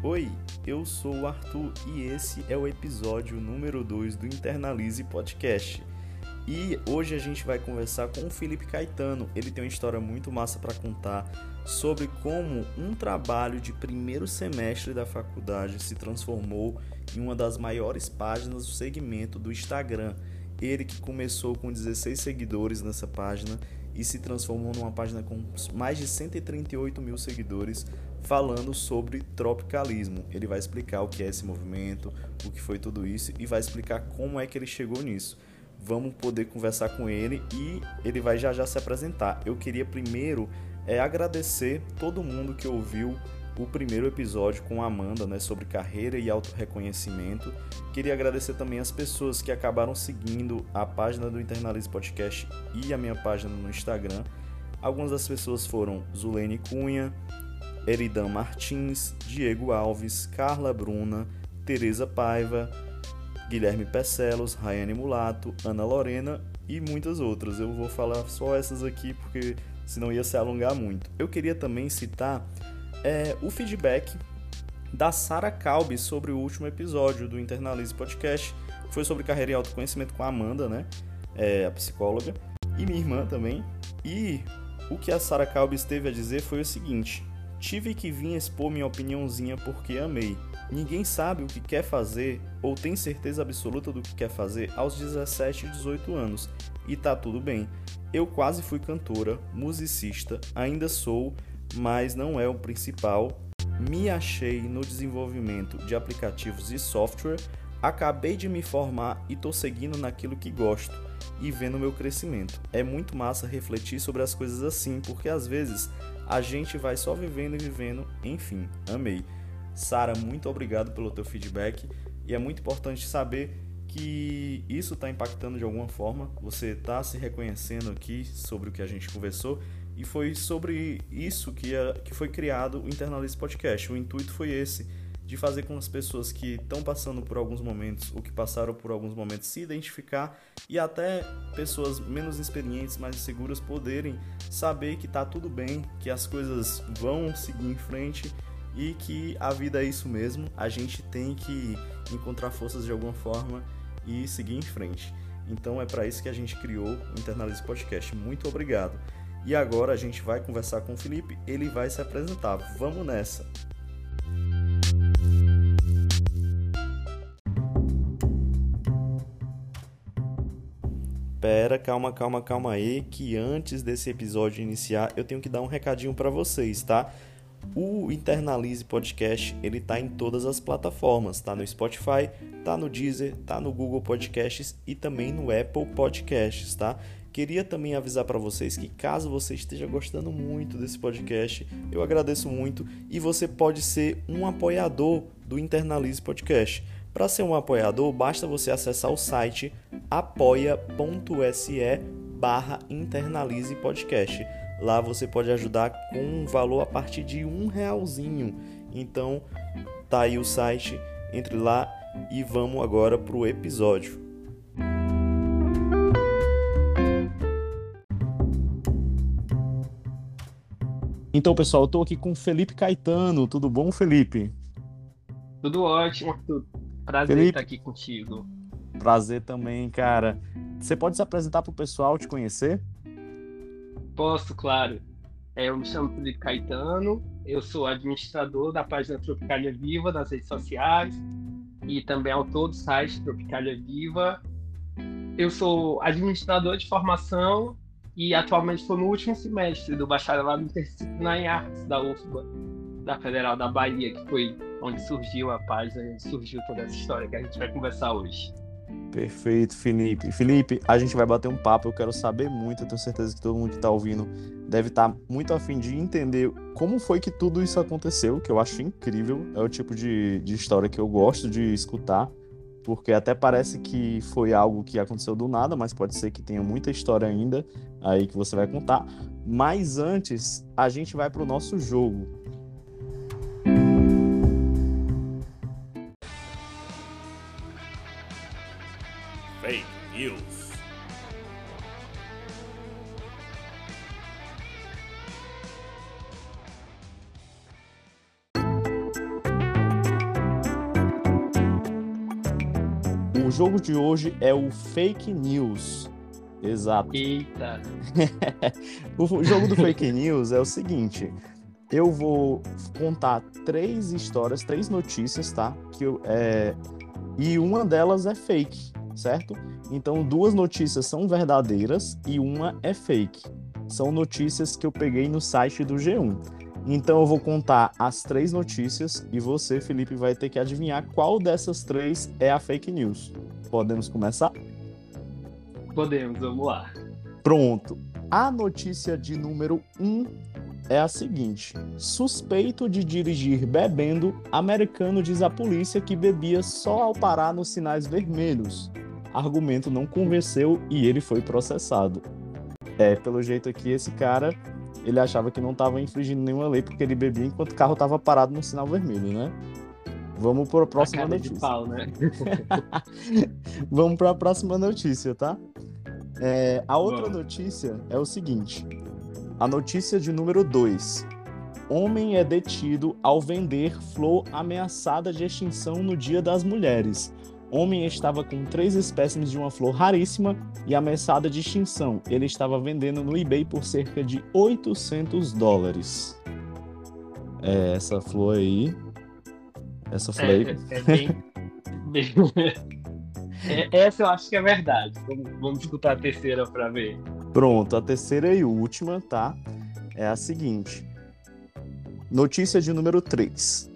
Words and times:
Oi, 0.00 0.30
eu 0.64 0.86
sou 0.86 1.12
o 1.12 1.26
Arthur 1.26 1.72
e 1.88 2.02
esse 2.02 2.44
é 2.48 2.56
o 2.56 2.68
episódio 2.68 3.40
número 3.40 3.82
2 3.82 4.14
do 4.14 4.26
Internalize 4.26 5.02
Podcast. 5.02 5.82
E 6.46 6.78
hoje 6.88 7.16
a 7.16 7.18
gente 7.18 7.44
vai 7.44 7.58
conversar 7.58 8.06
com 8.06 8.24
o 8.24 8.30
Felipe 8.30 8.64
Caetano. 8.64 9.28
Ele 9.34 9.50
tem 9.50 9.64
uma 9.64 9.68
história 9.68 9.98
muito 9.98 10.30
massa 10.30 10.60
para 10.60 10.72
contar 10.72 11.28
sobre 11.66 12.06
como 12.22 12.64
um 12.78 12.94
trabalho 12.94 13.60
de 13.60 13.72
primeiro 13.72 14.28
semestre 14.28 14.94
da 14.94 15.04
faculdade 15.04 15.82
se 15.82 15.96
transformou 15.96 16.80
em 17.16 17.20
uma 17.20 17.34
das 17.34 17.58
maiores 17.58 18.08
páginas 18.08 18.66
do 18.66 18.72
segmento 18.72 19.36
do 19.36 19.50
Instagram. 19.50 20.14
Ele 20.62 20.84
que 20.84 21.00
começou 21.00 21.56
com 21.56 21.72
16 21.72 22.20
seguidores 22.20 22.82
nessa 22.82 23.08
página 23.08 23.58
e 23.98 24.04
se 24.04 24.20
transformou 24.20 24.72
numa 24.74 24.92
página 24.92 25.22
com 25.22 25.42
mais 25.74 25.98
de 25.98 26.06
138 26.06 27.02
mil 27.02 27.18
seguidores 27.18 27.84
falando 28.22 28.72
sobre 28.72 29.22
tropicalismo. 29.34 30.24
Ele 30.30 30.46
vai 30.46 30.58
explicar 30.58 31.02
o 31.02 31.08
que 31.08 31.22
é 31.22 31.26
esse 31.26 31.44
movimento, 31.44 32.12
o 32.46 32.50
que 32.50 32.60
foi 32.60 32.78
tudo 32.78 33.06
isso 33.06 33.32
e 33.38 33.44
vai 33.44 33.58
explicar 33.58 34.00
como 34.16 34.38
é 34.38 34.46
que 34.46 34.56
ele 34.56 34.66
chegou 34.66 35.02
nisso. 35.02 35.36
Vamos 35.80 36.14
poder 36.14 36.46
conversar 36.46 36.90
com 36.90 37.10
ele 37.10 37.42
e 37.52 37.80
ele 38.04 38.20
vai 38.20 38.38
já 38.38 38.52
já 38.52 38.66
se 38.66 38.78
apresentar. 38.78 39.40
Eu 39.44 39.56
queria 39.56 39.84
primeiro 39.84 40.48
é, 40.86 41.00
agradecer 41.00 41.82
todo 41.98 42.22
mundo 42.22 42.54
que 42.54 42.68
ouviu 42.68 43.16
o 43.58 43.66
primeiro 43.66 44.06
episódio 44.06 44.62
com 44.62 44.82
a 44.82 44.86
Amanda, 44.86 45.26
né, 45.26 45.38
sobre 45.38 45.64
carreira 45.64 46.18
e 46.18 46.30
autorreconhecimento. 46.30 47.52
Queria 47.92 48.12
agradecer 48.12 48.54
também 48.54 48.78
as 48.78 48.90
pessoas 48.90 49.42
que 49.42 49.50
acabaram 49.50 49.94
seguindo 49.94 50.64
a 50.72 50.86
página 50.86 51.28
do 51.28 51.40
Internalize 51.40 51.88
Podcast 51.88 52.48
e 52.74 52.94
a 52.94 52.98
minha 52.98 53.14
página 53.14 53.54
no 53.54 53.68
Instagram. 53.68 54.22
Algumas 54.80 55.10
das 55.10 55.26
pessoas 55.26 55.66
foram 55.66 56.04
Zulene 56.16 56.58
Cunha, 56.68 57.12
Eridan 57.86 58.28
Martins, 58.28 59.14
Diego 59.26 59.72
Alves, 59.72 60.26
Carla 60.26 60.72
Bruna, 60.72 61.26
Tereza 61.64 62.06
Paiva, 62.06 62.70
Guilherme 63.48 63.84
Pescelos, 63.84 64.54
Rayane 64.54 64.94
Mulato, 64.94 65.54
Ana 65.64 65.84
Lorena 65.84 66.40
e 66.68 66.80
muitas 66.80 67.18
outras. 67.18 67.58
Eu 67.58 67.72
vou 67.72 67.88
falar 67.88 68.22
só 68.28 68.54
essas 68.54 68.84
aqui 68.84 69.14
porque 69.14 69.56
senão 69.86 70.12
ia 70.12 70.22
se 70.22 70.36
alongar 70.36 70.74
muito. 70.74 71.10
Eu 71.18 71.26
queria 71.26 71.54
também 71.54 71.88
citar 71.88 72.46
é, 73.04 73.36
o 73.42 73.50
feedback 73.50 74.16
da 74.92 75.12
Sara 75.12 75.50
Calbi 75.50 75.98
sobre 75.98 76.32
o 76.32 76.38
último 76.38 76.66
episódio 76.66 77.28
do 77.28 77.38
Internalize 77.38 77.94
Podcast, 77.94 78.54
que 78.86 78.94
foi 78.94 79.04
sobre 79.04 79.24
carreira 79.24 79.52
e 79.52 79.54
autoconhecimento 79.54 80.14
com 80.14 80.22
a 80.22 80.28
Amanda, 80.28 80.68
né? 80.68 80.86
É, 81.34 81.66
a 81.66 81.70
psicóloga, 81.70 82.34
e 82.78 82.86
minha 82.86 82.98
irmã 82.98 83.26
também. 83.26 83.64
E 84.04 84.40
o 84.90 84.96
que 84.96 85.12
a 85.12 85.20
Sara 85.20 85.46
Calbi 85.46 85.78
teve 85.78 86.08
a 86.08 86.12
dizer 86.12 86.40
foi 86.40 86.60
o 86.60 86.64
seguinte: 86.64 87.24
Tive 87.60 87.92
que 87.92 88.10
vir 88.10 88.36
expor 88.36 88.70
minha 88.70 88.86
opiniãozinha 88.86 89.56
porque 89.56 89.98
amei. 89.98 90.36
Ninguém 90.70 91.02
sabe 91.02 91.42
o 91.42 91.46
que 91.46 91.60
quer 91.60 91.82
fazer 91.82 92.40
ou 92.62 92.74
tem 92.74 92.94
certeza 92.94 93.42
absoluta 93.42 93.90
do 93.90 94.02
que 94.02 94.14
quer 94.14 94.28
fazer 94.28 94.70
aos 94.76 94.96
17 94.96 95.66
e 95.66 95.68
18 95.70 96.14
anos, 96.14 96.48
e 96.86 96.96
tá 96.96 97.16
tudo 97.16 97.40
bem. 97.40 97.68
Eu 98.12 98.26
quase 98.26 98.62
fui 98.62 98.78
cantora, 98.78 99.38
musicista, 99.52 100.40
ainda 100.54 100.88
sou, 100.88 101.34
mas 101.74 102.14
não 102.14 102.40
é 102.40 102.48
o 102.48 102.54
principal. 102.54 103.40
Me 103.78 104.10
achei 104.10 104.60
no 104.62 104.80
desenvolvimento 104.80 105.78
de 105.78 105.94
aplicativos 105.94 106.72
e 106.72 106.78
software, 106.78 107.38
acabei 107.80 108.36
de 108.36 108.48
me 108.48 108.62
formar 108.62 109.24
e 109.28 109.36
tô 109.36 109.52
seguindo 109.52 109.96
naquilo 109.98 110.36
que 110.36 110.50
gosto 110.50 110.94
e 111.40 111.50
vendo 111.50 111.78
meu 111.78 111.92
crescimento. 111.92 112.60
É 112.72 112.82
muito 112.82 113.16
massa 113.16 113.46
refletir 113.46 114.00
sobre 114.00 114.22
as 114.22 114.34
coisas 114.34 114.62
assim, 114.62 115.00
porque 115.00 115.28
às 115.28 115.46
vezes 115.46 115.90
a 116.26 116.40
gente 116.40 116.76
vai 116.76 116.96
só 116.96 117.14
vivendo 117.14 117.54
e 117.54 117.58
vivendo, 117.58 118.06
enfim, 118.24 118.68
amei. 118.92 119.24
Sara, 119.74 120.12
muito 120.18 120.48
obrigado 120.48 120.90
pelo 120.92 121.10
teu 121.10 121.24
feedback 121.24 121.88
e 122.26 122.34
é 122.34 122.38
muito 122.38 122.60
importante 122.60 123.06
saber 123.06 123.64
que 123.86 124.64
isso 124.68 124.94
está 124.94 125.08
impactando 125.08 125.56
de 125.56 125.64
alguma 125.64 125.88
forma. 125.88 126.30
Você 126.42 126.72
está 126.72 127.02
se 127.02 127.16
reconhecendo 127.16 127.90
aqui 127.90 128.24
sobre 128.24 128.68
o 128.68 128.72
que 128.72 128.82
a 128.82 128.86
gente 128.86 129.08
conversou 129.08 129.60
e 129.98 130.04
foi 130.04 130.32
sobre 130.32 131.00
isso 131.10 131.52
que, 131.52 131.74
a, 131.74 131.92
que 131.92 132.14
foi 132.14 132.28
criado 132.28 132.80
o 132.80 132.88
Internalize 132.88 133.36
Podcast. 133.36 133.92
O 133.92 133.96
intuito 133.96 134.32
foi 134.32 134.48
esse 134.48 134.86
de 135.26 135.36
fazer 135.36 135.64
com 135.64 135.76
as 135.76 135.88
pessoas 135.88 136.30
que 136.30 136.54
estão 136.54 136.84
passando 136.84 137.20
por 137.20 137.36
alguns 137.36 137.60
momentos, 137.60 138.12
ou 138.14 138.22
que 138.22 138.30
passaram 138.30 138.72
por 138.72 138.92
alguns 138.92 139.12
momentos, 139.12 139.48
se 139.48 139.60
identificar 139.60 140.40
e 140.68 140.78
até 140.78 141.22
pessoas 141.56 141.98
menos 141.98 142.38
experientes, 142.38 142.96
mais 142.96 143.16
seguras, 143.16 143.58
poderem 143.58 144.18
saber 144.48 144.96
que 144.96 145.08
tá 145.08 145.24
tudo 145.24 145.48
bem, 145.48 145.84
que 145.98 146.08
as 146.08 146.28
coisas 146.28 146.80
vão 147.00 147.34
seguir 147.34 147.66
em 147.66 147.74
frente 147.74 148.32
e 148.76 148.94
que 148.94 149.36
a 149.40 149.52
vida 149.52 149.82
é 149.82 149.84
isso 149.84 150.08
mesmo. 150.08 150.46
A 150.56 150.68
gente 150.68 151.02
tem 151.02 151.34
que 151.34 151.76
encontrar 152.12 152.52
forças 152.52 152.84
de 152.84 152.92
alguma 152.92 153.12
forma 153.12 153.64
e 154.06 154.28
seguir 154.28 154.54
em 154.54 154.62
frente. 154.62 155.12
Então 155.48 155.82
é 155.82 155.86
para 155.86 156.06
isso 156.06 156.22
que 156.22 156.28
a 156.28 156.32
gente 156.32 156.54
criou 156.56 156.86
o 156.86 157.18
Internalize 157.18 157.62
Podcast. 157.64 158.14
Muito 158.14 158.46
obrigado. 158.48 158.96
E 159.48 159.56
agora 159.56 159.94
a 159.94 159.96
gente 159.96 160.20
vai 160.20 160.40
conversar 160.40 160.82
com 160.82 160.92
o 160.92 160.96
Felipe, 160.98 161.38
ele 161.46 161.70
vai 161.70 161.88
se 161.88 162.02
apresentar. 162.02 162.58
Vamos 162.78 163.06
nessa. 163.06 163.46
Pera, 171.40 171.78
calma, 171.78 172.12
calma, 172.12 172.42
calma 172.42 172.72
aí, 172.72 173.00
que 173.10 173.38
antes 173.38 173.82
desse 173.82 174.10
episódio 174.10 174.60
iniciar, 174.60 175.14
eu 175.16 175.24
tenho 175.24 175.40
que 175.40 175.48
dar 175.48 175.62
um 175.62 175.66
recadinho 175.66 176.12
para 176.12 176.28
vocês, 176.28 176.82
tá? 176.82 177.10
O 177.74 178.12
Internalize 178.12 178.84
Podcast, 178.84 179.56
ele 179.62 179.80
tá 179.80 179.98
em 179.98 180.08
todas 180.08 180.44
as 180.44 180.60
plataformas, 180.60 181.40
tá 181.40 181.56
no 181.56 181.66
Spotify, 181.66 182.28
tá 182.66 182.76
no 182.76 182.90
Deezer, 182.90 183.34
tá 183.46 183.58
no 183.58 183.72
Google 183.72 184.02
Podcasts 184.02 184.76
e 184.86 184.94
também 184.94 185.32
no 185.32 185.50
Apple 185.50 185.86
Podcasts, 185.86 186.74
tá? 186.74 186.98
Queria 187.38 187.62
também 187.62 187.94
avisar 187.94 188.24
para 188.24 188.36
vocês 188.36 188.76
que 188.76 188.88
caso 188.88 189.30
você 189.30 189.54
esteja 189.54 189.86
gostando 189.86 190.32
muito 190.32 190.76
desse 190.76 190.98
podcast, 190.98 191.64
eu 191.92 192.02
agradeço 192.02 192.48
muito 192.48 192.84
e 193.08 193.20
você 193.20 193.46
pode 193.46 193.80
ser 193.80 194.18
um 194.28 194.44
apoiador 194.44 195.22
do 195.46 195.56
Internalize 195.56 196.20
Podcast. 196.20 196.82
Para 197.14 197.28
ser 197.28 197.44
um 197.44 197.54
apoiador, 197.54 198.12
basta 198.12 198.44
você 198.44 198.72
acessar 198.72 199.12
o 199.12 199.16
site 199.16 199.72
apoia.se 200.10 201.80
barra 202.40 202.80
internalize 202.90 203.76
podcast. 203.76 204.44
Lá 204.82 205.00
você 205.00 205.24
pode 205.28 205.48
ajudar 205.52 205.90
com 206.10 206.18
um 206.18 206.44
valor 206.44 206.80
a 206.80 206.86
partir 206.86 207.22
de 207.22 207.44
um 207.44 207.68
realzinho. 207.68 208.56
Então 208.92 209.42
tá 210.10 210.22
aí 210.22 210.38
o 210.38 210.44
site, 210.44 210.98
entre 211.32 211.56
lá 211.56 211.88
e 212.32 212.42
vamos 212.42 212.82
agora 212.82 213.16
pro 213.16 213.46
episódio. 213.46 214.27
Então, 221.32 221.54
pessoal, 221.54 221.84
eu 221.84 221.88
tô 221.88 222.02
aqui 222.02 222.16
com 222.16 222.34
Felipe 222.34 222.74
Caetano. 222.74 223.46
Tudo 223.46 223.68
bom, 223.68 223.92
Felipe? 223.92 224.52
Tudo 225.60 225.82
ótimo, 225.82 226.32
Arthur. 226.32 226.64
Prazer 227.04 227.36
Felipe, 227.36 227.48
estar 227.48 227.60
aqui 227.60 227.78
contigo. 227.78 228.46
Prazer 228.98 229.42
também, 229.42 229.90
cara. 229.90 230.40
Você 230.78 230.96
pode 230.96 231.16
se 231.16 231.22
apresentar 231.22 231.62
para 231.62 231.70
o 231.70 231.74
pessoal 231.74 232.16
te 232.16 232.26
conhecer? 232.26 232.82
Posso, 234.14 234.54
claro. 234.54 235.00
É, 235.54 235.68
eu 235.68 235.76
me 235.76 235.84
chamo 235.84 236.08
Felipe 236.14 236.38
Caetano, 236.38 237.22
eu 237.44 237.60
sou 237.60 237.86
administrador 237.86 238.72
da 238.72 238.84
página 238.84 239.18
Tropicalia 239.18 239.72
Viva 239.72 240.12
nas 240.12 240.30
redes 240.30 240.46
sociais 240.46 241.20
e 241.86 242.00
também 242.00 242.32
autor 242.32 242.68
do 242.68 242.76
site 242.76 243.20
Tropicalia 243.22 243.76
Viva. 243.76 244.40
Eu 245.36 245.50
sou 245.50 246.00
administrador 246.00 246.76
de 246.76 246.88
formação 246.88 247.76
e 248.18 248.34
atualmente 248.34 248.80
estou 248.80 248.96
no 248.96 249.06
último 249.06 249.36
semestre 249.36 249.94
do 249.94 250.04
bacharelado 250.04 250.60
interdisciplinar 250.60 251.38
em 251.38 251.46
artes 251.46 251.86
da 251.86 252.02
UFBA, 252.02 252.44
da 253.04 253.16
Federal 253.20 253.56
da 253.56 253.68
Bahia, 253.68 254.12
que 254.12 254.28
foi 254.28 254.56
onde 254.82 255.00
surgiu 255.06 255.52
a 255.52 255.58
página, 255.60 256.02
onde 256.02 256.22
surgiu 256.24 256.60
toda 256.66 256.82
essa 256.82 256.96
história 256.96 257.28
que 257.28 257.36
a 257.36 257.42
gente 257.44 257.56
vai 257.56 257.72
conversar 257.72 258.12
hoje. 258.12 258.52
Perfeito, 259.12 259.76
Felipe. 259.76 260.32
Felipe, 260.32 260.80
a 260.88 260.98
gente 260.98 261.14
vai 261.14 261.24
bater 261.24 261.46
um 261.46 261.56
papo, 261.56 261.88
eu 261.88 261.92
quero 261.92 262.12
saber 262.12 262.50
muito, 262.50 262.82
eu 262.82 262.88
tenho 262.88 262.98
certeza 262.98 263.36
que 263.36 263.40
todo 263.40 263.56
mundo 263.56 263.70
que 263.70 263.76
está 263.76 263.88
ouvindo 263.88 264.26
deve 264.68 264.88
estar 264.88 265.10
tá 265.10 265.16
muito 265.28 265.54
afim 265.54 265.78
de 265.78 265.94
entender 265.94 266.50
como 266.74 266.98
foi 266.98 267.20
que 267.20 267.30
tudo 267.30 267.62
isso 267.62 267.78
aconteceu, 267.78 268.40
que 268.40 268.50
eu 268.50 268.58
acho 268.58 268.82
incrível, 268.82 269.46
é 269.54 269.60
o 269.60 269.68
tipo 269.68 269.94
de, 269.94 270.40
de 270.40 270.54
história 270.54 270.88
que 270.88 271.00
eu 271.00 271.06
gosto 271.06 271.48
de 271.48 271.72
escutar, 271.72 272.28
porque 272.88 273.12
até 273.12 273.34
parece 273.34 273.80
que 273.80 274.22
foi 274.32 274.54
algo 274.54 274.82
que 274.82 274.98
aconteceu 274.98 275.36
do 275.36 275.46
nada, 275.46 275.76
mas 275.76 275.92
pode 275.92 276.16
ser 276.16 276.30
que 276.30 276.40
tenha 276.40 276.62
muita 276.62 276.90
história 276.90 277.28
ainda 277.28 277.62
aí 278.00 278.26
que 278.26 278.34
você 278.34 278.56
vai 278.56 278.66
contar. 278.66 279.06
Mas 279.46 279.98
antes, 279.98 280.66
a 280.74 280.88
gente 280.88 281.14
vai 281.14 281.28
para 281.28 281.42
o 281.42 281.44
nosso 281.44 281.78
jogo. 281.78 282.26
o 290.26 290.57
jogo 303.58 303.80
de 303.80 303.92
hoje 303.92 304.32
é 304.40 304.54
o 304.54 304.70
Fake 304.70 305.34
News. 305.34 306.08
Exato. 306.62 307.10
Eita. 307.12 307.82
o 309.18 309.42
jogo 309.42 309.66
do 309.66 309.74
Fake 309.74 310.12
News 310.12 310.52
é 310.52 310.60
o 310.60 310.64
seguinte: 310.64 311.34
eu 311.90 312.08
vou 312.12 312.62
contar 312.96 313.42
três 313.66 314.12
histórias, 314.12 314.62
três 314.62 314.88
notícias, 314.88 315.50
tá? 315.50 315.76
Que 315.90 316.04
eu, 316.04 316.20
é... 316.24 316.72
E 317.36 317.58
uma 317.58 317.84
delas 317.84 318.26
é 318.26 318.34
fake, 318.34 318.92
certo? 319.16 319.54
Então, 319.90 320.22
duas 320.22 320.54
notícias 320.54 321.06
são 321.06 321.26
verdadeiras 321.26 322.16
e 322.28 322.38
uma 322.38 322.78
é 322.80 322.94
fake. 322.94 323.42
São 323.88 324.12
notícias 324.12 324.76
que 324.76 324.86
eu 324.86 324.92
peguei 324.92 325.28
no 325.28 325.40
site 325.40 325.82
do 325.82 325.94
G1. 325.94 326.57
Então, 326.90 327.20
eu 327.20 327.26
vou 327.26 327.38
contar 327.38 327.92
as 327.98 328.22
três 328.22 328.50
notícias 328.50 329.26
e 329.30 329.38
você, 329.38 329.78
Felipe, 329.78 330.14
vai 330.14 330.34
ter 330.34 330.48
que 330.48 330.58
adivinhar 330.58 331.04
qual 331.14 331.38
dessas 331.38 331.84
três 331.84 332.30
é 332.40 332.50
a 332.50 332.58
fake 332.58 332.90
news. 332.90 333.30
Podemos 333.70 334.08
começar? 334.08 334.50
Podemos, 335.94 336.38
vamos 336.38 336.64
lá. 336.64 336.90
Pronto. 337.42 337.98
A 338.30 338.50
notícia 338.50 339.18
de 339.18 339.36
número 339.36 339.82
1 340.00 340.06
um 340.06 340.26
é 340.88 340.98
a 340.98 341.08
seguinte: 341.08 341.74
suspeito 341.98 342.88
de 342.88 343.04
dirigir 343.04 343.66
bebendo, 343.66 344.34
americano 344.50 345.22
diz 345.22 345.42
à 345.42 345.50
polícia 345.50 346.00
que 346.00 346.16
bebia 346.16 346.62
só 346.62 347.02
ao 347.02 347.12
parar 347.12 347.52
nos 347.52 347.68
sinais 347.68 348.06
vermelhos. 348.06 348.90
Argumento 349.34 349.90
não 349.90 350.06
convenceu 350.06 350.80
e 350.88 351.06
ele 351.06 351.20
foi 351.20 351.42
processado. 351.42 352.22
É, 352.98 353.14
pelo 353.14 353.42
jeito 353.42 353.68
aqui, 353.68 353.90
esse 353.90 354.10
cara 354.12 354.54
ele 355.04 355.18
achava 355.18 355.50
que 355.50 355.60
não 355.60 355.72
estava 355.72 356.00
infringindo 356.00 356.42
nenhuma 356.42 356.68
lei 356.68 356.82
porque 356.82 357.02
ele 357.02 357.14
bebia 357.14 357.46
enquanto 357.46 357.72
o 357.72 357.74
carro 357.74 357.94
estava 357.94 358.18
parado 358.18 358.52
no 358.52 358.62
sinal 358.62 358.86
vermelho, 358.86 359.32
né? 359.32 359.52
Vamos 360.38 360.68
para 360.68 360.84
a 360.84 360.86
próxima 360.86 361.26
notícia. 361.26 361.58
Pau, 361.58 361.86
né? 361.86 362.06
Vamos 363.90 364.16
para 364.16 364.30
a 364.30 364.34
próxima 364.34 364.78
notícia, 364.78 365.34
tá? 365.34 365.58
É, 366.40 366.84
a 366.86 366.96
outra 366.96 367.28
notícia 367.28 368.00
é 368.08 368.16
o 368.16 368.24
seguinte: 368.24 368.86
a 369.58 369.66
notícia 369.66 370.20
de 370.20 370.32
número 370.32 370.62
2. 370.62 371.26
Homem 371.90 372.36
é 372.36 372.44
detido 372.44 373.16
ao 373.22 373.40
vender 373.40 373.98
flor 374.12 374.44
ameaçada 374.52 375.32
de 375.32 375.44
extinção 375.44 376.02
no 376.02 376.16
Dia 376.16 376.42
das 376.42 376.62
Mulheres. 376.62 377.32
Homem 377.70 378.06
estava 378.06 378.42
com 378.42 378.64
três 378.64 378.94
espécimes 378.94 379.50
de 379.50 379.58
uma 379.58 379.70
flor 379.70 379.94
raríssima 379.94 380.56
e 380.86 380.94
ameaçada 380.94 381.50
de 381.50 381.60
extinção. 381.60 382.22
Ele 382.28 382.46
estava 382.46 382.80
vendendo 382.80 383.22
no 383.22 383.36
eBay 383.36 383.64
por 383.64 383.84
cerca 383.84 384.24
de 384.24 384.42
800 384.52 385.52
dólares. 385.52 386.40
É, 387.62 387.94
essa 387.94 388.20
flor 388.20 388.56
aí. 388.56 388.94
Essa 390.10 390.32
flor 390.32 390.50
aí. 390.50 390.76
É, 390.90 390.98
é 390.98 391.02
bem. 391.02 391.28
É, 393.66 394.06
essa 394.06 394.22
eu 394.22 394.28
acho 394.28 394.48
que 394.48 394.56
é 394.56 394.62
verdade. 394.62 395.14
Vamos, 395.26 395.50
vamos 395.60 395.80
escutar 395.80 396.12
a 396.12 396.16
terceira 396.16 396.64
para 396.66 396.88
ver. 396.88 397.18
Pronto, 397.52 397.96
a 397.96 398.02
terceira 398.02 398.54
e 398.54 398.62
última, 398.62 399.20
tá? 399.20 399.56
É 400.14 400.26
a 400.26 400.36
seguinte. 400.36 401.06
Notícia 402.30 402.80
de 402.80 402.92
número 402.92 403.20
3. 403.20 403.90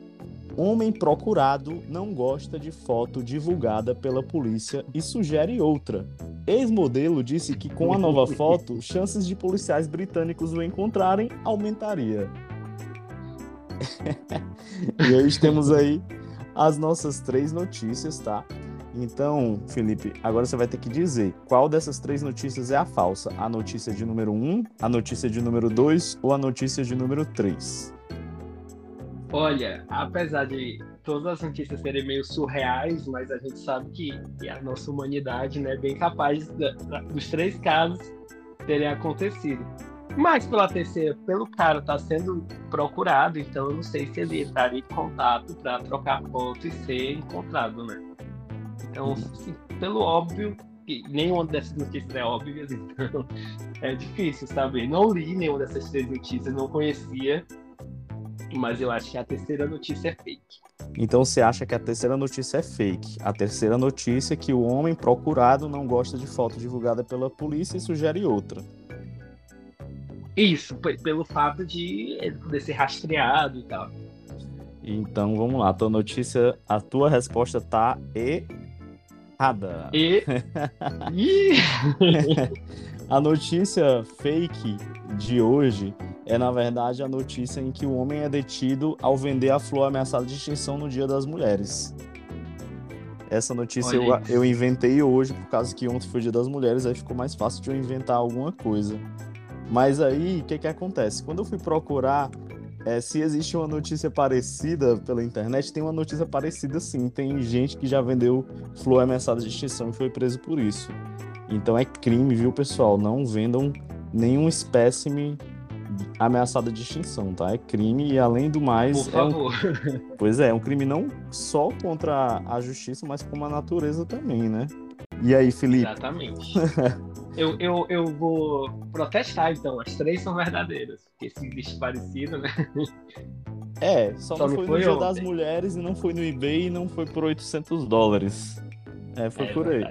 Homem 0.56 0.93
procurado 0.93 1.82
não 1.88 2.12
gosta 2.12 2.58
de 2.58 2.70
foto 2.70 3.22
divulgada 3.22 3.94
pela 3.94 4.22
polícia 4.22 4.84
e 4.93 5.00
sugere 5.00 5.60
outra. 5.60 6.06
Ex-modelo 6.46 7.22
disse 7.22 7.56
que 7.56 7.69
com 7.69 7.93
a 7.93 7.99
nova 7.99 8.26
foto, 8.34 8.81
chances 8.82 9.26
de 9.26 9.34
policiais 9.34 9.87
britânicos 9.87 10.52
o 10.52 10.62
encontrarem 10.62 11.31
aumentaria. 11.44 12.31
e 15.08 15.14
hoje 15.14 15.40
temos 15.40 15.70
aí 15.70 16.02
as 16.54 16.76
nossas 16.76 17.20
três 17.20 17.52
notícias, 17.52 18.19
tá? 18.19 18.44
Então, 18.94 19.62
Felipe, 19.69 20.12
agora 20.22 20.44
você 20.44 20.56
vai 20.56 20.69
ter 20.69 20.76
que 20.76 20.88
dizer 20.88 21.34
qual 21.46 21.66
dessas 21.69 21.99
três 21.99 22.22
notícias 22.22 22.70
é 22.70 22.76
a 22.76 22.84
falsa: 22.84 23.32
a 23.38 23.49
notícia 23.49 23.93
de 23.93 24.04
número 24.04 24.32
1, 24.32 24.34
um, 24.34 24.64
a 24.81 24.88
notícia 24.88 25.31
de 25.31 25.40
número 25.40 25.70
2 25.70 26.19
ou 26.20 26.32
a 26.32 26.38
notícia 26.38 26.84
de 26.84 26.94
número 26.94 27.25
3. 27.25 27.94
Olha, 29.32 29.82
apesar 29.88 30.44
de 30.44 30.79
todas 31.02 31.26
as 31.26 31.43
notícias 31.43 31.81
serem 31.81 32.06
meio 32.06 32.23
surreais, 32.23 33.06
mas 33.06 33.31
a 33.31 33.38
gente 33.38 33.58
sabe 33.58 33.90
que, 33.90 34.49
a 34.49 34.61
nossa 34.61 34.90
humanidade 34.90 35.58
né, 35.58 35.73
é 35.73 35.76
bem 35.79 35.96
capaz 35.96 36.46
da, 36.49 36.73
da, 36.73 37.00
dos 37.00 37.31
três 37.31 37.58
casos 37.61 38.12
terem 38.67 38.88
acontecido. 38.88 39.64
Mas 40.19 40.46
pela 40.46 40.69
terceira, 40.69 41.17
pelo 41.26 41.46
cara 41.46 41.81
tá 41.81 41.99
sendo 41.99 42.46
procurado, 42.69 43.38
então 43.38 43.70
eu 43.70 43.76
não 43.76 43.82
sei 43.82 44.06
se 44.12 44.20
ele 44.20 44.43
estaria 44.43 44.81
em 44.81 44.94
contato 44.94 45.55
para 45.56 45.78
trocar 45.78 46.23
foto 46.25 46.67
e 46.67 46.70
ser 46.70 47.12
encontrado, 47.12 47.87
né? 47.87 48.02
Então, 48.90 49.12
assim, 49.12 49.55
pelo 49.81 50.00
óbvio, 50.00 50.55
que 50.87 51.02
nenhuma 51.08 51.46
dessas 51.46 51.75
notícias 51.75 52.14
é 52.14 52.23
óbvia, 52.23 52.67
então 52.69 53.26
é 53.81 53.94
difícil 53.94 54.46
saber. 54.46 54.87
Não 54.87 55.11
li 55.11 55.35
nenhuma 55.35 55.61
dessas 55.61 55.90
três 55.90 56.06
notícias, 56.11 56.55
não 56.55 56.69
conhecia, 56.69 57.46
mas 58.55 58.81
eu 58.81 58.90
acho 58.90 59.11
que 59.11 59.19
a 59.19 59.25
terceira 59.25 59.67
notícia 59.67 60.11
é 60.11 60.23
fake. 60.23 60.62
Então 60.96 61.25
você 61.25 61.40
acha 61.40 61.64
que 61.64 61.75
a 61.75 61.79
terceira 61.79 62.17
notícia 62.17 62.58
é 62.58 62.62
fake? 62.62 63.19
A 63.23 63.32
terceira 63.32 63.79
notícia 63.79 64.34
é 64.34 64.37
que 64.37 64.52
o 64.52 64.62
homem 64.62 64.94
procurado 64.94 65.69
não 65.69 65.87
gosta 65.87 66.19
de 66.19 66.26
foto 66.26 66.58
divulgada 66.58 67.02
pela 67.02 67.31
polícia 67.31 67.76
e 67.76 67.81
sugere 67.81 68.25
outra. 68.25 68.62
Isso, 70.37 70.75
pelo 71.02 71.25
fato 71.25 71.64
de 71.64 72.19
ele 72.20 72.37
poder 72.37 72.61
ser 72.61 72.73
rastreado 72.73 73.58
e 73.58 73.62
tal. 73.64 73.90
Então 74.82 75.37
vamos 75.37 75.61
lá, 75.61 75.69
a 75.69 75.75
tua 75.75 75.88
notícia, 75.88 76.58
a 76.69 76.81
tua 76.81 77.08
resposta 77.08 77.61
tá 77.61 77.99
errada. 78.14 79.90
E. 79.93 80.25
a 83.08 83.20
notícia 83.20 84.05
fake 84.19 84.76
de 85.19 85.40
hoje 85.40 85.94
é, 86.24 86.38
na 86.38 86.50
verdade, 86.50 87.02
a 87.02 87.08
notícia 87.08 87.60
em 87.60 87.70
que 87.70 87.84
o 87.84 87.94
homem 87.94 88.20
é 88.20 88.28
detido 88.28 88.96
ao 89.02 89.16
vender 89.16 89.50
a 89.50 89.58
flor 89.58 89.88
ameaçada 89.88 90.24
de 90.24 90.34
extinção 90.34 90.78
no 90.78 90.88
Dia 90.88 91.06
das 91.06 91.26
Mulheres. 91.26 91.94
Essa 93.28 93.54
notícia 93.54 93.96
eu, 93.96 94.20
eu, 94.28 94.44
inventei 94.44 95.02
hoje, 95.02 95.32
por 95.32 95.46
causa 95.46 95.74
que 95.74 95.88
ontem 95.88 96.06
foi 96.06 96.20
o 96.20 96.22
Dia 96.22 96.32
das 96.32 96.46
Mulheres, 96.46 96.84
aí 96.84 96.94
ficou 96.94 97.16
mais 97.16 97.34
fácil 97.34 97.62
de 97.62 97.70
eu 97.70 97.76
inventar 97.76 98.16
alguma 98.16 98.52
coisa. 98.52 98.98
Mas 99.70 100.00
aí, 100.00 100.40
o 100.40 100.44
que 100.44 100.58
que 100.58 100.69
acontece? 100.69 101.22
Quando 101.22 101.38
eu 101.38 101.44
fui 101.44 101.58
procurar 101.58 102.30
é, 102.84 103.00
se 103.00 103.20
existe 103.20 103.56
uma 103.56 103.66
notícia 103.66 104.11
parecida 104.11 104.97
pela 104.99 105.23
internet, 105.23 105.73
tem 105.73 105.82
uma 105.82 105.92
notícia 105.92 106.26
parecida 106.26 106.80
sim. 106.80 107.08
Tem 107.08 107.40
gente 107.40 107.76
que 107.76 107.87
já 107.87 108.00
vendeu 108.00 108.44
flor 108.75 109.02
ameaçada 109.02 109.40
de 109.40 109.49
extinção 109.49 109.90
e 109.90 109.92
foi 109.92 110.11
preso 110.11 110.38
por 110.38 110.58
isso. 110.58 110.90
Então 111.49 111.78
é 111.78 111.85
crime, 111.85 112.35
viu, 112.35 112.52
pessoal? 112.52 112.99
Não 112.99 113.25
vendam 113.25 113.73
nenhum 114.12 114.49
espécime 114.49 115.38
ameaçada 116.18 116.70
de 116.70 116.82
extinção, 116.82 117.32
tá? 117.34 117.52
É 117.52 117.58
crime 117.58 118.12
e 118.12 118.18
além 118.18 118.50
do 118.50 118.61
mais. 118.61 119.04
Por 119.04 119.12
favor. 119.12 119.54
É 119.64 119.90
um... 119.90 120.12
Pois 120.18 120.40
é, 120.40 120.49
é 120.49 120.54
um 120.54 120.61
crime 120.61 120.84
não 120.84 121.08
só 121.30 121.68
contra 121.82 122.42
a 122.46 122.61
justiça, 122.61 123.06
mas 123.06 123.22
com 123.22 123.44
a 123.44 123.49
natureza 123.49 124.04
também, 124.04 124.49
né? 124.49 124.66
E 125.22 125.34
aí, 125.34 125.50
Felipe? 125.50 125.90
Exatamente. 125.90 126.54
Eu, 127.34 127.58
eu, 127.58 127.87
eu 127.88 128.04
vou 128.04 128.68
protestar, 128.92 129.52
então. 129.52 129.80
As 129.80 129.94
três 129.94 130.20
são 130.20 130.34
verdadeiras. 130.34 131.08
Porque 131.18 131.30
se 131.30 131.46
existe 131.46 131.78
parecido, 131.78 132.37
né? 132.37 132.50
É, 133.80 134.14
só, 134.14 134.37
só 134.37 134.46
não, 134.46 134.54
foi, 134.54 134.66
foi 134.66 134.78
no 134.78 134.84
Dia 134.84 134.96
das 134.96 135.18
Mulheres 135.18 135.75
e 135.75 135.80
não 135.80 135.92
foi 135.92 136.12
no 136.12 136.22
eBay 136.22 136.66
e 136.66 136.70
não 136.70 136.88
foi 136.88 137.04
por 137.04 137.25
800 137.25 137.84
dólares. 137.87 138.62
É, 139.16 139.28
foi 139.28 139.46
é, 139.46 139.52
por 139.52 139.66
aí. 139.68 139.82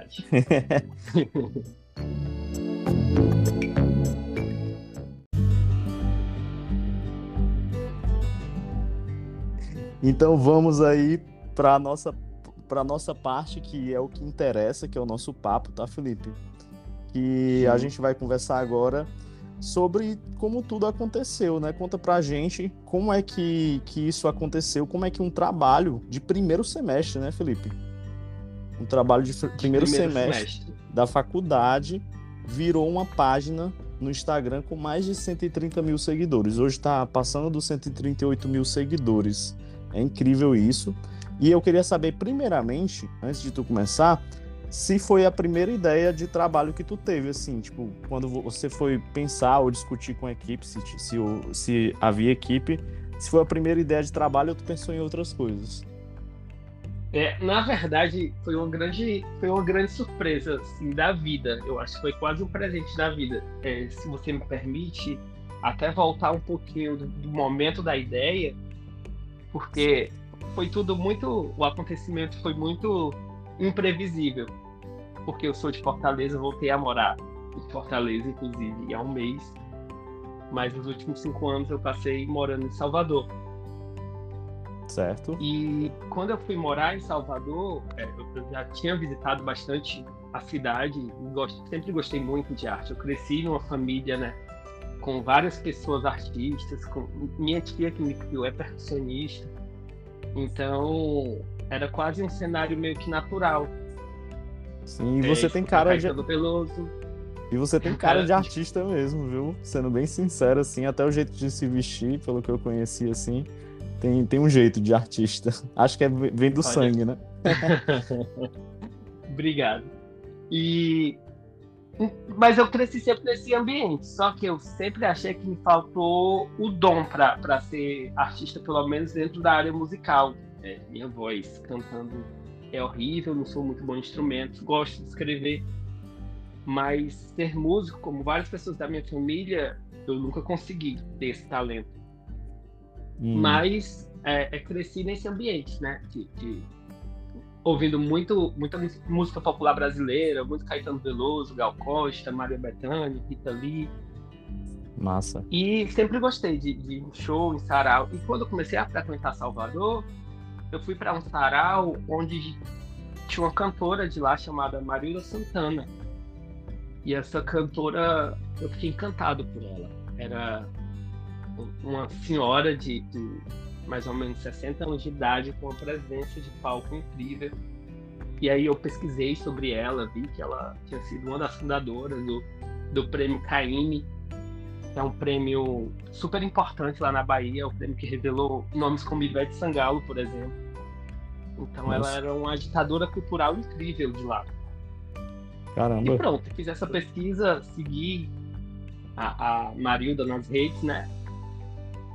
Então 10.02 10.36
vamos 10.36 10.80
aí 10.80 11.20
para 11.54 11.78
nossa 11.78 12.14
para 12.68 12.82
nossa 12.82 13.14
parte 13.14 13.60
que 13.60 13.92
é 13.92 14.00
o 14.00 14.08
que 14.08 14.24
interessa, 14.24 14.88
que 14.88 14.96
é 14.96 15.00
o 15.00 15.04
nosso 15.04 15.34
papo, 15.34 15.70
tá, 15.72 15.86
Felipe? 15.86 16.30
que 17.12 17.66
a 17.66 17.76
gente 17.76 18.00
vai 18.00 18.14
conversar 18.14 18.58
agora 18.58 19.06
sobre 19.60 20.18
como 20.38 20.62
tudo 20.62 20.86
aconteceu, 20.86 21.60
né? 21.60 21.72
Conta 21.72 21.98
pra 21.98 22.20
gente 22.20 22.72
como 22.84 23.12
é 23.12 23.22
que, 23.22 23.80
que 23.84 24.00
isso 24.08 24.26
aconteceu, 24.26 24.86
como 24.86 25.04
é 25.04 25.10
que 25.10 25.22
um 25.22 25.30
trabalho 25.30 26.02
de 26.08 26.20
primeiro 26.20 26.64
semestre, 26.64 27.20
né, 27.20 27.30
Felipe? 27.30 27.70
Um 28.80 28.86
trabalho 28.86 29.22
de, 29.22 29.32
de 29.32 29.38
primeiro, 29.38 29.86
primeiro 29.86 29.86
semestre, 29.86 30.34
semestre 30.34 30.74
da 30.92 31.06
faculdade 31.06 32.02
virou 32.46 32.88
uma 32.88 33.04
página 33.04 33.72
no 34.00 34.10
Instagram 34.10 34.62
com 34.62 34.74
mais 34.74 35.04
de 35.04 35.14
130 35.14 35.80
mil 35.80 35.96
seguidores. 35.96 36.58
Hoje 36.58 36.76
está 36.76 37.06
passando 37.06 37.48
dos 37.48 37.66
138 37.66 38.48
mil 38.48 38.64
seguidores. 38.64 39.54
É 39.92 40.00
incrível 40.00 40.54
isso. 40.54 40.94
E 41.40 41.50
eu 41.50 41.60
queria 41.60 41.82
saber, 41.82 42.12
primeiramente, 42.12 43.08
antes 43.22 43.42
de 43.42 43.50
tu 43.50 43.64
começar, 43.64 44.22
se 44.70 44.98
foi 44.98 45.26
a 45.26 45.30
primeira 45.30 45.70
ideia 45.70 46.12
de 46.12 46.26
trabalho 46.26 46.72
que 46.72 46.84
tu 46.84 46.96
teve, 46.96 47.28
assim, 47.28 47.60
tipo, 47.60 47.90
quando 48.08 48.28
você 48.28 48.70
foi 48.70 48.98
pensar 49.12 49.58
ou 49.58 49.70
discutir 49.70 50.14
com 50.14 50.26
a 50.26 50.32
equipe, 50.32 50.66
se, 50.66 50.80
se, 50.98 51.16
se 51.52 51.96
havia 52.00 52.30
equipe, 52.30 52.78
se 53.18 53.30
foi 53.30 53.42
a 53.42 53.44
primeira 53.44 53.80
ideia 53.80 54.02
de 54.02 54.12
trabalho 54.12 54.50
ou 54.50 54.54
tu 54.54 54.64
pensou 54.64 54.94
em 54.94 55.00
outras 55.00 55.32
coisas? 55.32 55.84
É, 57.12 57.38
na 57.44 57.60
verdade, 57.60 58.32
foi 58.42 58.54
uma 58.56 58.66
grande, 58.66 59.24
foi 59.38 59.50
uma 59.50 59.62
grande 59.62 59.92
surpresa 59.92 60.58
assim, 60.58 60.90
da 60.90 61.12
vida. 61.12 61.60
Eu 61.66 61.78
acho 61.78 61.96
que 61.96 62.00
foi 62.00 62.12
quase 62.14 62.42
um 62.42 62.48
presente 62.48 62.96
da 62.96 63.10
vida. 63.10 63.44
É, 63.62 63.86
se 63.90 64.08
você 64.08 64.32
me 64.32 64.40
permite, 64.40 65.18
até 65.62 65.92
voltar 65.92 66.32
um 66.32 66.40
pouquinho 66.40 66.96
do, 66.96 67.06
do, 67.06 67.28
momento 67.28 67.82
da 67.82 67.96
ideia, 67.96 68.54
porque 69.52 70.10
foi 70.54 70.68
tudo 70.68 70.96
muito, 70.96 71.54
o 71.56 71.64
acontecimento 71.64 72.40
foi 72.42 72.54
muito 72.54 73.12
imprevisível. 73.58 74.46
Porque 75.24 75.46
eu 75.46 75.54
sou 75.54 75.70
de 75.70 75.80
Fortaleza, 75.82 76.38
voltei 76.38 76.70
a 76.70 76.78
morar 76.78 77.16
em 77.56 77.70
Fortaleza, 77.70 78.28
inclusive, 78.28 78.94
há 78.94 79.00
um 79.00 79.12
mês. 79.12 79.52
Mas 80.50 80.74
nos 80.74 80.86
últimos 80.86 81.20
cinco 81.20 81.48
anos 81.48 81.70
eu 81.70 81.78
passei 81.78 82.26
morando 82.26 82.66
em 82.66 82.72
Salvador. 82.72 83.26
Certo. 84.88 85.38
E 85.40 85.90
quando 86.10 86.30
eu 86.30 86.38
fui 86.38 86.56
morar 86.56 86.96
em 86.96 87.00
Salvador, 87.00 87.82
é, 87.96 88.04
eu 88.04 88.50
já 88.50 88.64
tinha 88.64 88.96
visitado 88.96 89.44
bastante 89.44 90.04
a 90.32 90.40
cidade 90.40 91.12
sempre 91.68 91.92
gostei 91.92 92.20
muito 92.20 92.54
de 92.54 92.66
arte. 92.66 92.90
Eu 92.90 92.96
cresci 92.96 93.42
numa 93.42 93.60
família, 93.60 94.16
né, 94.16 94.34
com 95.02 95.20
várias 95.20 95.58
pessoas 95.58 96.04
artistas, 96.06 96.84
com 96.86 97.06
minha 97.38 97.60
tia 97.60 97.90
que 97.90 98.00
me 98.00 98.14
criou 98.14 98.46
é 98.46 98.50
percussionista. 98.50 99.46
Então, 100.34 101.40
era 101.68 101.88
quase 101.88 102.22
um 102.22 102.30
cenário 102.30 102.76
meio 102.76 102.96
que 102.96 103.10
natural. 103.10 103.68
Sim, 104.84 105.18
e 105.18 105.22
você 105.26 105.46
é, 105.46 105.48
tem 105.50 105.64
cara 105.64 105.96
de 105.98 106.24
Peloso. 106.24 106.88
E 107.50 107.56
você 107.56 107.78
tem 107.78 107.94
cara 107.94 108.24
de 108.24 108.32
artista 108.32 108.82
mesmo, 108.82 109.28
viu? 109.28 109.56
Sendo 109.62 109.90
bem 109.90 110.06
sincero 110.06 110.60
assim, 110.60 110.86
até 110.86 111.04
o 111.04 111.10
jeito 111.10 111.32
de 111.32 111.50
se 111.50 111.66
vestir, 111.66 112.18
pelo 112.20 112.40
que 112.40 112.50
eu 112.50 112.58
conheci 112.58 113.10
assim, 113.10 113.44
tem, 114.00 114.24
tem 114.24 114.40
um 114.40 114.48
jeito 114.48 114.80
de 114.80 114.94
artista. 114.94 115.50
Acho 115.76 115.98
que 115.98 116.04
é, 116.04 116.08
vem 116.08 116.50
do 116.50 116.60
Olha. 116.60 116.62
sangue, 116.62 117.04
né? 117.04 117.18
Obrigado. 119.28 119.84
E 120.50 121.18
mas 122.36 122.58
eu 122.58 122.68
cresci 122.68 123.00
sempre 123.00 123.24
nesse 123.24 123.54
ambiente, 123.54 124.06
só 124.06 124.32
que 124.32 124.46
eu 124.46 124.58
sempre 124.58 125.04
achei 125.04 125.34
que 125.34 125.46
me 125.46 125.56
faltou 125.56 126.48
o 126.58 126.70
dom 126.70 127.04
para 127.04 127.60
ser 127.60 128.12
artista, 128.16 128.60
pelo 128.60 128.86
menos 128.88 129.12
dentro 129.12 129.40
da 129.42 129.52
área 129.52 129.72
musical. 129.72 130.34
É, 130.62 130.80
minha 130.90 131.08
voz 131.08 131.58
cantando 131.66 132.24
é 132.72 132.82
horrível, 132.82 133.34
não 133.34 133.44
sou 133.44 133.62
muito 133.64 133.84
bom 133.84 133.96
em 133.96 133.98
instrumentos, 133.98 134.60
gosto 134.60 135.02
de 135.02 135.08
escrever, 135.08 135.62
mas 136.64 137.14
ser 137.14 137.54
músico, 137.54 138.00
como 138.00 138.22
várias 138.22 138.48
pessoas 138.48 138.76
da 138.76 138.88
minha 138.88 139.04
família, 139.04 139.78
eu 140.06 140.14
nunca 140.14 140.40
consegui 140.40 140.98
ter 141.18 141.26
esse 141.26 141.44
talento. 141.46 142.00
Hum. 143.20 143.40
Mas 143.40 144.10
é, 144.24 144.56
é, 144.56 144.58
cresci 144.60 145.04
nesse 145.04 145.28
ambiente, 145.28 145.80
né? 145.82 146.00
De, 146.10 146.24
de, 146.36 146.62
ouvindo 147.64 147.98
muito, 147.98 148.52
muita 148.56 148.78
música 149.08 149.40
popular 149.40 149.74
brasileira, 149.74 150.44
muito 150.44 150.64
Caetano 150.64 150.98
Veloso, 150.98 151.54
Gal 151.54 151.74
Costa, 151.74 152.32
Maria 152.32 152.58
Bethânia, 152.58 153.22
Rita 153.28 153.50
Lee. 153.50 153.88
Massa. 154.96 155.44
E 155.50 155.86
sempre 155.90 156.18
gostei 156.18 156.58
de, 156.58 156.74
de 156.74 157.04
show 157.12 157.54
em 157.54 157.58
sarau. 157.58 158.08
E 158.12 158.18
quando 158.18 158.42
eu 158.42 158.48
comecei 158.48 158.78
a 158.78 158.86
frequentar 158.86 159.34
Salvador, 159.34 160.04
eu 160.70 160.80
fui 160.80 160.94
para 160.94 161.14
um 161.14 161.20
sarau 161.20 161.96
onde 162.08 162.56
tinha 163.28 163.46
uma 163.46 163.52
cantora 163.52 164.08
de 164.08 164.20
lá 164.20 164.36
chamada 164.36 164.80
Marília 164.80 165.20
Santana. 165.20 165.86
E 167.04 167.14
essa 167.14 167.42
cantora, 167.42 168.38
eu 168.60 168.68
fiquei 168.70 168.90
encantado 168.90 169.44
por 169.44 169.62
ela. 169.62 169.90
Era 170.18 170.68
uma 171.82 172.08
senhora 172.08 172.76
de, 172.76 173.00
de, 173.00 173.40
mais 173.92 174.06
ou 174.06 174.14
menos 174.14 174.38
60 174.38 174.84
anos 174.84 175.02
de 175.02 175.10
idade 175.10 175.52
com 175.60 175.66
uma 175.66 175.74
presença 175.74 176.40
de 176.40 176.48
palco 176.62 176.94
incrível. 176.94 177.50
E 178.40 178.48
aí 178.48 178.64
eu 178.64 178.74
pesquisei 178.74 179.36
sobre 179.36 179.72
ela, 179.72 180.06
vi 180.06 180.26
que 180.28 180.40
ela 180.40 180.74
tinha 180.86 180.98
sido 181.02 181.28
uma 181.28 181.38
das 181.38 181.54
fundadoras 181.56 182.24
do, 182.24 182.42
do 182.94 183.06
prêmio 183.08 183.38
Caime, 183.42 184.02
que 184.94 184.98
é 184.98 185.02
um 185.02 185.10
prêmio 185.10 185.92
super 186.10 186.42
importante 186.42 187.02
lá 187.02 187.12
na 187.12 187.22
Bahia, 187.22 187.68
um 187.68 187.74
prêmio 187.74 187.94
que 187.94 188.06
revelou 188.06 188.64
nomes 188.74 189.04
como 189.04 189.22
Ivete 189.22 189.54
Sangalo, 189.56 190.00
por 190.06 190.16
exemplo. 190.16 190.50
Então 191.58 191.88
Nossa. 191.88 191.94
ela 191.94 192.16
era 192.16 192.32
uma 192.32 192.52
agitadora 192.52 193.06
cultural 193.06 193.54
incrível 193.58 194.10
de 194.10 194.22
lá. 194.22 194.42
Caramba. 195.74 196.14
E 196.14 196.16
pronto, 196.16 196.42
fiz 196.54 196.66
essa 196.66 196.86
pesquisa, 196.86 197.62
segui 197.74 198.26
a, 199.18 199.66
a 199.66 199.74
Marilda 199.74 200.24
nas 200.24 200.48
redes, 200.48 200.82
né? 200.82 201.06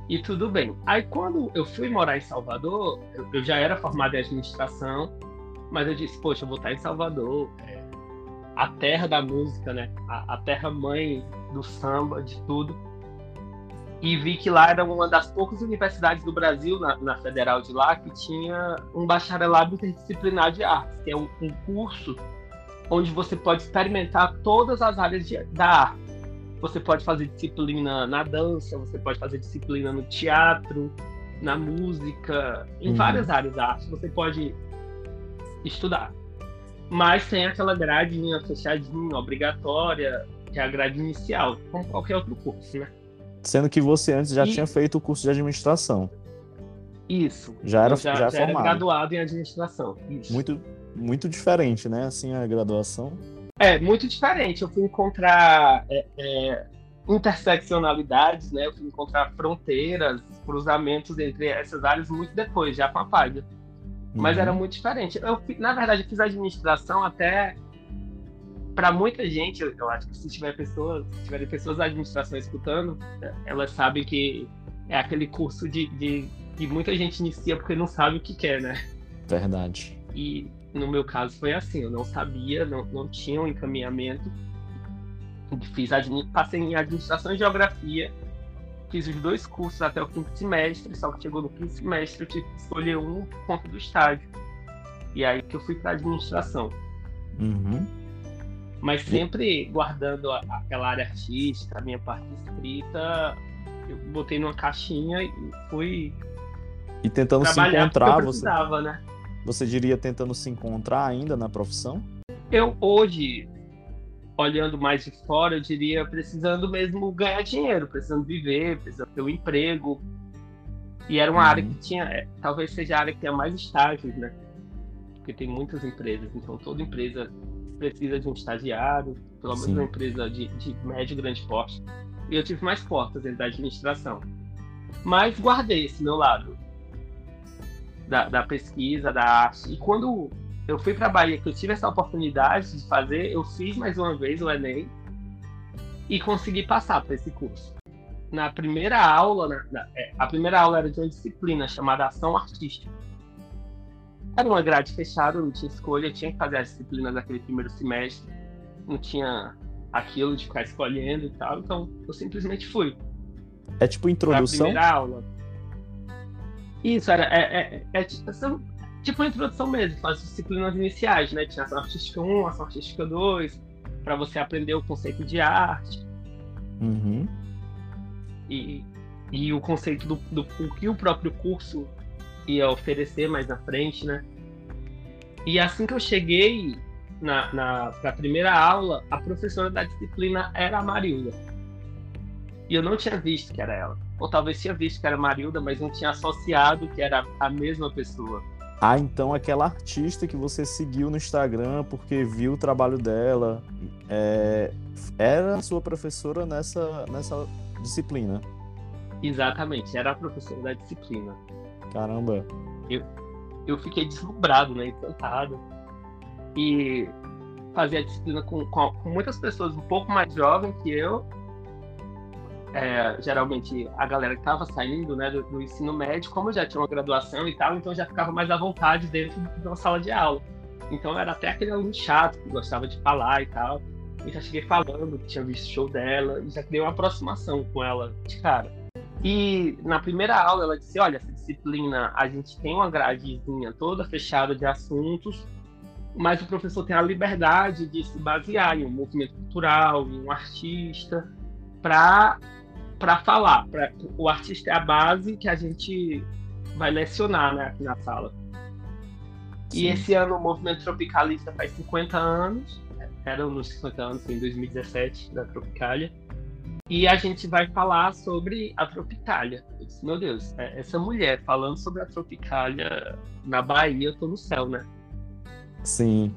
E 0.08 0.18
tudo 0.18 0.48
bem. 0.48 0.74
Aí 0.86 1.02
quando 1.02 1.50
eu 1.54 1.66
fui 1.66 1.90
morar 1.90 2.16
em 2.16 2.20
Salvador, 2.20 2.98
eu, 3.14 3.28
eu 3.32 3.44
já 3.44 3.56
era 3.56 3.76
formado 3.76 4.14
em 4.14 4.20
administração, 4.20 5.12
mas 5.70 5.86
eu 5.86 5.94
disse, 5.94 6.18
poxa, 6.20 6.44
eu 6.44 6.48
vou 6.48 6.56
estar 6.56 6.72
em 6.72 6.78
Salvador, 6.78 7.50
é, 7.58 7.84
a 8.56 8.68
terra 8.68 9.06
da 9.06 9.20
música, 9.20 9.72
né? 9.72 9.90
A, 10.08 10.34
a, 10.34 10.36
terra 10.38 10.70
mãe 10.70 11.22
do 11.52 11.62
samba, 11.62 12.22
de 12.22 12.40
tudo. 12.42 12.74
E 14.00 14.16
vi 14.16 14.36
que 14.36 14.48
lá 14.48 14.70
era 14.70 14.82
uma 14.84 15.08
das 15.08 15.30
poucas 15.30 15.60
universidades 15.60 16.24
do 16.24 16.32
Brasil, 16.32 16.78
na, 16.80 16.96
na 16.96 17.16
federal 17.18 17.60
de 17.60 17.72
lá, 17.72 17.94
que 17.96 18.10
tinha 18.10 18.76
um 18.94 19.06
bacharelado 19.06 19.74
interdisciplinar 19.74 20.52
de 20.52 20.64
artes, 20.64 20.98
que 21.02 21.10
é 21.10 21.16
um, 21.16 21.28
um 21.42 21.50
curso 21.66 22.16
onde 22.90 23.10
você 23.10 23.36
pode 23.36 23.62
experimentar 23.62 24.34
todas 24.38 24.80
as 24.80 24.98
áreas 24.98 25.28
de, 25.28 25.44
da 25.52 25.66
arte 25.66 26.07
você 26.60 26.80
pode 26.80 27.04
fazer 27.04 27.26
disciplina 27.26 28.06
na 28.06 28.22
dança, 28.22 28.78
você 28.78 28.98
pode 28.98 29.18
fazer 29.18 29.38
disciplina 29.38 29.92
no 29.92 30.02
teatro, 30.02 30.92
na 31.40 31.56
música, 31.56 32.66
em 32.80 32.90
uhum. 32.90 32.94
várias 32.94 33.30
áreas 33.30 33.54
da 33.54 33.66
arte 33.66 33.88
você 33.88 34.08
pode 34.08 34.54
estudar. 35.64 36.12
Mas 36.90 37.28
tem 37.28 37.46
aquela 37.46 37.74
gradezinha 37.74 38.40
fechadinha, 38.40 39.16
obrigatória, 39.16 40.26
que 40.52 40.58
é 40.58 40.62
a 40.62 40.68
grade 40.68 40.98
inicial, 40.98 41.56
como 41.70 41.84
qualquer 41.84 42.16
outro 42.16 42.34
curso, 42.36 42.78
né? 42.78 42.88
Sendo 43.42 43.68
que 43.68 43.80
você 43.80 44.14
antes 44.14 44.32
já 44.32 44.44
e... 44.44 44.52
tinha 44.52 44.66
feito 44.66 44.98
o 44.98 45.00
curso 45.00 45.22
de 45.22 45.30
administração. 45.30 46.10
Isso. 47.08 47.54
Já 47.64 47.84
era, 47.84 47.96
já, 47.96 48.14
já, 48.14 48.28
já 48.28 48.40
era 48.40 48.62
graduado 48.62 49.14
em 49.14 49.18
administração. 49.18 49.96
Isso. 50.08 50.32
Muito, 50.32 50.60
muito 50.94 51.28
diferente, 51.28 51.88
né? 51.88 52.04
Assim, 52.04 52.34
a 52.34 52.46
graduação. 52.46 53.12
É, 53.58 53.78
muito 53.78 54.06
diferente. 54.06 54.62
Eu 54.62 54.68
fui 54.68 54.84
encontrar 54.84 55.84
é, 55.90 56.06
é, 56.16 56.66
interseccionalidades, 57.08 58.52
né? 58.52 58.66
Eu 58.66 58.72
fui 58.72 58.86
encontrar 58.86 59.32
fronteiras, 59.32 60.20
cruzamentos 60.44 61.18
entre 61.18 61.46
essas 61.46 61.84
áreas 61.84 62.08
muito 62.08 62.34
depois, 62.34 62.76
já 62.76 62.88
com 62.88 62.98
a 62.98 63.04
página. 63.04 63.44
Mas 64.14 64.36
uhum. 64.36 64.42
era 64.42 64.52
muito 64.52 64.72
diferente. 64.72 65.18
Eu, 65.20 65.40
na 65.58 65.72
verdade, 65.74 66.04
fiz 66.04 66.20
administração 66.20 67.04
até 67.04 67.56
para 68.74 68.92
muita 68.92 69.28
gente. 69.28 69.62
Eu, 69.62 69.74
eu, 69.76 69.90
acho 69.90 70.08
que 70.08 70.16
se 70.16 70.28
tiver 70.28 70.56
pessoas, 70.56 71.04
se 71.12 71.24
tiverem 71.24 71.46
pessoas 71.46 71.78
da 71.78 71.84
administração 71.84 72.38
escutando, 72.38 72.98
elas 73.44 73.70
sabem 73.72 74.04
que 74.04 74.48
é 74.88 74.98
aquele 74.98 75.26
curso 75.26 75.68
de, 75.68 75.88
de 75.88 76.28
que 76.56 76.66
muita 76.66 76.94
gente 76.96 77.20
inicia 77.20 77.56
porque 77.56 77.74
não 77.74 77.86
sabe 77.86 78.16
o 78.16 78.20
que 78.20 78.34
quer, 78.34 78.60
né? 78.60 78.80
Verdade. 79.26 79.98
E 80.14 80.50
no 80.78 80.88
meu 80.88 81.04
caso 81.04 81.36
foi 81.38 81.52
assim, 81.52 81.82
eu 81.82 81.90
não 81.90 82.04
sabia, 82.04 82.64
não, 82.64 82.84
não 82.86 83.08
tinha 83.08 83.40
um 83.40 83.46
encaminhamento. 83.46 84.30
Fiz 85.74 85.90
passei 86.32 86.60
em 86.60 86.74
administração 86.74 87.34
e 87.34 87.38
geografia, 87.38 88.12
fiz 88.90 89.08
os 89.08 89.16
dois 89.16 89.46
cursos 89.46 89.80
até 89.80 90.02
o 90.02 90.06
quinto 90.06 90.30
semestre, 90.34 90.94
só 90.94 91.10
que 91.12 91.22
chegou 91.22 91.42
no 91.42 91.48
quinto 91.48 91.72
semestre 91.72 92.22
eu 92.22 92.28
tive 92.28 92.44
que 92.44 92.56
escolher 92.56 92.98
um 92.98 93.24
por 93.24 93.46
conta 93.46 93.68
do 93.68 93.76
estágio. 93.76 94.28
E 95.14 95.24
aí 95.24 95.42
que 95.42 95.56
eu 95.56 95.60
fui 95.60 95.74
para 95.74 95.92
administração. 95.92 96.70
Uhum. 97.38 97.86
Mas 98.80 99.02
sempre 99.02 99.64
guardando 99.66 100.30
aquela 100.30 100.88
área 100.88 101.04
artística, 101.04 101.78
a 101.78 101.80
minha 101.80 101.98
parte 101.98 102.24
escrita, 102.44 103.36
eu 103.88 103.96
botei 104.12 104.38
numa 104.38 104.54
caixinha 104.54 105.22
e 105.22 105.32
fui. 105.68 106.14
E 107.02 107.10
tentando 107.10 107.46
se 107.46 107.60
encontrar, 107.60 108.22
você. 108.22 108.44
Né? 108.46 109.00
Você 109.48 109.64
diria 109.64 109.96
tentando 109.96 110.34
se 110.34 110.50
encontrar 110.50 111.06
ainda 111.06 111.34
na 111.34 111.48
profissão? 111.48 112.02
Eu 112.52 112.76
hoje, 112.82 113.48
olhando 114.36 114.76
mais 114.76 115.06
de 115.06 115.10
fora, 115.26 115.56
eu 115.56 115.60
diria 115.62 116.04
precisando 116.04 116.68
mesmo 116.70 117.10
ganhar 117.12 117.40
dinheiro, 117.40 117.86
precisando 117.86 118.24
viver, 118.24 118.78
precisando 118.80 119.08
ter 119.08 119.22
um 119.22 119.28
emprego. 119.30 120.02
E 121.08 121.18
era 121.18 121.32
uma 121.32 121.40
uhum. 121.40 121.46
área 121.46 121.64
que 121.64 121.74
tinha, 121.76 122.04
é, 122.04 122.28
talvez 122.42 122.72
seja 122.72 122.96
a 122.96 123.00
área 123.00 123.14
que 123.14 123.20
tenha 123.20 123.32
mais 123.32 123.54
estágios, 123.54 124.14
né? 124.16 124.34
Porque 125.14 125.32
tem 125.32 125.48
muitas 125.48 125.82
empresas, 125.82 126.28
então 126.36 126.58
toda 126.58 126.82
empresa 126.82 127.32
precisa 127.78 128.20
de 128.20 128.28
um 128.28 128.34
estagiário, 128.34 129.16
pelo 129.40 129.54
menos 129.54 129.64
Sim. 129.64 129.72
uma 129.72 129.84
empresa 129.84 130.28
de, 130.28 130.48
de 130.58 130.76
médio 130.84 131.14
e 131.14 131.22
grande 131.22 131.40
porte. 131.48 131.82
E 132.28 132.36
eu 132.36 132.44
tive 132.44 132.62
mais 132.62 132.82
portas 132.82 133.22
dentro 133.22 133.38
da 133.38 133.46
administração. 133.46 134.20
Mas 135.02 135.40
guardei 135.40 135.86
esse 135.86 136.02
meu 136.02 136.16
lado 136.16 136.57
da, 138.08 138.28
da 138.28 138.42
pesquisa, 138.42 139.12
da 139.12 139.22
arte. 139.22 139.72
E 139.72 139.76
quando 139.76 140.30
eu 140.66 140.78
fui 140.78 140.94
para 140.94 141.08
Bahia, 141.08 141.38
que 141.38 141.48
eu 141.48 141.52
tive 141.52 141.72
essa 141.72 141.88
oportunidade 141.88 142.76
de 142.76 142.88
fazer, 142.88 143.30
eu 143.30 143.44
fiz 143.44 143.76
mais 143.76 143.96
uma 143.98 144.16
vez 144.16 144.42
o 144.42 144.50
Enem 144.50 144.88
e 146.08 146.18
consegui 146.18 146.66
passar 146.66 147.02
para 147.04 147.14
esse 147.14 147.30
curso. 147.30 147.74
Na 148.32 148.50
primeira 148.50 149.00
aula, 149.00 149.48
na, 149.48 149.64
na, 149.70 149.88
é, 149.94 150.12
a 150.18 150.26
primeira 150.26 150.60
aula 150.60 150.78
era 150.78 150.90
de 150.90 151.00
uma 151.00 151.08
disciplina 151.08 151.66
chamada 151.68 152.06
Ação 152.06 152.36
Artística. 152.36 152.90
era 154.36 154.48
uma 154.48 154.60
grade 154.60 154.92
fechada, 154.92 155.40
não 155.40 155.50
tinha 155.50 155.70
escolha, 155.70 156.12
tinha 156.12 156.32
que 156.32 156.38
fazer 156.38 156.58
as 156.58 156.68
disciplinas 156.68 157.14
daquele 157.14 157.40
primeiro 157.40 157.70
semestre, 157.70 158.30
não 158.86 158.98
tinha 158.98 159.54
aquilo 159.92 160.36
de 160.36 160.44
ficar 160.44 160.62
escolhendo 160.62 161.26
e 161.26 161.30
tal, 161.30 161.60
então 161.60 161.88
eu 162.06 162.12
simplesmente 162.12 162.66
fui. 162.66 162.96
É 163.80 163.86
tipo 163.86 164.08
introdução? 164.08 164.58
Pra 164.58 164.66
primeira 164.66 164.90
aula. 164.94 165.37
Isso, 166.82 167.10
era, 167.10 167.24
é, 167.24 167.40
é, 167.40 167.82
é, 167.92 168.00
é 168.00 168.04
tipo 168.04 169.22
uma 169.22 169.28
introdução 169.28 169.66
mesmo, 169.66 170.06
as 170.06 170.20
disciplinas 170.20 170.74
iniciais, 170.74 171.32
né? 171.32 171.46
Tinha 171.46 171.64
ação 171.64 171.78
artística 171.78 172.20
1, 172.20 172.46
ação 172.46 172.66
artística 172.66 173.06
2, 173.06 173.60
para 174.04 174.16
você 174.16 174.38
aprender 174.38 174.74
o 174.74 174.82
conceito 174.82 175.24
de 175.24 175.40
arte. 175.40 176.06
Uhum. 176.80 177.26
E, 178.48 178.84
e 179.32 179.52
o 179.52 179.60
conceito 179.60 180.06
do, 180.06 180.16
do 180.30 180.46
o 180.60 180.74
que 180.74 180.88
o 180.88 180.94
próprio 180.94 181.30
curso 181.32 181.86
ia 182.46 182.70
oferecer 182.70 183.28
mais 183.28 183.46
na 183.46 183.56
frente, 183.58 184.06
né? 184.06 184.24
E 185.46 185.58
assim 185.58 185.86
que 185.86 185.94
eu 185.94 186.00
cheguei 186.00 186.78
na, 187.20 187.52
na 187.52 187.92
pra 188.00 188.12
primeira 188.12 188.52
aula, 188.52 189.04
a 189.10 189.18
professora 189.18 189.70
da 189.70 189.84
disciplina 189.84 190.50
era 190.54 190.78
a 190.78 190.82
Marilda. 190.82 191.32
E 192.68 192.74
eu 192.74 192.82
não 192.82 192.96
tinha 192.96 193.18
visto 193.18 193.52
que 193.52 193.60
era 193.60 193.74
ela. 193.74 194.07
Ou 194.18 194.28
talvez 194.28 194.60
tinha 194.60 194.74
visto 194.74 195.00
que 195.00 195.06
era 195.06 195.16
Marilda, 195.16 195.60
mas 195.60 195.80
não 195.80 195.90
tinha 195.90 196.10
associado 196.10 196.88
que 196.88 197.00
era 197.00 197.24
a 197.38 197.48
mesma 197.48 197.90
pessoa. 197.90 198.42
Ah, 198.80 198.98
então 198.98 199.34
aquela 199.34 199.64
artista 199.64 200.26
que 200.26 200.36
você 200.36 200.64
seguiu 200.64 201.10
no 201.10 201.16
Instagram 201.16 201.82
porque 201.84 202.22
viu 202.24 202.52
o 202.52 202.56
trabalho 202.56 202.96
dela 202.96 203.62
é, 204.08 204.72
era 205.18 205.60
sua 205.60 205.80
professora 205.80 206.46
nessa, 206.46 207.04
nessa 207.10 207.46
disciplina. 207.82 208.40
Exatamente, 209.22 209.96
era 209.96 210.12
a 210.12 210.14
professora 210.14 210.60
da 210.62 210.72
disciplina. 210.74 211.34
Caramba. 211.92 212.46
Eu, 212.88 213.02
eu 213.66 213.78
fiquei 213.78 214.06
deslumbrado, 214.06 214.74
né? 214.74 214.86
Encantado. 214.86 215.58
E 216.56 217.08
fazia 217.74 218.00
a 218.00 218.04
disciplina 218.04 218.42
com, 218.42 218.64
com, 218.66 218.92
com 218.92 219.10
muitas 219.10 219.38
pessoas 219.38 219.76
um 219.76 219.82
pouco 219.82 220.10
mais 220.10 220.32
jovens 220.32 220.74
que 220.82 220.90
eu. 220.90 221.24
É, 222.74 223.16
geralmente 223.20 223.88
a 223.96 224.06
galera 224.06 224.34
que 224.34 224.40
estava 224.40 224.66
saindo 224.66 225.16
né, 225.16 225.30
do, 225.30 225.42
do, 225.44 225.62
ensino 225.62 225.92
médio, 225.92 226.30
como 226.30 226.52
já 226.52 226.66
tinha 226.66 226.80
uma 226.80 226.86
graduação 226.86 227.48
e 227.48 227.56
tal, 227.56 227.76
então 227.76 227.94
já 227.94 228.04
ficava 228.04 228.30
mais 228.30 228.50
à 228.50 228.56
vontade 228.56 229.06
dentro 229.06 229.40
de 229.40 229.66
uma 229.66 229.76
sala 229.76 229.98
de 229.98 230.10
aula. 230.10 230.42
Então 230.90 231.18
era 231.18 231.32
até 231.32 231.48
aquele 231.48 231.70
aluno 231.70 231.94
chato 231.94 232.38
que 232.38 232.48
gostava 232.48 232.86
de 232.86 233.00
falar 233.00 233.42
e 233.42 233.46
tal. 233.46 233.80
E 234.26 234.30
já 234.30 234.40
cheguei 234.40 234.62
falando 234.62 235.18
que 235.18 235.26
tinha 235.26 235.44
visto 235.44 235.64
o 235.64 235.72
show 235.72 235.88
dela 235.88 236.40
e 236.40 236.50
já 236.50 236.62
criei 236.62 236.82
uma 236.82 236.90
aproximação 236.90 237.64
com 237.72 237.82
ela 237.82 238.12
de 238.26 238.40
cara. 238.40 238.70
E 239.22 239.78
na 239.82 239.98
primeira 239.98 240.36
aula 240.36 240.64
ela 240.64 240.78
disse: 240.78 240.98
Olha, 240.98 241.16
essa 241.16 241.32
disciplina 241.32 242.12
a 242.14 242.28
gente 242.28 242.58
tem 242.60 242.74
uma 242.74 242.90
gradezinha 242.90 243.72
toda 243.72 244.04
fechada 244.04 244.54
de 244.54 244.66
assuntos, 244.66 245.46
mas 246.14 246.40
o 246.42 246.46
professor 246.46 246.84
tem 246.84 246.94
a 246.94 247.02
liberdade 247.02 247.86
de 247.86 248.04
se 248.04 248.18
basear 248.18 248.78
em 248.78 248.84
um 248.84 248.90
movimento 248.90 249.34
cultural, 249.34 250.06
em 250.06 250.20
um 250.24 250.30
artista, 250.30 251.28
para 251.82 252.38
para 252.98 253.18
falar. 253.18 253.66
Pra, 253.68 253.92
o 254.16 254.28
artista 254.28 254.70
é 254.70 254.74
a 254.74 254.80
base 254.80 255.36
que 255.36 255.48
a 255.48 255.54
gente 255.54 256.24
vai 256.76 256.90
lecionar 256.90 257.54
né, 257.54 257.66
aqui 257.66 257.82
na 257.82 257.96
sala. 257.96 258.32
Sim. 259.70 259.80
E 259.80 259.86
esse 259.88 260.14
ano 260.14 260.36
o 260.36 260.40
movimento 260.40 260.82
tropicalista 260.82 261.52
faz 261.52 261.70
50 261.72 262.16
anos, 262.16 262.80
era 263.24 263.46
nos 263.46 263.68
50 263.68 264.02
anos, 264.02 264.30
em 264.30 264.38
2017, 264.38 265.34
da 265.34 265.44
Tropicália. 265.44 266.10
E 266.88 267.06
a 267.06 267.16
gente 267.16 267.46
vai 267.46 267.68
falar 267.68 268.14
sobre 268.14 268.72
a 268.76 268.86
Tropicália. 268.86 269.62
Disse, 269.78 270.04
Meu 270.04 270.18
Deus, 270.18 270.54
é, 270.58 270.80
essa 270.80 270.98
mulher 270.98 271.42
falando 271.44 271.76
sobre 271.76 272.00
a 272.00 272.06
Tropicália 272.06 273.18
na 273.44 273.60
Bahia, 273.60 274.08
eu 274.08 274.16
tô 274.16 274.26
no 274.26 274.36
céu, 274.36 274.66
né? 274.66 274.86
Sim. 275.84 276.34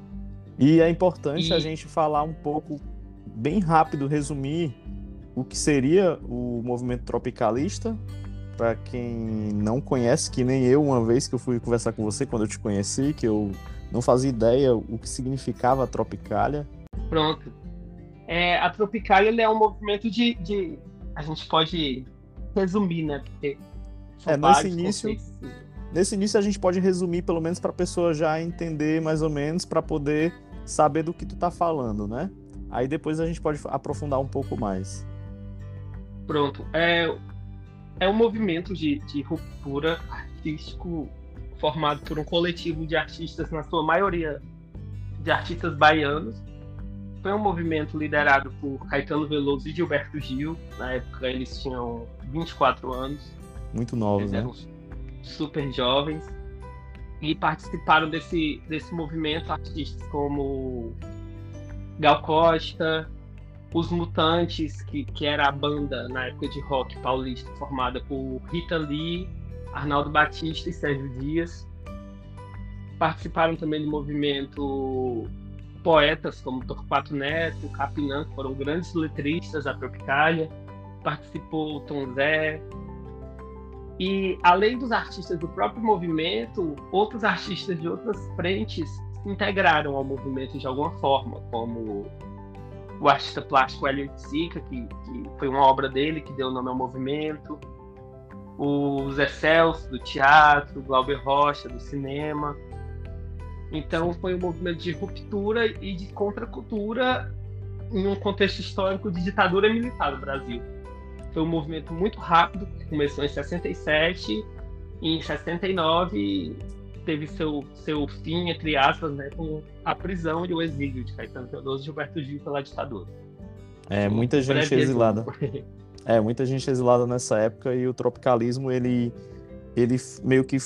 E 0.58 0.80
é 0.80 0.90
importante 0.90 1.48
e... 1.48 1.52
a 1.54 1.58
gente 1.58 1.86
falar 1.86 2.22
um 2.22 2.34
pouco, 2.34 2.78
bem 3.26 3.60
rápido, 3.60 4.06
resumir 4.06 4.74
o 5.34 5.44
que 5.44 5.56
seria 5.56 6.18
o 6.22 6.62
movimento 6.64 7.04
tropicalista. 7.04 7.96
Para 8.56 8.76
quem 8.76 9.16
não 9.54 9.80
conhece, 9.80 10.30
que 10.30 10.44
nem 10.44 10.64
eu, 10.64 10.82
uma 10.82 11.04
vez 11.04 11.26
que 11.26 11.34
eu 11.34 11.38
fui 11.38 11.58
conversar 11.58 11.92
com 11.92 12.04
você, 12.04 12.26
quando 12.26 12.42
eu 12.42 12.48
te 12.48 12.58
conheci, 12.58 13.14
que 13.14 13.26
eu 13.26 13.50
não 13.90 14.02
fazia 14.02 14.30
ideia 14.30 14.74
o 14.74 14.98
que 14.98 15.08
significava 15.08 15.84
a 15.84 15.86
Tropicália. 15.86 16.66
Pronto. 17.08 17.52
É, 18.26 18.58
a 18.58 18.70
Tropicália 18.70 19.42
é 19.42 19.48
um 19.48 19.58
movimento 19.58 20.10
de, 20.10 20.34
de, 20.34 20.78
A 21.14 21.22
gente 21.22 21.46
pode 21.46 22.06
resumir, 22.54 23.04
né? 23.04 23.22
Porque 23.24 23.58
é, 24.26 24.36
nesse 24.36 24.68
início. 24.68 25.16
Nesse 25.92 26.14
início 26.14 26.38
a 26.38 26.42
gente 26.42 26.58
pode 26.58 26.80
resumir, 26.80 27.22
pelo 27.22 27.40
menos 27.40 27.60
para 27.60 27.70
a 27.70 27.74
pessoa 27.74 28.14
já 28.14 28.40
entender 28.40 29.02
mais 29.02 29.20
ou 29.20 29.28
menos, 29.28 29.64
para 29.66 29.82
poder 29.82 30.32
saber 30.64 31.02
do 31.02 31.12
que 31.12 31.26
tu 31.26 31.36
tá 31.36 31.50
falando, 31.50 32.08
né? 32.08 32.30
Aí 32.70 32.88
depois 32.88 33.20
a 33.20 33.26
gente 33.26 33.40
pode 33.40 33.60
aprofundar 33.66 34.18
um 34.18 34.26
pouco 34.26 34.58
mais. 34.58 35.06
Pronto. 36.26 36.64
É, 36.72 37.14
é 38.00 38.08
um 38.08 38.12
movimento 38.12 38.74
de, 38.74 38.98
de 39.00 39.22
ruptura 39.22 40.00
artístico 40.10 41.08
formado 41.58 42.00
por 42.02 42.18
um 42.18 42.24
coletivo 42.24 42.86
de 42.86 42.96
artistas, 42.96 43.50
na 43.50 43.62
sua 43.62 43.82
maioria 43.82 44.42
de 45.20 45.30
artistas 45.30 45.76
baianos, 45.76 46.42
foi 47.22 47.32
um 47.32 47.38
movimento 47.38 47.96
liderado 47.96 48.52
por 48.60 48.84
Caetano 48.88 49.28
Veloso 49.28 49.68
e 49.68 49.72
Gilberto 49.72 50.18
Gil. 50.18 50.58
Na 50.76 50.94
época 50.94 51.28
eles 51.28 51.62
tinham 51.62 52.04
24 52.32 52.92
anos. 52.92 53.32
Muito 53.72 53.94
novos, 53.94 54.22
eles 54.22 54.32
né? 54.32 54.38
eram 54.38 54.52
super 55.22 55.72
jovens. 55.72 56.28
E 57.20 57.36
participaram 57.36 58.10
desse, 58.10 58.60
desse 58.68 58.92
movimento 58.92 59.52
artistas 59.52 60.02
como 60.08 60.92
Gal 62.00 62.20
Costa, 62.22 63.08
Os 63.74 63.90
Mutantes, 63.90 64.82
que, 64.82 65.04
que 65.04 65.24
era 65.24 65.48
a 65.48 65.52
banda 65.52 66.08
na 66.08 66.26
época 66.26 66.48
de 66.48 66.60
rock 66.62 66.96
paulista 66.98 67.50
formada 67.56 68.00
por 68.02 68.40
Rita 68.50 68.76
Lee, 68.76 69.28
Arnaldo 69.72 70.10
Batista 70.10 70.68
e 70.68 70.72
Sérgio 70.72 71.08
Dias. 71.18 71.66
Participaram 72.98 73.56
também 73.56 73.82
do 73.82 73.90
movimento 73.90 75.26
poetas 75.82 76.40
como 76.40 76.64
Torquato 76.64 77.14
Neto, 77.14 77.68
Capinã, 77.70 78.24
que 78.24 78.34
foram 78.34 78.54
grandes 78.54 78.94
letristas 78.94 79.64
da 79.64 79.74
Tropicália, 79.74 80.48
participou 81.02 81.80
Tom 81.80 82.12
Zé. 82.14 82.60
E 83.98 84.38
além 84.42 84.78
dos 84.78 84.92
artistas 84.92 85.38
do 85.38 85.48
próprio 85.48 85.82
movimento, 85.82 86.76
outros 86.92 87.24
artistas 87.24 87.80
de 87.80 87.88
outras 87.88 88.18
frentes 88.36 88.90
integraram 89.26 89.96
ao 89.96 90.04
movimento 90.04 90.58
de 90.58 90.66
alguma 90.66 90.90
forma, 90.98 91.40
como 91.50 92.06
o 93.02 93.08
artista 93.08 93.42
plástico 93.42 93.86
Hélio 93.88 94.08
Sica, 94.16 94.60
que, 94.60 94.86
que 94.86 95.30
foi 95.36 95.48
uma 95.48 95.60
obra 95.66 95.88
dele 95.88 96.20
que 96.20 96.32
deu 96.34 96.52
nome 96.52 96.68
ao 96.68 96.74
movimento, 96.76 97.58
o 98.56 99.10
Zé 99.10 99.26
Celso, 99.26 99.90
do 99.90 99.98
teatro, 99.98 100.78
o 100.78 100.82
Glauber 100.84 101.20
Rocha, 101.20 101.68
do 101.68 101.80
cinema, 101.80 102.56
então 103.72 104.12
foi 104.14 104.36
um 104.36 104.38
movimento 104.38 104.78
de 104.78 104.92
ruptura 104.92 105.66
e 105.66 105.96
de 105.96 106.06
contracultura 106.12 107.34
em 107.90 108.06
um 108.06 108.14
contexto 108.14 108.60
histórico 108.60 109.10
de 109.10 109.24
ditadura 109.24 109.68
militar 109.68 110.12
no 110.12 110.18
Brasil. 110.18 110.62
Foi 111.34 111.42
um 111.42 111.46
movimento 111.46 111.92
muito 111.92 112.20
rápido, 112.20 112.66
que 112.66 112.84
começou 112.84 113.24
em 113.24 113.28
67 113.28 114.44
e 115.00 115.16
em 115.16 115.20
69 115.20 116.56
teve 117.04 117.26
seu, 117.26 117.64
seu 117.74 118.06
fim, 118.08 118.50
entre 118.50 118.76
aspas, 118.76 119.12
né, 119.12 119.30
com 119.30 119.62
a 119.84 119.94
prisão 119.94 120.44
e 120.46 120.54
o 120.54 120.62
exílio 120.62 121.04
de 121.04 121.12
Caetano 121.14 121.48
Teodoso 121.48 121.82
e 121.82 121.84
Gilberto 121.86 122.22
Gil 122.22 122.40
pela 122.40 122.62
ditadura. 122.62 123.08
É, 123.88 124.08
muita 124.08 124.40
gente 124.40 124.74
exilada. 124.74 125.24
É, 126.04 126.20
muita 126.20 126.44
gente 126.44 126.68
exilada 126.68 127.06
nessa 127.06 127.38
época 127.38 127.72
e 127.76 127.86
o 127.86 127.94
tropicalismo, 127.94 128.72
ele 128.72 129.12
ele 129.76 129.96
meio 130.24 130.44
que 130.44 130.58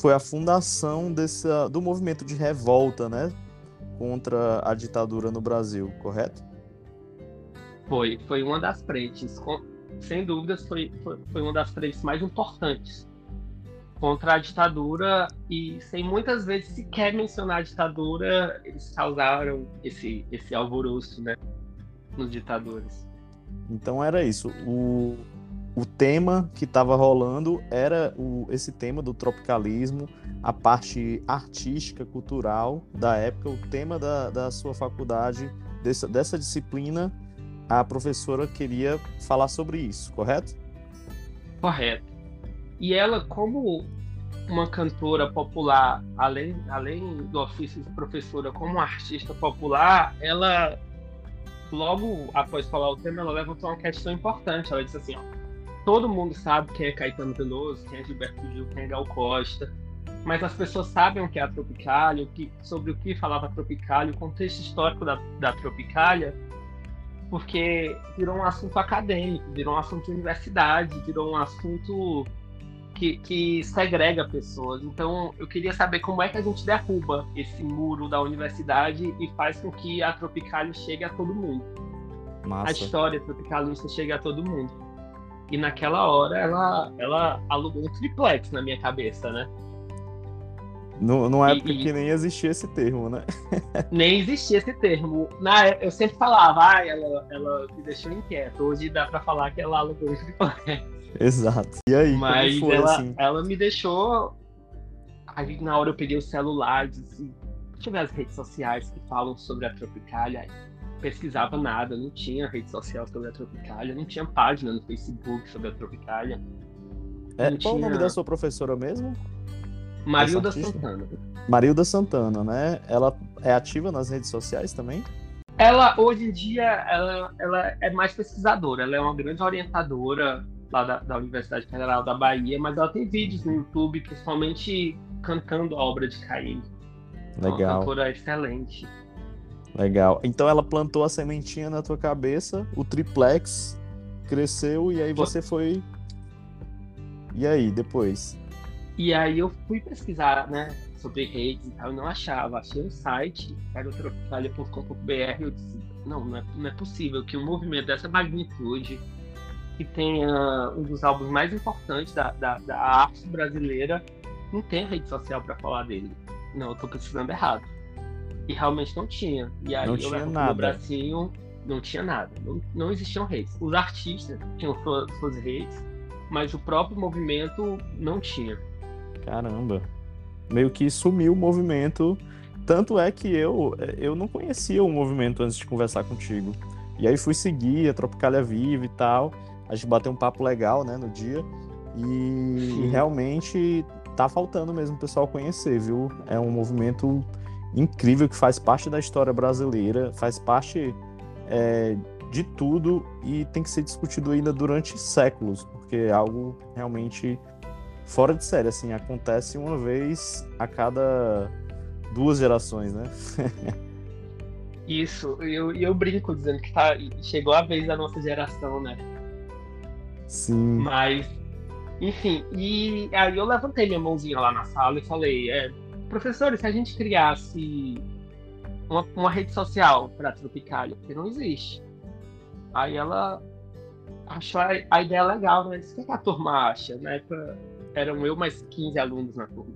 foi 0.00 0.12
a 0.12 0.18
fundação 0.18 1.12
desse, 1.12 1.46
do 1.70 1.80
movimento 1.80 2.24
de 2.24 2.34
revolta, 2.34 3.08
né, 3.08 3.32
contra 3.98 4.60
a 4.68 4.74
ditadura 4.74 5.30
no 5.30 5.40
Brasil, 5.40 5.92
correto? 6.00 6.42
Foi, 7.88 8.18
foi 8.26 8.42
uma 8.42 8.60
das 8.60 8.82
frentes, 8.82 9.40
sem 10.00 10.26
dúvidas 10.26 10.66
foi, 10.66 10.92
foi, 11.04 11.18
foi 11.32 11.40
uma 11.40 11.52
das 11.52 11.70
frentes 11.70 12.02
mais 12.02 12.20
importantes 12.20 13.08
contra 14.00 14.34
a 14.34 14.38
ditadura 14.38 15.28
e 15.48 15.78
sem 15.82 16.02
muitas 16.02 16.46
vezes 16.46 16.70
sequer 16.70 17.12
mencionar 17.12 17.58
a 17.58 17.62
ditadura, 17.62 18.60
eles 18.64 18.90
causaram 18.96 19.68
esse, 19.84 20.24
esse 20.32 20.54
alvoroço, 20.54 21.22
né, 21.22 21.36
nos 22.16 22.30
ditadores. 22.30 23.06
Então 23.68 24.02
era 24.02 24.24
isso. 24.24 24.48
O, 24.66 25.18
o 25.76 25.84
tema 25.84 26.50
que 26.54 26.64
estava 26.64 26.96
rolando 26.96 27.62
era 27.70 28.14
o, 28.16 28.46
esse 28.50 28.72
tema 28.72 29.02
do 29.02 29.12
tropicalismo, 29.12 30.08
a 30.42 30.52
parte 30.52 31.22
artística, 31.28 32.06
cultural 32.06 32.82
da 32.94 33.16
época, 33.16 33.50
o 33.50 33.58
tema 33.68 33.98
da, 33.98 34.30
da 34.30 34.50
sua 34.50 34.72
faculdade, 34.72 35.52
dessa, 35.84 36.08
dessa 36.08 36.38
disciplina, 36.38 37.12
a 37.68 37.84
professora 37.84 38.46
queria 38.46 38.98
falar 39.20 39.48
sobre 39.48 39.78
isso, 39.78 40.10
correto? 40.14 40.56
Correto. 41.60 42.09
E 42.80 42.94
ela, 42.94 43.20
como 43.26 43.86
uma 44.48 44.66
cantora 44.66 45.30
popular, 45.30 46.02
além, 46.16 46.56
além 46.70 47.18
do 47.26 47.40
ofício 47.40 47.82
de 47.82 47.90
professora, 47.90 48.50
como 48.50 48.80
artista 48.80 49.34
popular, 49.34 50.16
ela, 50.20 50.78
logo 51.70 52.30
após 52.32 52.66
falar 52.66 52.90
o 52.90 52.96
tema, 52.96 53.20
ela 53.20 53.32
levantou 53.32 53.68
uma 53.68 53.76
questão 53.76 54.12
importante. 54.12 54.72
Ela 54.72 54.82
disse 54.82 54.96
assim: 54.96 55.14
ó, 55.14 55.20
todo 55.84 56.08
mundo 56.08 56.34
sabe 56.34 56.72
quem 56.72 56.86
é 56.86 56.92
Caetano 56.92 57.34
Veloso, 57.34 57.84
quem 57.88 58.00
é 58.00 58.04
Gilberto 58.04 58.50
Gil, 58.50 58.66
quem 58.68 58.84
é 58.84 58.86
Gal 58.86 59.04
Costa, 59.06 59.70
mas 60.24 60.42
as 60.42 60.54
pessoas 60.54 60.86
sabem 60.88 61.22
o 61.22 61.28
que 61.28 61.38
é 61.38 61.42
a 61.42 61.48
Tropicália, 61.48 62.24
o 62.24 62.26
que, 62.28 62.50
sobre 62.62 62.92
o 62.92 62.96
que 62.96 63.14
falava 63.14 63.46
a 63.46 63.50
Tropicália, 63.50 64.12
o 64.12 64.16
contexto 64.16 64.60
histórico 64.60 65.04
da, 65.04 65.16
da 65.38 65.52
Tropicália, 65.52 66.34
porque 67.28 67.96
virou 68.16 68.36
um 68.36 68.42
assunto 68.42 68.78
acadêmico, 68.78 69.44
virou 69.52 69.74
um 69.74 69.78
assunto 69.78 70.06
de 70.06 70.12
universidade, 70.12 70.98
virou 71.00 71.32
um 71.32 71.36
assunto 71.36 72.26
que, 73.00 73.16
que 73.16 73.64
segrega 73.64 74.28
pessoas. 74.28 74.82
Então, 74.82 75.32
eu 75.38 75.46
queria 75.46 75.72
saber 75.72 76.00
como 76.00 76.20
é 76.20 76.28
que 76.28 76.36
a 76.36 76.42
gente 76.42 76.66
derruba 76.66 77.26
esse 77.34 77.62
muro 77.64 78.08
da 78.08 78.20
universidade 78.20 79.14
e 79.18 79.30
faz 79.36 79.58
com 79.58 79.70
que 79.70 80.02
a 80.02 80.12
Tropicália 80.12 80.74
chegue 80.74 81.02
a 81.02 81.08
todo 81.08 81.34
mundo. 81.34 81.64
Massa. 82.46 82.68
A 82.68 82.72
história 82.72 83.20
tropicalista 83.20 83.88
chegue 83.88 84.12
a 84.12 84.18
todo 84.18 84.44
mundo. 84.44 84.70
E 85.50 85.56
naquela 85.56 86.10
hora 86.10 86.38
ela, 86.38 86.92
ela 86.98 87.42
alugou 87.48 87.84
um 87.84 87.92
triplex 87.94 88.50
na 88.50 88.62
minha 88.62 88.78
cabeça, 88.80 89.30
né? 89.30 89.48
No, 91.00 91.30
numa 91.30 91.50
época 91.50 91.72
e, 91.72 91.78
que 91.78 91.92
nem 91.92 92.08
existia 92.08 92.50
esse 92.50 92.68
termo, 92.68 93.08
né? 93.08 93.24
nem 93.90 94.20
existia 94.20 94.58
esse 94.58 94.72
termo. 94.74 95.28
Na, 95.40 95.68
eu 95.68 95.90
sempre 95.90 96.16
falava, 96.16 96.60
ah, 96.60 96.86
ela, 96.86 97.26
ela 97.30 97.66
me 97.74 97.82
deixou 97.82 98.12
inquieto. 98.12 98.62
Hoje 98.62 98.90
dá 98.90 99.06
pra 99.06 99.20
falar 99.20 99.50
que 99.52 99.60
ela 99.60 99.78
alugou 99.78 100.10
um 100.10 100.16
triplex. 100.16 100.99
Exato. 101.18 101.78
E 101.88 101.94
aí, 101.94 102.16
Mas 102.16 102.58
foi, 102.58 102.76
ela, 102.76 102.94
assim? 102.94 103.14
ela 103.18 103.42
me 103.42 103.56
deixou. 103.56 104.36
Aí 105.26 105.60
na 105.60 105.78
hora 105.78 105.90
eu 105.90 105.94
peguei 105.94 106.16
o 106.16 106.22
celular, 106.22 106.88
disse, 106.88 107.32
deixa 107.74 107.88
eu 107.88 107.92
ver 107.92 107.98
as 108.00 108.10
redes 108.10 108.34
sociais 108.34 108.90
que 108.90 109.00
falam 109.08 109.36
sobre 109.36 109.66
a 109.66 109.74
Tropicália. 109.74 110.46
pesquisava 111.00 111.56
nada, 111.56 111.96
não 111.96 112.10
tinha 112.10 112.48
rede 112.48 112.70
social 112.70 113.06
sobre 113.06 113.28
a 113.28 113.32
Tropicália, 113.32 113.94
não 113.94 114.04
tinha 114.04 114.24
página 114.24 114.72
no 114.72 114.82
Facebook 114.82 115.48
sobre 115.48 115.68
a 115.68 115.72
Tropicália. 115.72 116.40
É, 117.38 117.48
qual 117.48 117.58
tinha... 117.58 117.74
o 117.74 117.78
nome 117.78 117.98
da 117.98 118.08
sua 118.08 118.24
professora 118.24 118.76
mesmo? 118.76 119.14
Marilda 120.04 120.50
Santana. 120.50 121.08
Marilda 121.48 121.84
Santana, 121.84 122.44
né? 122.44 122.80
Ela 122.88 123.16
é 123.42 123.52
ativa 123.52 123.90
nas 123.92 124.10
redes 124.10 124.28
sociais 124.28 124.72
também? 124.72 125.02
Ela, 125.56 125.94
hoje 125.98 126.24
em 126.24 126.32
dia, 126.32 126.64
ela, 126.64 127.34
ela 127.38 127.76
é 127.80 127.90
mais 127.90 128.12
pesquisadora. 128.14 128.82
Ela 128.82 128.96
é 128.96 129.00
uma 129.00 129.14
grande 129.14 129.42
orientadora 129.42 130.44
lá 130.72 130.84
da, 130.84 130.98
da 131.00 131.18
Universidade 131.18 131.66
Federal 131.66 132.04
da 132.04 132.14
Bahia, 132.14 132.58
mas 132.58 132.76
ela 132.76 132.88
tem 132.88 133.08
vídeos 133.08 133.44
no 133.44 133.56
YouTube, 133.56 134.00
principalmente 134.00 134.96
cantando 135.22 135.76
a 135.76 135.82
obra 135.82 136.08
de 136.08 136.18
Caim. 136.26 136.62
Legal. 137.40 137.58
Uma 137.58 137.78
cantora 137.80 138.10
excelente. 138.10 138.86
Legal. 139.74 140.20
Então 140.22 140.48
ela 140.48 140.62
plantou 140.62 141.04
a 141.04 141.08
sementinha 141.08 141.70
na 141.70 141.82
tua 141.82 141.96
cabeça, 141.96 142.66
o 142.76 142.84
triplex 142.84 143.78
cresceu 144.26 144.92
e 144.92 145.02
aí 145.02 145.12
você 145.12 145.42
foi. 145.42 145.82
E 147.34 147.46
aí, 147.46 147.70
depois? 147.70 148.38
E 148.98 149.14
aí 149.14 149.38
eu 149.38 149.50
fui 149.66 149.80
pesquisar, 149.80 150.50
né, 150.50 150.68
sobre 150.98 151.24
redes 151.24 151.66
e 151.66 151.70
tal, 151.70 151.88
eu 151.88 151.92
não 151.94 152.06
achava. 152.06 152.58
Achei 152.58 152.82
um 152.82 152.90
site, 152.90 153.56
aerotropicalia.com.br, 153.74 155.40
eu 155.40 155.50
disse, 155.50 155.80
não, 156.04 156.24
não 156.24 156.36
é, 156.36 156.44
não 156.56 156.66
é 156.66 156.72
possível 156.72 157.24
que 157.24 157.36
um 157.36 157.44
movimento 157.44 157.86
dessa 157.86 158.08
magnitude 158.08 159.00
que 159.80 159.84
tenha 159.86 160.28
um 160.76 160.82
dos 160.82 161.02
álbuns 161.02 161.30
mais 161.30 161.54
importantes 161.54 162.12
da, 162.12 162.32
da, 162.32 162.58
da 162.58 162.78
arte 162.78 163.26
brasileira, 163.26 164.04
não 164.52 164.60
tem 164.60 164.84
rede 164.84 165.08
social 165.08 165.40
para 165.40 165.56
falar 165.56 165.84
dele. 165.84 166.10
Não, 166.54 166.68
eu 166.68 166.74
tô 166.74 166.86
pesquisando 166.86 167.32
errado. 167.32 167.62
E 168.46 168.52
realmente 168.52 168.94
não 168.94 169.06
tinha. 169.06 169.50
E 169.66 169.74
aí 169.74 169.86
não 169.86 169.94
eu 169.94 170.00
tinha 170.00 170.26
nada. 170.26 170.52
bracinho, 170.52 171.32
não 171.64 171.80
tinha 171.80 172.02
nada. 172.02 172.30
Não, 172.44 172.60
não 172.74 172.92
existiam 172.92 173.24
redes. 173.24 173.56
Os 173.58 173.72
artistas 173.72 174.38
tinham 174.58 174.74
suas, 174.82 175.10
suas 175.18 175.36
redes, 175.36 175.82
mas 176.30 176.52
o 176.52 176.58
próprio 176.58 177.00
movimento 177.00 177.78
não 177.96 178.20
tinha. 178.20 178.58
Caramba. 179.24 179.80
Meio 180.52 180.68
que 180.68 180.90
sumiu 180.90 181.32
o 181.32 181.36
movimento. 181.36 182.18
Tanto 182.66 182.98
é 182.98 183.10
que 183.10 183.34
eu, 183.34 183.74
eu 183.96 184.14
não 184.14 184.28
conhecia 184.28 184.84
o 184.84 184.92
movimento 184.92 185.42
antes 185.42 185.56
de 185.56 185.64
conversar 185.64 186.04
contigo. 186.04 186.52
E 186.98 187.08
aí 187.08 187.16
fui 187.16 187.32
seguir 187.32 187.88
a 187.88 187.94
Tropicália 187.94 188.42
Viva 188.42 188.84
e 188.84 188.88
tal 188.90 189.32
a 189.70 189.74
gente 189.76 189.86
bateu 189.86 190.10
um 190.10 190.16
papo 190.16 190.42
legal, 190.42 190.84
né, 190.84 190.96
no 190.96 191.08
dia. 191.08 191.44
E 191.96 192.88
realmente 192.90 193.84
tá 194.16 194.28
faltando 194.28 194.74
mesmo 194.74 194.96
o 194.96 194.98
pessoal 194.98 195.26
conhecer, 195.26 195.78
viu? 195.78 196.10
É 196.26 196.38
um 196.38 196.50
movimento 196.50 197.24
incrível 197.74 198.28
que 198.28 198.34
faz 198.34 198.58
parte 198.58 198.90
da 198.90 198.98
história 198.98 199.32
brasileira, 199.32 200.12
faz 200.12 200.38
parte 200.40 200.92
é, 201.48 201.96
de 202.32 202.42
tudo 202.42 203.06
e 203.24 203.44
tem 203.46 203.62
que 203.62 203.70
ser 203.70 203.82
discutido 203.82 204.32
ainda 204.32 204.52
durante 204.52 204.98
séculos, 204.98 205.64
porque 205.64 205.96
é 205.96 206.12
algo 206.12 206.58
realmente 206.74 207.38
fora 208.04 208.34
de 208.34 208.44
série, 208.44 208.66
assim, 208.66 208.92
acontece 208.92 209.56
uma 209.56 209.78
vez 209.78 210.44
a 210.58 210.66
cada 210.66 211.48
duas 212.12 212.38
gerações, 212.38 212.92
né? 212.92 213.04
Isso, 214.88 215.38
e 215.44 215.54
eu, 215.54 215.72
eu 215.72 215.94
brinco 215.94 216.34
dizendo 216.34 216.60
que 216.60 216.72
tá, 216.72 216.96
chegou 217.22 217.54
a 217.54 217.62
vez 217.62 217.86
da 217.86 217.96
nossa 217.96 218.20
geração, 218.20 218.82
né? 218.82 218.98
Sim. 220.30 220.78
Mas, 220.78 221.28
enfim, 222.00 222.44
e 222.52 223.10
aí 223.12 223.36
eu 223.36 223.44
levantei 223.44 223.88
minha 223.88 223.98
mãozinha 223.98 224.38
lá 224.38 224.52
na 224.52 224.64
sala 224.64 225.00
e 225.00 225.02
falei, 225.02 225.50
é, 225.50 225.72
professor, 226.08 226.56
se 226.56 226.64
a 226.64 226.70
gente 226.70 226.96
criasse 226.96 228.00
uma, 228.88 229.04
uma 229.16 229.28
rede 229.28 229.52
social 229.52 230.08
para 230.10 230.30
Tropicália, 230.30 230.94
porque 230.94 231.14
não 231.14 231.26
existe. 231.26 231.82
Aí 232.72 232.96
ela 232.96 233.42
achou 234.28 234.60
a, 234.60 234.68
a 234.88 235.02
ideia 235.02 235.24
legal, 235.24 235.68
né? 235.68 235.80
O 235.98 236.04
que 236.04 236.12
a 236.12 236.18
turma 236.18 236.70
acha? 236.70 236.96
Na 236.98 237.14
época 237.14 237.58
eram 237.94 238.24
eu 238.24 238.36
mais 238.36 238.62
15 238.70 239.00
alunos 239.00 239.34
na 239.34 239.48
turma. 239.48 239.74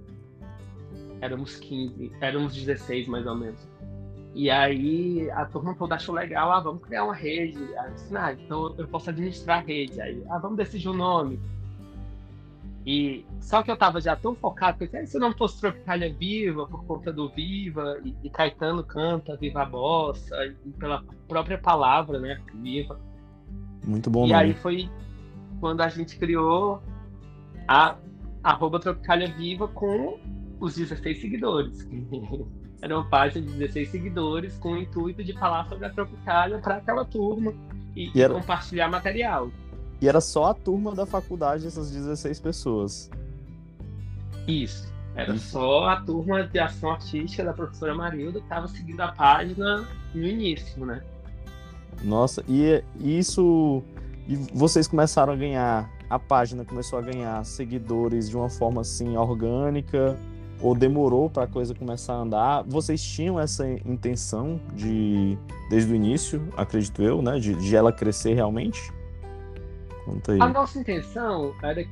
Éramos 1.21 1.57
15, 1.57 2.13
éramos 2.21 2.55
16 2.55 3.09
mais 3.09 3.27
ou 3.27 3.35
menos. 3.35 3.69
E 4.35 4.51
aí 4.51 5.31
a 5.31 5.45
turma 5.45 5.75
toda 5.77 5.95
achou 5.95 6.13
legal, 6.15 6.51
ah, 6.51 6.59
vamos 6.61 6.83
criar 6.83 7.05
uma 7.05 7.15
rede. 7.15 7.63
Aí 7.79 7.93
disse, 7.93 8.17
ah, 8.17 8.33
então 8.33 8.75
eu 8.77 8.89
posso 8.89 9.09
administrar 9.11 9.59
a 9.59 9.63
rede. 9.63 10.01
Aí, 10.01 10.23
ah, 10.29 10.39
vamos 10.39 10.57
decidir 10.57 10.89
o 10.89 10.93
nome. 10.93 11.39
E 12.87 13.25
só 13.41 13.63
que 13.63 13.71
eu 13.71 13.77
tava 13.77 14.01
já 14.01 14.15
tão 14.17 14.35
focado, 14.35 14.79
porque 14.79 14.97
ah, 14.97 15.07
se 15.07 15.17
eu 15.17 15.21
não 15.21 15.33
fosse 15.33 15.61
Tropicália 15.61 16.13
Viva, 16.13 16.67
por 16.67 16.85
conta 16.85 17.13
do 17.13 17.29
Viva, 17.29 17.99
e, 18.05 18.15
e 18.25 18.29
Caetano 18.29 18.83
canta 18.83 19.37
Viva 19.37 19.63
a 19.63 19.65
Bossa, 19.65 20.35
e 20.45 20.71
pela 20.73 21.03
própria 21.29 21.57
palavra, 21.57 22.19
né, 22.19 22.41
Viva. 22.55 22.99
Muito 23.87 24.11
bom 24.11 24.27
E 24.27 24.33
nome. 24.33 24.35
aí 24.35 24.55
foi 24.55 24.91
quando 25.61 25.81
a 25.81 25.89
gente 25.89 26.19
criou 26.19 26.83
a 27.69 27.97
arroba 28.43 28.81
Tropicália 28.81 29.29
Viva 29.29 29.69
com 29.69 30.19
os 30.59 30.75
16 30.75 31.21
seguidores. 31.21 31.89
Era 32.83 32.99
uma 32.99 33.09
página 33.09 33.47
de 33.47 33.53
16 33.53 33.89
seguidores 33.91 34.57
com 34.59 34.73
o 34.73 34.79
intuito 34.79 35.25
de 35.25 35.33
falar 35.33 35.67
sobre 35.69 35.87
a 35.87 35.91
Tropicália 35.91 36.59
para 36.59 36.77
aquela 36.77 37.05
turma 37.05 37.55
e, 37.97 38.11
e 38.15 38.23
era... 38.23 38.35
compartilhar 38.35 38.89
material. 38.89 39.51
E 40.01 40.09
era 40.09 40.21
só 40.21 40.47
a 40.47 40.55
turma 40.55 40.95
da 40.95 41.07
faculdade, 41.07 41.67
essas 41.67 41.91
16 41.91 42.41
pessoas. 42.41 43.11
Isso. 44.47 44.93
Era 45.15 45.39
só 45.39 45.89
a 45.89 46.01
turma 46.01 46.43
de 46.43 46.59
ação 46.59 46.91
artística 46.91 47.45
da 47.45 47.53
professora 47.53 47.95
Marilda 47.95 48.41
que 48.41 48.47
estava 48.47 48.67
seguindo 48.67 49.01
a 49.01 49.13
página 49.13 49.89
no 50.13 50.27
início, 50.27 50.85
né? 50.85 51.03
Nossa, 52.03 52.45
e 52.49 52.83
isso. 53.01 53.83
E 54.27 54.37
vocês 54.53 54.89
começaram 54.89 55.33
a 55.33 55.37
ganhar. 55.37 55.89
A 56.11 56.19
página 56.19 56.65
começou 56.65 56.99
a 56.99 57.03
ganhar 57.03 57.45
seguidores 57.45 58.29
de 58.29 58.37
uma 58.37 58.51
forma 58.51 58.83
assim 58.83 59.17
orgânica 59.17 60.19
ou 60.65 60.75
demorou 60.75 61.29
para 61.29 61.43
a 61.43 61.47
coisa 61.47 61.75
começar 61.75 62.15
a 62.15 62.17
andar? 62.17 62.63
Vocês 62.63 63.03
tinham 63.03 63.39
essa 63.39 63.69
intenção 63.69 64.59
de, 64.73 65.37
desde 65.69 65.93
o 65.93 65.95
início, 65.95 66.49
acredito 66.57 67.03
eu, 67.03 67.21
né, 67.21 67.39
de, 67.39 67.55
de 67.55 67.77
ela 67.77 67.93
crescer 67.93 68.33
realmente? 68.33 68.91
Conta 70.07 70.33
aí. 70.33 70.41
A 70.41 70.49
nossa 70.49 70.79
intenção 70.79 71.55
era 71.63 71.85
que 71.85 71.91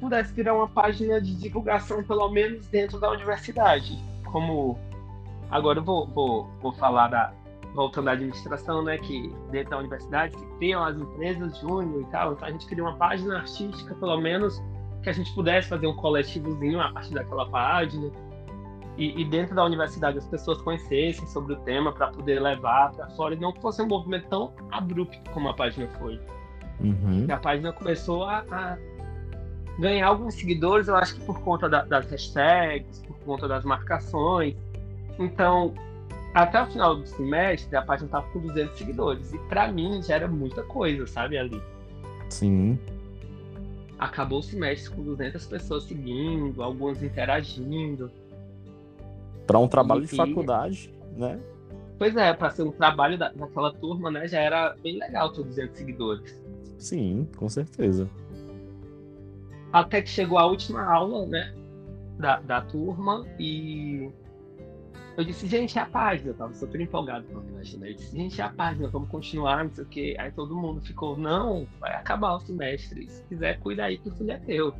pudesse 0.00 0.32
virar 0.32 0.54
uma 0.54 0.68
página 0.68 1.20
de 1.20 1.36
divulgação, 1.36 2.02
pelo 2.02 2.28
menos 2.28 2.66
dentro 2.66 2.98
da 2.98 3.08
universidade. 3.08 3.96
Como 4.32 4.76
agora 5.48 5.78
eu 5.78 5.84
vou, 5.84 6.08
vou, 6.08 6.50
vou 6.60 6.72
falar 6.72 7.06
da 7.06 7.32
voltando 7.72 8.08
à 8.08 8.12
administração, 8.12 8.82
né, 8.82 8.96
que 8.96 9.30
dentro 9.50 9.70
da 9.70 9.78
universidade 9.78 10.34
que 10.34 10.46
criam 10.56 10.82
as 10.82 10.96
empresas 10.96 11.58
júnior 11.58 12.00
e 12.00 12.04
tal, 12.06 12.32
então 12.32 12.48
a 12.48 12.50
gente 12.50 12.66
criou 12.66 12.88
uma 12.88 12.96
página 12.96 13.36
artística, 13.36 13.94
pelo 13.94 14.18
menos 14.18 14.60
que 15.06 15.10
a 15.10 15.12
gente 15.12 15.32
pudesse 15.34 15.68
fazer 15.68 15.86
um 15.86 15.94
coletivozinho 15.94 16.80
a 16.80 16.90
partir 16.90 17.14
daquela 17.14 17.48
página. 17.48 18.10
E, 18.98 19.20
e 19.20 19.24
dentro 19.24 19.54
da 19.54 19.64
universidade 19.64 20.18
as 20.18 20.26
pessoas 20.26 20.60
conhecessem 20.62 21.24
sobre 21.28 21.52
o 21.52 21.56
tema 21.60 21.92
para 21.92 22.08
poder 22.08 22.40
levar 22.42 22.90
para 22.90 23.08
fora 23.10 23.34
e 23.34 23.38
não 23.38 23.54
fosse 23.54 23.80
um 23.82 23.86
movimento 23.86 24.26
tão 24.28 24.52
abrupto 24.72 25.30
como 25.30 25.48
a 25.48 25.54
página 25.54 25.86
foi. 25.98 26.20
Uhum. 26.80 27.24
A 27.30 27.36
página 27.36 27.72
começou 27.72 28.24
a, 28.24 28.44
a, 28.50 28.76
ganhar 29.78 30.08
alguns 30.08 30.34
seguidores, 30.34 30.88
eu 30.88 30.96
acho 30.96 31.14
que 31.14 31.24
por 31.24 31.40
conta 31.40 31.68
da, 31.68 31.84
das 31.84 32.10
hashtags, 32.10 33.00
por 33.06 33.16
conta 33.20 33.46
das 33.46 33.64
marcações. 33.64 34.56
Então, 35.20 35.72
até 36.34 36.60
o 36.60 36.66
final 36.66 36.96
do 36.96 37.06
semestre, 37.06 37.76
a 37.76 37.82
página 37.82 38.06
estava 38.06 38.26
com 38.32 38.40
200 38.40 38.76
seguidores. 38.76 39.32
E 39.32 39.38
para 39.48 39.70
mim 39.70 40.02
já 40.02 40.16
era 40.16 40.26
muita 40.26 40.64
coisa, 40.64 41.06
sabe, 41.06 41.38
ali. 41.38 41.62
Sim. 42.28 42.76
Acabou 43.98 44.40
o 44.40 44.42
semestre 44.42 44.94
com 44.94 45.02
200 45.02 45.46
pessoas 45.46 45.84
seguindo, 45.84 46.62
algumas 46.62 47.02
interagindo. 47.02 48.10
Para 49.46 49.58
um 49.58 49.68
trabalho 49.68 50.04
e, 50.04 50.06
de 50.06 50.16
faculdade, 50.16 50.92
né? 51.16 51.40
Pois 51.98 52.14
é, 52.16 52.32
para 52.34 52.50
ser 52.50 52.62
um 52.62 52.72
trabalho 52.72 53.16
da, 53.16 53.30
daquela 53.30 53.72
turma, 53.72 54.10
né, 54.10 54.28
já 54.28 54.40
era 54.40 54.76
bem 54.82 54.98
legal 54.98 55.32
ter 55.32 55.42
200 55.42 55.78
seguidores. 55.78 56.42
Sim, 56.78 57.26
com 57.36 57.48
certeza. 57.48 58.08
Até 59.72 60.02
que 60.02 60.08
chegou 60.08 60.38
a 60.38 60.46
última 60.46 60.82
aula, 60.82 61.26
né, 61.26 61.54
da, 62.18 62.40
da 62.40 62.60
turma 62.60 63.26
e 63.38 64.10
eu 65.16 65.24
disse, 65.24 65.46
gente, 65.46 65.78
é 65.78 65.82
a 65.82 65.86
página. 65.86 66.30
Eu 66.30 66.34
tava 66.34 66.52
super 66.52 66.80
empolgado 66.80 67.26
com 67.26 67.38
a 67.38 67.42
página. 67.42 67.88
Eu 67.88 67.94
disse, 67.94 68.16
gente, 68.16 68.40
é 68.40 68.44
a 68.44 68.50
página, 68.50 68.88
vamos 68.88 69.08
continuar, 69.08 69.64
não 69.64 69.70
sei 69.70 69.84
o 69.84 69.86
quê. 69.86 70.16
Aí 70.18 70.30
todo 70.30 70.54
mundo 70.54 70.80
ficou, 70.82 71.16
não, 71.16 71.66
vai 71.80 71.94
acabar 71.94 72.34
o 72.34 72.40
semestre. 72.40 73.08
Se 73.08 73.22
quiser, 73.24 73.58
cuida 73.60 73.84
aí 73.84 73.96
que 73.96 74.08
o 74.08 74.14
filho 74.14 74.30
é 74.30 74.38
teu. 74.38 74.74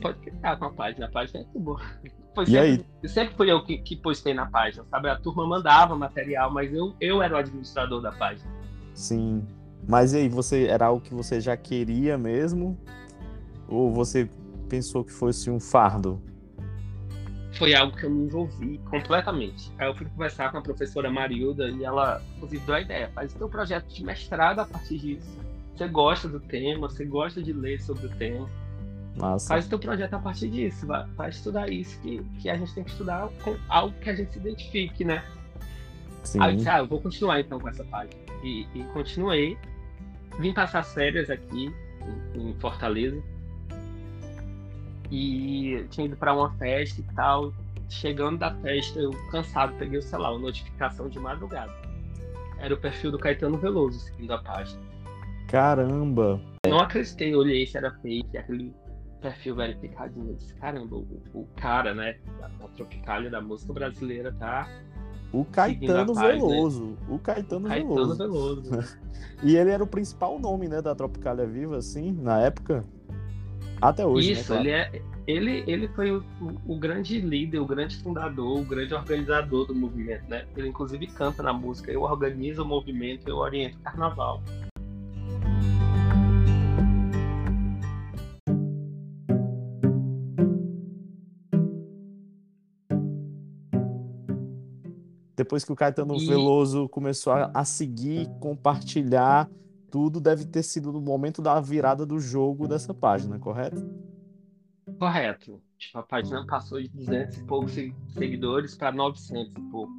Pode 0.00 0.18
ficar 0.20 0.56
com 0.56 0.64
a 0.64 0.70
página, 0.70 1.06
a 1.06 1.10
página 1.10 1.40
é 1.40 1.58
boa. 1.58 1.80
Foi 2.34 2.46
sempre, 2.46 2.84
aí? 3.02 3.08
sempre 3.08 3.36
fui 3.36 3.48
eu 3.48 3.62
que, 3.62 3.78
que 3.78 3.94
postei 3.94 4.34
na 4.34 4.46
página, 4.46 4.84
sabe? 4.90 5.08
A 5.08 5.16
turma 5.16 5.46
mandava 5.46 5.94
material, 5.94 6.50
mas 6.50 6.74
eu, 6.74 6.92
eu 7.00 7.22
era 7.22 7.34
o 7.34 7.36
administrador 7.36 8.02
da 8.02 8.10
página. 8.10 8.50
Sim. 8.92 9.46
Mas 9.86 10.14
e 10.14 10.16
aí, 10.16 10.28
você 10.28 10.66
era 10.66 10.86
algo 10.86 11.00
que 11.00 11.14
você 11.14 11.40
já 11.40 11.56
queria 11.56 12.18
mesmo? 12.18 12.76
Ou 13.68 13.92
você 13.92 14.28
pensou 14.68 15.04
que 15.04 15.12
fosse 15.12 15.48
um 15.48 15.60
fardo? 15.60 16.20
Foi 17.56 17.74
algo 17.74 17.96
que 17.96 18.04
eu 18.04 18.10
me 18.10 18.24
envolvi 18.24 18.78
completamente. 18.90 19.70
Aí 19.78 19.88
eu 19.88 19.94
fui 19.94 20.06
conversar 20.06 20.50
com 20.50 20.58
a 20.58 20.62
professora 20.62 21.10
Marilda 21.10 21.68
e 21.68 21.84
ela, 21.84 22.20
inclusive, 22.36 22.64
deu 22.64 22.74
a 22.74 22.80
ideia: 22.80 23.10
faz 23.14 23.34
o 23.34 23.38
teu 23.38 23.48
projeto 23.48 23.86
de 23.86 24.04
mestrado 24.04 24.60
a 24.60 24.66
partir 24.66 24.98
disso. 24.98 25.38
Você 25.74 25.88
gosta 25.88 26.28
do 26.28 26.40
tema, 26.40 26.88
você 26.88 27.04
gosta 27.04 27.42
de 27.42 27.52
ler 27.52 27.80
sobre 27.80 28.06
o 28.06 28.10
tema. 28.10 28.48
Massa. 29.16 29.48
Faz 29.48 29.66
o 29.66 29.68
teu 29.68 29.78
projeto 29.78 30.14
a 30.14 30.18
partir 30.18 30.50
disso, 30.50 30.86
vai, 30.86 31.06
vai 31.10 31.30
estudar 31.30 31.70
isso 31.70 32.00
que, 32.00 32.20
que 32.40 32.50
a 32.50 32.56
gente 32.56 32.74
tem 32.74 32.82
que 32.82 32.90
estudar 32.90 33.28
com 33.44 33.56
algo 33.68 33.94
que 34.00 34.10
a 34.10 34.14
gente 34.14 34.32
se 34.32 34.38
identifique, 34.40 35.04
né? 35.04 35.24
Sim. 36.24 36.40
Aí 36.40 36.52
eu 36.52 36.56
disse, 36.56 36.68
ah, 36.68 36.78
eu 36.78 36.86
vou 36.86 37.00
continuar 37.00 37.38
então 37.38 37.60
com 37.60 37.68
essa 37.68 37.84
página. 37.84 38.14
E, 38.42 38.66
e 38.74 38.82
continuei. 38.92 39.56
Vim 40.40 40.52
passar 40.52 40.80
as 40.80 40.92
férias 40.92 41.30
aqui 41.30 41.72
em, 42.34 42.50
em 42.50 42.54
Fortaleza 42.54 43.22
e 45.10 45.86
tinha 45.90 46.06
ido 46.06 46.16
para 46.16 46.34
uma 46.34 46.50
festa 46.54 47.00
e 47.00 47.04
tal. 47.14 47.52
Chegando 47.88 48.38
da 48.38 48.54
festa, 48.56 48.98
eu 48.98 49.10
cansado, 49.30 49.74
peguei 49.78 49.98
o 49.98 50.02
celular, 50.02 50.32
uma 50.32 50.40
notificação 50.40 51.08
de 51.08 51.18
madrugada. 51.18 51.72
Era 52.58 52.74
o 52.74 52.78
perfil 52.78 53.10
do 53.10 53.18
Caetano 53.18 53.58
Veloso, 53.58 53.98
seguindo 54.00 54.32
a 54.32 54.38
página. 54.38 54.80
Caramba! 55.48 56.40
Não 56.66 56.80
acreditei, 56.80 57.34
olhei 57.34 57.66
se 57.66 57.76
era 57.76 57.90
fake, 58.00 58.36
aquele 58.38 58.74
perfil 59.20 59.54
verificadinho. 59.56 60.30
Eu 60.30 60.34
disse, 60.34 60.54
caramba, 60.54 60.96
o, 60.96 61.22
o 61.34 61.46
cara, 61.56 61.94
né, 61.94 62.16
da, 62.40 62.48
da 62.48 62.68
Tropicália, 62.68 63.30
da 63.30 63.40
música 63.40 63.72
brasileira, 63.72 64.32
tá 64.32 64.66
o 65.34 65.44
Caetano 65.44 66.14
Veloso. 66.14 66.96
O 67.08 67.18
Caetano, 67.18 67.66
Caetano 67.66 68.14
Veloso. 68.14 68.62
Veloso. 68.62 68.98
e 69.42 69.56
ele 69.56 69.70
era 69.70 69.82
o 69.82 69.86
principal 69.86 70.38
nome, 70.38 70.68
né, 70.68 70.80
da 70.80 70.94
Tropicália 70.94 71.44
Viva, 71.44 71.76
assim, 71.76 72.12
na 72.12 72.40
época. 72.40 72.84
Até 73.84 74.06
hoje. 74.06 74.32
Né, 74.32 74.40
Isso, 74.40 74.54
né, 74.54 74.62
claro. 74.62 74.96
ele, 75.26 75.50
é, 75.50 75.62
ele, 75.62 75.64
ele 75.70 75.88
foi 75.88 76.10
o, 76.10 76.24
o, 76.40 76.72
o, 76.72 76.78
grande 76.78 77.20
líder, 77.20 77.58
o 77.58 77.66
grande 77.66 77.96
fundador, 77.98 78.60
o 78.60 78.64
grande 78.64 78.94
organizador 78.94 79.66
do 79.66 79.74
movimento, 79.74 80.26
né? 80.26 80.46
Ele 80.56 80.68
inclusive 80.68 81.06
canta 81.08 81.42
na 81.42 81.52
música, 81.52 81.92
eu 81.92 82.00
organizo 82.00 82.62
o 82.62 82.66
movimento, 82.66 83.28
eu 83.28 83.36
oriento 83.36 83.76
o 83.76 83.82
carnaval. 83.82 84.42
Depois 95.36 95.62
que 95.62 95.72
o 95.72 95.76
Caetano 95.76 96.16
e... 96.16 96.26
Veloso 96.26 96.88
começou 96.88 97.34
a, 97.34 97.50
a 97.52 97.66
seguir, 97.66 98.30
compartilhar 98.40 99.46
tudo 99.94 100.20
deve 100.20 100.44
ter 100.44 100.64
sido 100.64 100.92
no 100.92 101.00
momento 101.00 101.40
da 101.40 101.60
virada 101.60 102.04
do 102.04 102.18
jogo 102.18 102.66
dessa 102.66 102.92
página, 102.92 103.38
correto? 103.38 103.80
Correto. 104.98 105.62
Tipo, 105.78 105.98
a 105.98 106.02
página 106.02 106.44
passou 106.48 106.82
de 106.82 106.88
200 106.88 107.38
e 107.38 107.44
poucos 107.44 107.74
seguidores 108.08 108.74
para 108.74 108.90
900 108.90 109.52
e 109.56 109.70
pouco. 109.70 109.92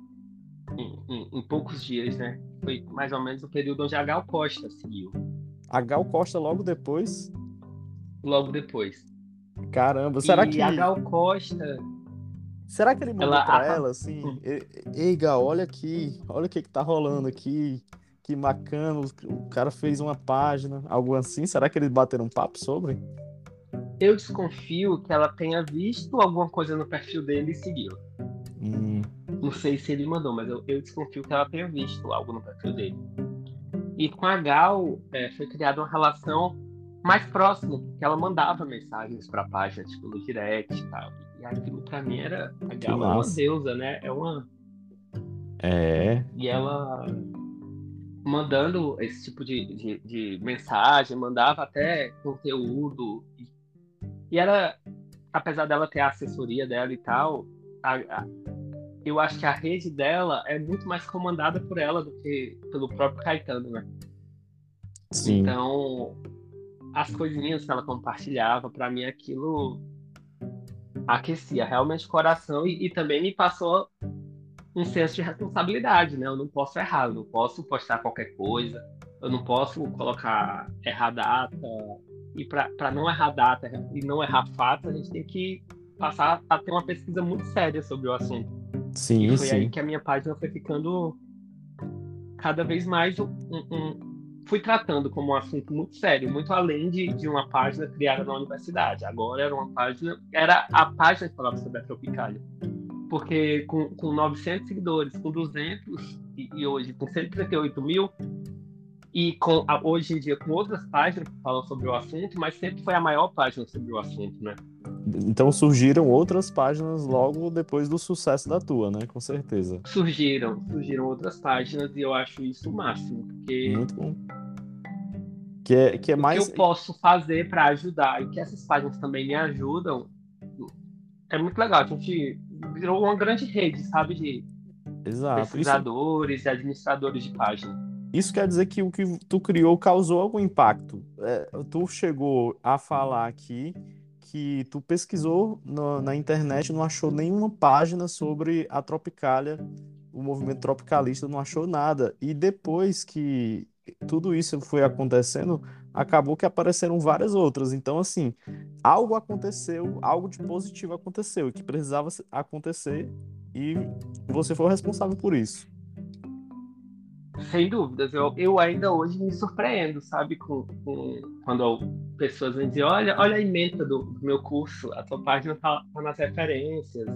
Em, 0.77 0.99
em, 1.07 1.39
em, 1.39 1.41
poucos 1.47 1.81
dias, 1.81 2.17
né? 2.17 2.37
Foi 2.61 2.81
mais 2.89 3.13
ou 3.13 3.23
menos 3.23 3.41
o 3.41 3.47
período 3.47 3.85
onde 3.85 3.95
a 3.95 4.03
Gal 4.03 4.25
Costa 4.25 4.69
seguiu. 4.69 5.13
A 5.69 5.79
Gal 5.79 6.03
Costa 6.03 6.39
logo 6.39 6.61
depois? 6.61 7.31
Logo 8.21 8.51
depois. 8.51 9.01
Caramba, 9.71 10.19
será 10.19 10.45
e 10.45 10.49
que. 10.49 10.61
a 10.61 10.75
Gal 10.75 11.01
Costa. 11.03 11.77
Será 12.67 12.93
que 12.93 13.01
ele 13.01 13.13
mandou 13.13 13.33
ela... 13.33 13.45
pra 13.45 13.65
ela 13.65 13.91
assim? 13.91 14.41
Ei, 14.93 15.15
Gal, 15.15 15.41
olha 15.41 15.63
aqui, 15.63 16.19
olha 16.27 16.47
o 16.47 16.49
que, 16.49 16.61
que 16.61 16.69
tá 16.69 16.81
rolando 16.81 17.29
aqui 17.29 17.81
que 18.25 18.35
bacana, 18.35 18.99
o 18.99 19.49
cara 19.49 19.69
fez 19.69 19.99
uma 19.99 20.15
página, 20.15 20.81
algo 20.89 21.13
assim. 21.13 21.45
Será 21.45 21.69
que 21.69 21.77
eles 21.77 21.89
bateram 21.89 22.25
um 22.25 22.29
papo 22.29 22.57
sobre? 22.57 22.97
Eu 23.99 24.15
desconfio 24.15 24.99
que 25.03 25.13
ela 25.13 25.29
tenha 25.29 25.63
visto 25.63 26.19
alguma 26.19 26.49
coisa 26.49 26.75
no 26.75 26.87
perfil 26.87 27.23
dele 27.23 27.51
e 27.51 27.55
seguiu. 27.55 27.91
Hum. 28.59 29.03
Não 29.29 29.51
sei 29.51 29.77
se 29.77 29.91
ele 29.91 30.07
mandou, 30.07 30.33
mas 30.33 30.49
eu, 30.49 30.63
eu, 30.67 30.81
desconfio 30.81 31.21
que 31.21 31.31
ela 31.31 31.47
tenha 31.47 31.67
visto 31.67 32.11
algo 32.11 32.33
no 32.33 32.41
perfil 32.41 32.73
dele. 32.73 32.97
E 33.95 34.09
com 34.09 34.25
a 34.25 34.37
Gal 34.37 34.99
é, 35.13 35.29
foi 35.31 35.45
criada 35.45 35.79
uma 35.79 35.87
relação 35.87 36.57
mais 37.03 37.23
próxima, 37.27 37.77
porque 37.77 38.03
ela 38.03 38.17
mandava 38.17 38.65
mensagens 38.65 39.29
para 39.29 39.43
a 39.43 39.49
página, 39.49 39.85
tipo, 39.85 40.07
no 40.07 40.19
direct 40.25 40.75
e 40.75 40.87
tal. 40.87 41.11
E 41.39 41.45
aquilo 41.45 41.81
pra 41.83 42.01
mim 42.01 42.19
era. 42.21 42.55
A 42.69 42.73
Gal 42.73 43.03
é 43.03 43.07
uma 43.07 43.35
deusa, 43.35 43.75
né? 43.75 43.99
É 44.01 44.11
uma. 44.11 44.47
É. 45.59 46.25
E 46.35 46.47
ela 46.47 47.05
mandando 48.25 48.99
esse 48.99 49.25
tipo 49.25 49.45
de, 49.45 49.65
de, 49.75 49.99
de, 49.99 50.43
mensagem, 50.43 51.15
mandava 51.15 51.61
até 51.61 52.09
conteúdo. 52.23 53.23
E 54.31 54.39
era, 54.39 54.75
apesar 55.31 55.67
dela 55.67 55.87
ter 55.87 55.99
a 55.99 56.09
assessoria 56.09 56.65
dela 56.65 56.91
e 56.91 56.97
tal, 56.97 57.45
a, 57.83 57.95
a, 57.95 58.25
eu 59.05 59.19
acho 59.19 59.37
que 59.37 59.45
a 59.45 59.51
rede 59.51 59.91
dela 59.91 60.43
é 60.47 60.57
muito 60.57 60.87
mais 60.87 61.05
comandada 61.05 61.59
por 61.59 61.77
ela 61.77 62.03
do 62.03 62.11
que 62.23 62.57
pelo 62.71 62.89
próprio 62.89 63.23
Caetano, 63.23 63.69
né? 63.69 63.87
Sim. 65.11 65.41
Então, 65.41 66.17
as 66.95 67.15
coisinhas 67.15 67.63
que 67.63 67.71
ela 67.71 67.83
compartilhava, 67.83 68.71
para 68.71 68.89
mim 68.89 69.05
aquilo 69.05 69.79
aquecia 71.07 71.63
realmente 71.63 72.07
o 72.07 72.09
coração 72.09 72.65
e, 72.65 72.87
e 72.87 72.89
também 72.89 73.21
me 73.21 73.31
passou 73.31 73.87
um 74.75 74.83
senso 74.83 75.15
de 75.15 75.21
responsabilidade, 75.21 76.17
né? 76.17 76.27
Eu 76.27 76.35
não 76.35 76.47
posso 76.47 76.77
errar, 76.77 77.07
eu 77.07 77.13
não 77.13 77.23
posso 77.23 77.63
postar 77.63 77.99
qualquer 77.99 78.35
coisa, 78.35 78.83
eu 79.21 79.29
não 79.29 79.43
posso 79.43 79.81
colocar 79.91 80.69
errar 80.85 81.11
data. 81.11 81.57
E 82.35 82.43
para 82.43 82.91
não 82.91 83.09
errar 83.09 83.31
data 83.31 83.71
e 83.93 84.05
não 84.05 84.21
errar 84.21 84.45
fato, 84.55 84.89
a 84.89 84.93
gente 84.93 85.09
tem 85.09 85.23
que 85.23 85.63
passar 85.97 86.41
a 86.49 86.57
ter 86.57 86.71
uma 86.71 86.85
pesquisa 86.85 87.21
muito 87.21 87.45
séria 87.45 87.81
sobre 87.81 88.09
o 88.09 88.13
assunto. 88.13 88.49
Sim, 88.91 89.23
e 89.23 89.37
foi 89.37 89.47
sim. 89.47 89.55
aí 89.55 89.69
que 89.69 89.79
a 89.79 89.83
minha 89.83 90.01
página 90.01 90.35
foi 90.35 90.49
ficando 90.49 91.17
cada 92.37 92.65
vez 92.65 92.85
mais 92.85 93.17
um, 93.17 93.27
um, 93.71 94.43
fui 94.45 94.59
tratando 94.59 95.09
como 95.09 95.31
um 95.31 95.35
assunto 95.35 95.73
muito 95.73 95.95
sério, 95.95 96.29
muito 96.29 96.51
além 96.51 96.89
de, 96.89 97.07
de 97.13 97.29
uma 97.29 97.47
página 97.47 97.87
criada 97.87 98.25
na 98.25 98.33
universidade. 98.33 99.05
Agora 99.05 99.43
era 99.43 99.55
uma 99.55 99.69
página, 99.69 100.19
era 100.33 100.67
a 100.73 100.85
página 100.87 101.29
que 101.29 101.35
falava 101.35 101.55
sobre 101.55 101.79
a 101.79 101.83
Tropicália 101.83 102.41
porque 103.09 103.61
com, 103.61 103.89
com 103.95 104.13
900 104.13 104.67
seguidores, 104.67 105.17
com 105.17 105.31
200 105.31 106.19
e, 106.37 106.49
e 106.55 106.67
hoje 106.67 106.93
com 106.93 107.07
138 107.07 107.81
mil, 107.81 108.09
e 109.15 109.31
com 109.33 109.65
hoje 109.81 110.13
em 110.13 110.19
dia 110.19 110.35
com 110.35 110.51
outras 110.51 110.85
páginas 110.87 111.29
que 111.29 111.41
falam 111.41 111.63
sobre 111.63 111.87
o 111.87 111.95
assunto, 111.95 112.37
mas 112.37 112.53
sempre 112.55 112.83
foi 112.83 112.93
a 112.93 112.99
maior 112.99 113.29
página 113.29 113.65
sobre 113.65 113.93
o 113.93 113.97
assunto, 113.97 114.43
né? 114.43 114.53
Então 115.25 115.51
surgiram 115.53 116.09
outras 116.09 116.51
páginas 116.51 117.05
logo 117.05 117.49
depois 117.49 117.87
do 117.87 117.97
sucesso 117.97 118.49
da 118.49 118.59
tua, 118.59 118.91
né? 118.91 119.05
Com 119.07 119.21
certeza. 119.21 119.79
Surgiram, 119.85 120.61
surgiram 120.69 121.05
outras 121.05 121.39
páginas 121.39 121.95
e 121.95 122.01
eu 122.01 122.13
acho 122.13 122.43
isso 122.43 122.69
o 122.69 122.73
máximo, 122.73 123.25
porque 123.25 123.73
muito 123.73 123.95
bom. 123.95 124.13
Que 125.63 125.75
é, 125.75 125.97
que 125.97 126.11
é 126.11 126.15
mais. 126.17 126.43
O 126.43 126.45
que 126.47 126.51
eu 126.51 126.55
posso 126.57 126.93
fazer 126.99 127.49
para 127.49 127.67
ajudar 127.67 128.21
e 128.21 128.29
que 128.29 128.39
essas 128.39 128.65
páginas 128.65 128.97
também 128.97 129.25
me 129.25 129.33
ajudam 129.33 130.09
é 131.29 131.37
muito 131.37 131.57
legal. 131.57 131.81
A 131.81 131.87
gente 131.87 132.39
virou 132.73 133.01
uma 133.03 133.15
grande 133.15 133.45
rede, 133.45 133.83
sabe? 133.83 134.15
De 134.15 134.43
Exato. 135.05 135.41
pesquisadores 135.41 136.39
Isso... 136.39 136.47
e 136.47 136.51
administradores 136.51 137.23
de 137.23 137.31
página. 137.31 137.85
Isso 138.13 138.33
quer 138.33 138.47
dizer 138.47 138.65
que 138.67 138.81
o 138.81 138.89
que 138.89 139.03
tu 139.27 139.39
criou 139.39 139.77
causou 139.77 140.21
algum 140.21 140.39
impacto. 140.39 141.03
É, 141.19 141.49
tu 141.69 141.85
chegou 141.87 142.57
a 142.63 142.77
falar 142.77 143.27
aqui 143.27 143.73
que 144.21 144.65
tu 144.71 144.81
pesquisou 144.81 145.61
na, 145.65 146.01
na 146.01 146.15
internet, 146.15 146.71
não 146.71 146.83
achou 146.83 147.11
nenhuma 147.11 147.49
página 147.49 148.07
sobre 148.07 148.65
a 148.69 148.81
Tropicália, 148.81 149.59
o 150.11 150.23
movimento 150.23 150.61
tropicalista, 150.61 151.27
não 151.27 151.39
achou 151.39 151.67
nada. 151.67 152.15
E 152.21 152.33
depois 152.33 153.03
que 153.03 153.67
tudo 154.07 154.33
isso 154.33 154.59
foi 154.61 154.81
acontecendo, 154.81 155.61
acabou 155.93 156.37
que 156.37 156.45
apareceram 156.45 156.99
várias 156.99 157.35
outras. 157.35 157.73
Então, 157.73 157.99
assim, 157.99 158.33
algo 158.85 159.15
aconteceu, 159.15 159.97
algo 160.03 160.29
de 160.29 160.37
positivo 160.37 160.93
aconteceu, 160.93 161.51
que 161.51 161.63
precisava 161.63 162.09
acontecer, 162.31 163.09
e 163.53 163.73
você 164.27 164.53
foi 164.53 164.67
o 164.67 164.69
responsável 164.69 165.17
por 165.17 165.33
isso. 165.33 165.67
Sem 167.49 167.67
dúvidas, 167.67 168.13
eu, 168.13 168.31
eu 168.37 168.59
ainda 168.59 168.93
hoje 168.93 169.17
me 169.21 169.31
surpreendo, 169.31 169.99
sabe, 170.01 170.35
com, 170.35 170.67
com 170.85 171.19
quando 171.43 171.79
pessoas 172.15 172.55
me 172.55 172.67
dizem, 172.67 172.83
olha, 172.83 173.15
olha 173.17 173.37
a 173.37 173.41
emenda 173.41 173.83
do, 173.83 174.03
do 174.03 174.23
meu 174.23 174.41
curso, 174.43 174.93
a 174.93 175.01
tua 175.01 175.21
página 175.21 175.55
tá, 175.55 175.83
tá 175.91 176.01
nas 176.01 176.17
referências. 176.17 177.07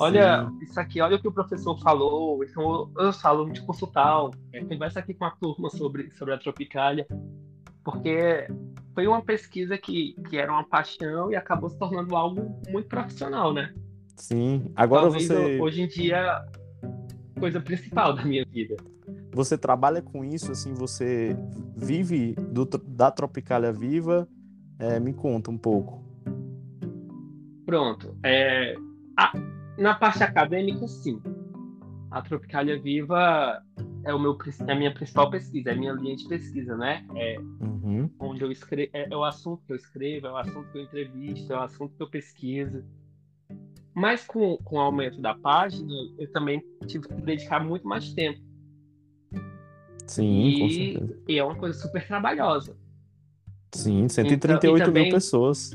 Olha 0.00 0.48
Sim. 0.48 0.58
isso 0.64 0.80
aqui, 0.80 1.00
olha 1.00 1.16
o 1.16 1.20
que 1.20 1.28
o 1.28 1.32
professor 1.32 1.78
falou, 1.80 2.42
então 2.42 2.90
eu, 2.96 3.06
eu 3.06 3.12
falo 3.12 3.48
de 3.50 3.62
curso 3.62 3.86
tal, 3.86 4.32
é, 4.52 4.64
conversa 4.64 4.98
aqui 4.98 5.14
com 5.14 5.26
a 5.26 5.30
turma 5.30 5.70
sobre, 5.70 6.10
sobre 6.16 6.34
a 6.34 6.38
Tropicália, 6.38 7.06
porque 7.84 8.48
foi 8.94 9.06
uma 9.06 9.22
pesquisa 9.22 9.76
que, 9.78 10.14
que 10.28 10.36
era 10.36 10.52
uma 10.52 10.64
paixão 10.64 11.30
e 11.30 11.36
acabou 11.36 11.70
se 11.70 11.78
tornando 11.78 12.14
algo 12.14 12.60
muito 12.68 12.88
profissional, 12.88 13.52
né? 13.52 13.72
Sim, 14.16 14.70
agora 14.76 15.02
Talvez 15.02 15.26
você... 15.26 15.60
Hoje 15.60 15.82
em 15.82 15.88
dia, 15.88 16.44
coisa 17.38 17.60
principal 17.60 18.14
da 18.14 18.24
minha 18.24 18.44
vida. 18.44 18.76
Você 19.32 19.56
trabalha 19.56 20.02
com 20.02 20.24
isso, 20.24 20.52
assim, 20.52 20.74
você 20.74 21.36
vive 21.74 22.34
do, 22.34 22.64
da 22.64 23.10
Tropicália 23.10 23.72
Viva? 23.72 24.28
É, 24.78 25.00
me 25.00 25.12
conta 25.12 25.50
um 25.50 25.58
pouco. 25.58 26.04
Pronto. 27.64 28.16
É, 28.22 28.74
a, 29.16 29.32
na 29.78 29.94
parte 29.94 30.22
acadêmica, 30.22 30.86
sim. 30.86 31.20
A 32.10 32.20
Tropicália 32.20 32.78
Viva 32.80 33.62
é, 34.04 34.14
o 34.14 34.18
meu, 34.18 34.36
é 34.66 34.72
a 34.72 34.74
minha 34.74 34.92
principal 34.92 35.30
pesquisa, 35.30 35.70
é 35.70 35.72
a 35.72 35.76
minha 35.76 35.92
linha 35.92 36.16
de 36.16 36.26
pesquisa, 36.28 36.76
né? 36.76 37.04
É 37.16 37.38
uhum. 37.38 38.10
onde 38.18 38.42
eu 38.42 38.50
escrevo, 38.50 38.90
é, 38.92 39.08
é, 39.10 39.16
o 39.16 39.24
assunto 39.24 39.64
que 39.66 39.72
eu 39.72 39.76
escrevo, 39.76 40.26
é 40.26 40.32
o 40.32 40.36
assunto 40.36 40.70
que 40.70 40.78
eu 40.78 40.82
entrevisto, 40.82 41.52
é 41.52 41.56
o 41.56 41.60
assunto 41.60 41.94
que 41.96 42.02
eu 42.02 42.10
pesquiso. 42.10 42.84
Mas 43.94 44.26
com, 44.26 44.56
com 44.58 44.76
o 44.76 44.80
aumento 44.80 45.20
da 45.20 45.34
página, 45.34 45.92
eu 46.18 46.30
também 46.32 46.62
tive 46.86 47.06
que 47.08 47.14
dedicar 47.14 47.62
muito 47.62 47.86
mais 47.86 48.12
tempo 48.14 48.40
Sim, 50.06 50.46
e, 50.46 50.60
com 50.60 50.68
certeza. 50.68 51.22
E 51.28 51.38
é 51.38 51.44
uma 51.44 51.54
coisa 51.54 51.78
super 51.78 52.06
trabalhosa. 52.06 52.76
Sim, 53.74 54.08
138 54.08 54.76
então, 54.76 54.86
também, 54.86 55.04
mil 55.04 55.12
pessoas. 55.12 55.70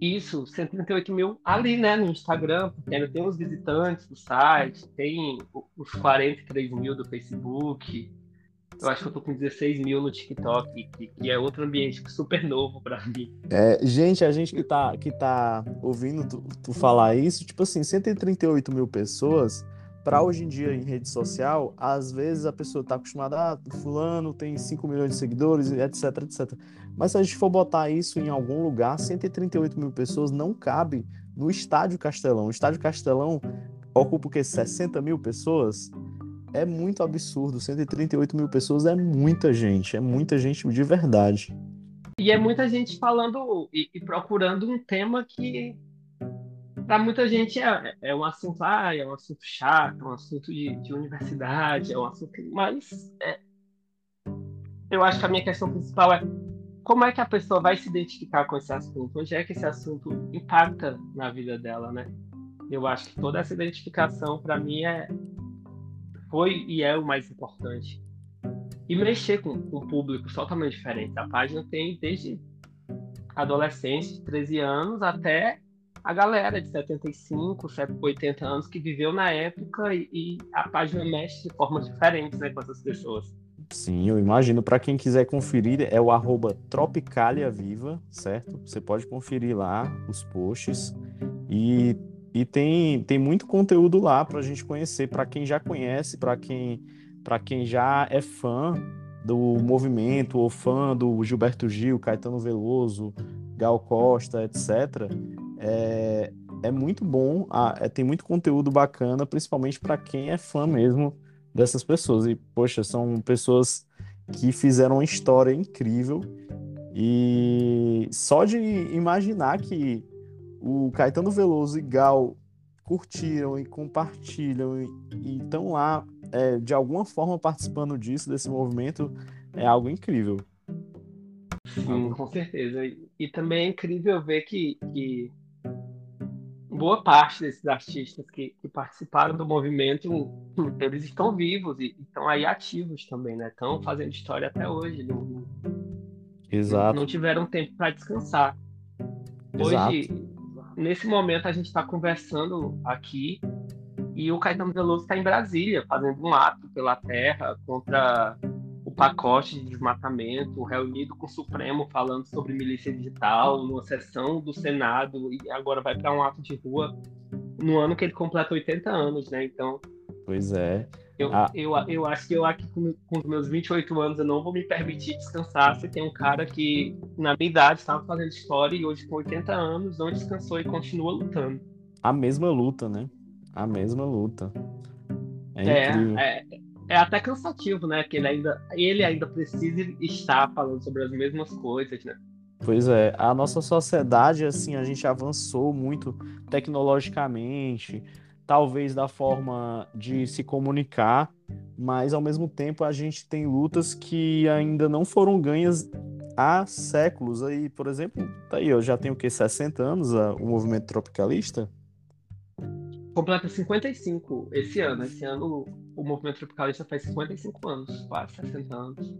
Isso, 0.00 0.46
138 0.46 1.12
mil 1.12 1.38
ali, 1.44 1.76
né, 1.76 1.94
no 1.94 2.06
Instagram, 2.06 2.70
porque 2.70 3.08
tem 3.08 3.26
os 3.26 3.36
visitantes 3.36 4.06
do 4.06 4.16
site, 4.16 4.88
tem 4.96 5.38
os 5.76 5.90
43 5.92 6.70
mil 6.70 6.96
do 6.96 7.04
Facebook. 7.04 8.10
Eu 8.80 8.88
acho 8.88 9.02
que 9.02 9.08
eu 9.08 9.12
tô 9.12 9.20
com 9.20 9.34
16 9.34 9.78
mil 9.80 10.00
no 10.00 10.10
TikTok, 10.10 10.72
que, 10.96 11.08
que 11.08 11.30
é 11.30 11.38
outro 11.38 11.64
ambiente 11.64 12.02
super 12.10 12.42
novo 12.42 12.80
para 12.80 13.04
mim. 13.06 13.30
É, 13.50 13.84
gente, 13.84 14.24
a 14.24 14.32
gente 14.32 14.54
que 14.54 14.62
tá, 14.62 14.96
que 14.96 15.12
tá 15.12 15.62
ouvindo 15.82 16.26
tu, 16.26 16.42
tu 16.62 16.72
falar 16.72 17.14
isso, 17.14 17.44
tipo 17.44 17.62
assim, 17.62 17.84
138 17.84 18.74
mil 18.74 18.88
pessoas 18.88 19.62
para 20.04 20.22
hoje 20.22 20.44
em 20.44 20.48
dia 20.48 20.74
em 20.74 20.82
rede 20.82 21.08
social, 21.08 21.74
às 21.76 22.10
vezes 22.10 22.46
a 22.46 22.52
pessoa 22.52 22.82
está 22.82 22.94
acostumada, 22.94 23.36
ah, 23.36 23.58
fulano 23.82 24.32
tem 24.32 24.56
5 24.56 24.88
milhões 24.88 25.10
de 25.10 25.16
seguidores, 25.16 25.70
etc, 25.70 26.22
etc. 26.22 26.58
Mas 26.96 27.12
se 27.12 27.18
a 27.18 27.22
gente 27.22 27.36
for 27.36 27.50
botar 27.50 27.90
isso 27.90 28.18
em 28.18 28.28
algum 28.28 28.62
lugar, 28.62 28.98
138 28.98 29.78
mil 29.78 29.90
pessoas 29.90 30.30
não 30.30 30.54
cabe 30.54 31.06
no 31.36 31.50
Estádio 31.50 31.98
Castelão. 31.98 32.46
O 32.46 32.50
Estádio 32.50 32.80
Castelão 32.80 33.40
ocupa 33.94 34.28
o 34.28 34.30
quê? 34.30 34.42
60 34.42 35.00
mil 35.02 35.18
pessoas? 35.18 35.90
É 36.52 36.64
muito 36.64 37.02
absurdo. 37.02 37.60
138 37.60 38.36
mil 38.36 38.48
pessoas 38.48 38.86
é 38.86 38.94
muita 38.94 39.52
gente, 39.52 39.96
é 39.96 40.00
muita 40.00 40.38
gente 40.38 40.66
de 40.68 40.82
verdade. 40.82 41.56
E 42.18 42.30
é 42.30 42.38
muita 42.38 42.68
gente 42.68 42.98
falando 42.98 43.68
e, 43.72 43.88
e 43.94 44.00
procurando 44.00 44.70
um 44.70 44.78
tema 44.78 45.24
que 45.24 45.76
para 46.90 46.98
muita 46.98 47.28
gente 47.28 47.60
é, 47.60 47.94
é 48.02 48.12
um 48.12 48.24
assunto, 48.24 48.64
ah, 48.64 48.92
é 48.92 49.06
um 49.06 49.14
assunto 49.14 49.38
chato, 49.44 50.00
é 50.00 50.04
um 50.04 50.12
assunto 50.12 50.52
de, 50.52 50.74
de 50.82 50.92
universidade, 50.92 51.92
é 51.92 51.96
um 51.96 52.04
assunto. 52.04 52.32
Mas 52.50 53.14
é, 53.22 53.38
eu 54.90 55.04
acho 55.04 55.20
que 55.20 55.24
a 55.24 55.28
minha 55.28 55.44
questão 55.44 55.70
principal 55.70 56.12
é 56.12 56.20
como 56.82 57.04
é 57.04 57.12
que 57.12 57.20
a 57.20 57.26
pessoa 57.26 57.60
vai 57.60 57.76
se 57.76 57.88
identificar 57.88 58.44
com 58.46 58.56
esse 58.56 58.72
assunto? 58.72 59.20
Onde 59.20 59.32
é 59.36 59.44
que 59.44 59.52
esse 59.52 59.64
assunto 59.64 60.10
impacta 60.32 60.98
na 61.14 61.30
vida 61.30 61.56
dela, 61.56 61.92
né? 61.92 62.12
Eu 62.68 62.84
acho 62.88 63.10
que 63.10 63.20
toda 63.20 63.38
essa 63.38 63.54
identificação, 63.54 64.42
para 64.42 64.58
mim, 64.58 64.84
é 64.84 65.06
foi 66.28 66.64
e 66.66 66.82
é 66.82 66.98
o 66.98 67.06
mais 67.06 67.30
importante. 67.30 68.02
E 68.88 68.96
mexer 68.96 69.40
com, 69.40 69.52
um 69.52 69.86
público 69.86 70.26
totalmente 70.34 70.72
diferente. 70.72 71.16
A 71.16 71.28
página 71.28 71.64
tem 71.70 72.00
desde 72.00 72.40
adolescentes 73.36 74.14
de 74.14 74.24
13 74.24 74.58
anos 74.58 75.02
até 75.02 75.60
a 76.02 76.12
galera 76.12 76.60
de 76.60 76.68
75, 76.68 77.66
80 78.00 78.46
anos 78.46 78.66
que 78.66 78.78
viveu 78.78 79.12
na 79.12 79.30
época 79.30 79.94
e, 79.94 80.08
e 80.12 80.38
a 80.52 80.68
página 80.68 81.04
mexe 81.04 81.48
de 81.48 81.54
formas 81.54 81.86
diferentes 81.86 82.38
né, 82.38 82.50
com 82.50 82.60
essas 82.60 82.82
pessoas. 82.82 83.34
Sim, 83.70 84.08
eu 84.08 84.18
imagino. 84.18 84.62
Para 84.62 84.78
quem 84.78 84.96
quiser 84.96 85.26
conferir, 85.26 85.86
é 85.90 86.00
o 86.00 86.10
arroba 86.10 86.56
Tropicalia 86.68 87.50
Viva, 87.50 88.02
certo? 88.10 88.60
Você 88.64 88.80
pode 88.80 89.06
conferir 89.06 89.56
lá 89.56 89.90
os 90.08 90.24
posts. 90.24 90.94
E, 91.48 91.96
e 92.34 92.44
tem, 92.44 93.02
tem 93.04 93.18
muito 93.18 93.46
conteúdo 93.46 94.00
lá 94.00 94.24
para 94.24 94.40
a 94.40 94.42
gente 94.42 94.64
conhecer, 94.64 95.08
para 95.08 95.24
quem 95.24 95.46
já 95.46 95.60
conhece, 95.60 96.16
para 96.16 96.36
quem, 96.36 96.82
quem 97.44 97.64
já 97.64 98.08
é 98.10 98.20
fã 98.20 98.74
do 99.24 99.36
movimento, 99.36 100.38
ou 100.38 100.48
fã 100.50 100.96
do 100.96 101.22
Gilberto 101.22 101.68
Gil, 101.68 101.98
Caetano 101.98 102.38
Veloso, 102.38 103.14
Gal 103.56 103.78
Costa, 103.78 104.42
etc 104.42 105.08
é, 105.62 106.32
é 106.62 106.70
muito 106.70 107.04
bom, 107.04 107.46
é, 107.78 107.88
tem 107.88 108.02
muito 108.02 108.24
conteúdo 108.24 108.70
bacana, 108.70 109.26
principalmente 109.26 109.78
para 109.78 109.98
quem 109.98 110.30
é 110.30 110.38
fã 110.38 110.66
mesmo 110.66 111.14
dessas 111.54 111.84
pessoas. 111.84 112.26
E, 112.26 112.34
poxa, 112.34 112.82
são 112.82 113.20
pessoas 113.20 113.86
que 114.32 114.52
fizeram 114.52 114.96
uma 114.96 115.04
história 115.04 115.52
incrível. 115.52 116.22
E 116.94 118.08
só 118.10 118.44
de 118.44 118.56
imaginar 118.56 119.60
que 119.60 120.02
o 120.60 120.90
Caetano 120.92 121.30
Veloso 121.30 121.78
e 121.78 121.82
Gal 121.82 122.36
curtiram 122.82 123.58
e 123.58 123.64
compartilham 123.64 124.82
e 125.14 125.36
estão 125.36 125.72
lá 125.72 126.04
é, 126.32 126.58
de 126.58 126.74
alguma 126.74 127.04
forma 127.04 127.38
participando 127.38 127.96
disso, 127.98 128.28
desse 128.28 128.48
movimento, 128.48 129.12
é 129.54 129.66
algo 129.66 129.88
incrível. 129.88 130.38
Sim, 131.66 132.10
com 132.10 132.26
certeza. 132.26 132.84
E, 132.84 133.08
e 133.18 133.28
também 133.28 133.66
é 133.66 133.68
incrível 133.68 134.20
ver 134.22 134.42
que, 134.42 134.76
que 134.92 135.30
boa 136.80 137.02
parte 137.02 137.42
desses 137.42 137.66
artistas 137.66 138.24
que, 138.30 138.54
que, 138.58 138.66
participaram 138.66 139.36
do 139.36 139.44
movimento, 139.44 140.32
eles 140.80 141.04
estão 141.04 141.36
vivos 141.36 141.78
e 141.78 141.94
estão 142.00 142.26
aí 142.26 142.46
ativos 142.46 143.04
também, 143.04 143.36
né? 143.36 143.48
Estão 143.48 143.82
fazendo 143.82 144.10
história 144.10 144.48
até 144.48 144.66
hoje. 144.66 145.02
Não, 145.02 145.44
Exato. 146.50 146.98
Não 146.98 147.04
tiveram 147.04 147.44
tempo 147.44 147.74
para 147.76 147.90
descansar. 147.90 148.56
Hoje, 149.52 149.74
Exato. 149.74 150.72
nesse 150.74 151.06
momento, 151.06 151.46
a 151.46 151.52
gente 151.52 151.66
está 151.66 151.82
conversando 151.82 152.80
aqui 152.82 153.38
e 154.14 154.32
o 154.32 154.38
Caetano 154.38 154.72
Veloso 154.72 155.02
está 155.02 155.16
em 155.16 155.22
Brasília, 155.22 155.84
fazendo 155.86 156.26
um 156.26 156.32
ato 156.32 156.66
pela 156.70 156.96
terra 156.96 157.58
contra 157.66 158.38
pacote 159.00 159.58
de 159.58 159.64
desmatamento, 159.64 160.62
reunido 160.62 161.16
com 161.16 161.24
o 161.24 161.28
Supremo 161.28 161.88
falando 161.90 162.26
sobre 162.26 162.52
milícia 162.52 162.92
digital, 162.92 163.66
numa 163.66 163.82
sessão 163.82 164.42
do 164.42 164.52
Senado, 164.52 165.32
e 165.32 165.50
agora 165.50 165.80
vai 165.80 165.96
para 165.96 166.12
um 166.12 166.22
ato 166.22 166.42
de 166.42 166.54
rua 166.56 166.94
no 167.58 167.78
ano 167.78 167.96
que 167.96 168.04
ele 168.04 168.12
completa 168.12 168.52
80 168.52 168.90
anos, 168.90 169.30
né? 169.30 169.46
Então. 169.46 169.80
Pois 170.26 170.52
é. 170.52 170.86
Eu, 171.18 171.32
ah. 171.32 171.50
eu, 171.54 171.72
eu 171.88 172.04
acho 172.04 172.28
que 172.28 172.34
eu 172.34 172.44
aqui 172.44 172.66
com, 172.72 172.94
com 173.06 173.18
os 173.18 173.24
meus 173.24 173.48
28 173.48 174.00
anos 174.00 174.18
eu 174.18 174.24
não 174.24 174.42
vou 174.42 174.52
me 174.52 174.64
permitir 174.64 175.16
descansar 175.16 175.76
se 175.76 175.88
tem 175.88 176.02
um 176.02 176.12
cara 176.12 176.44
que 176.44 176.94
na 177.16 177.34
minha 177.38 177.50
idade 177.50 177.80
estava 177.80 178.04
fazendo 178.04 178.28
história 178.28 178.76
e 178.76 178.84
hoje 178.84 179.06
com 179.06 179.16
80 179.16 179.50
anos 179.50 179.98
não 179.98 180.10
descansou 180.10 180.60
e 180.60 180.64
continua 180.64 181.12
lutando. 181.12 181.58
A 182.02 182.12
mesma 182.12 182.50
luta, 182.50 182.86
né? 182.86 183.08
A 183.54 183.66
mesma 183.66 184.04
luta. 184.04 184.52
É, 185.54 185.68
é, 185.68 186.44
é, 186.48 186.60
é 186.90 186.96
até 186.96 187.20
cansativo, 187.20 187.86
né? 187.86 188.02
Que 188.02 188.16
ele 188.16 188.26
ainda, 188.26 188.60
ele 188.72 189.04
ainda 189.04 189.24
precisa 189.24 189.80
estar 190.00 190.52
falando 190.52 190.82
sobre 190.82 191.04
as 191.04 191.10
mesmas 191.12 191.48
coisas, 191.50 192.04
né? 192.04 192.16
Pois 192.58 192.88
é, 192.88 193.14
a 193.16 193.32
nossa 193.32 193.62
sociedade, 193.62 194.44
assim, 194.44 194.74
a 194.74 194.82
gente 194.82 195.06
avançou 195.06 195.72
muito 195.72 196.12
tecnologicamente, 196.50 198.02
talvez 198.44 198.92
da 198.92 199.06
forma 199.06 199.88
de 199.94 200.26
se 200.26 200.42
comunicar, 200.42 201.32
mas 201.78 202.12
ao 202.12 202.20
mesmo 202.20 202.48
tempo 202.48 202.82
a 202.82 202.90
gente 202.90 203.26
tem 203.26 203.46
lutas 203.46 203.94
que 203.94 204.46
ainda 204.48 204.88
não 204.88 205.04
foram 205.04 205.40
ganhas 205.40 205.88
há 206.36 206.66
séculos 206.66 207.42
aí, 207.42 207.68
por 207.68 207.86
exemplo, 207.86 208.28
tá 208.50 208.56
aí, 208.56 208.68
eu 208.68 208.82
já 208.82 208.98
tenho 208.98 209.14
o 209.14 209.16
que 209.16 209.30
60 209.30 209.82
anos 209.82 210.14
a, 210.14 210.34
o 210.34 210.46
movimento 210.46 210.86
tropicalista. 210.86 211.70
Completa 213.14 213.48
55 213.48 214.48
esse 214.52 214.80
ano. 214.80 215.04
Esse 215.04 215.24
ano 215.24 215.66
o 215.96 216.04
movimento 216.04 216.38
tropicalista 216.38 216.84
faz 216.84 217.02
55 217.02 217.68
anos, 217.68 218.06
quase 218.08 218.34
60 218.34 218.74
anos. 218.74 219.14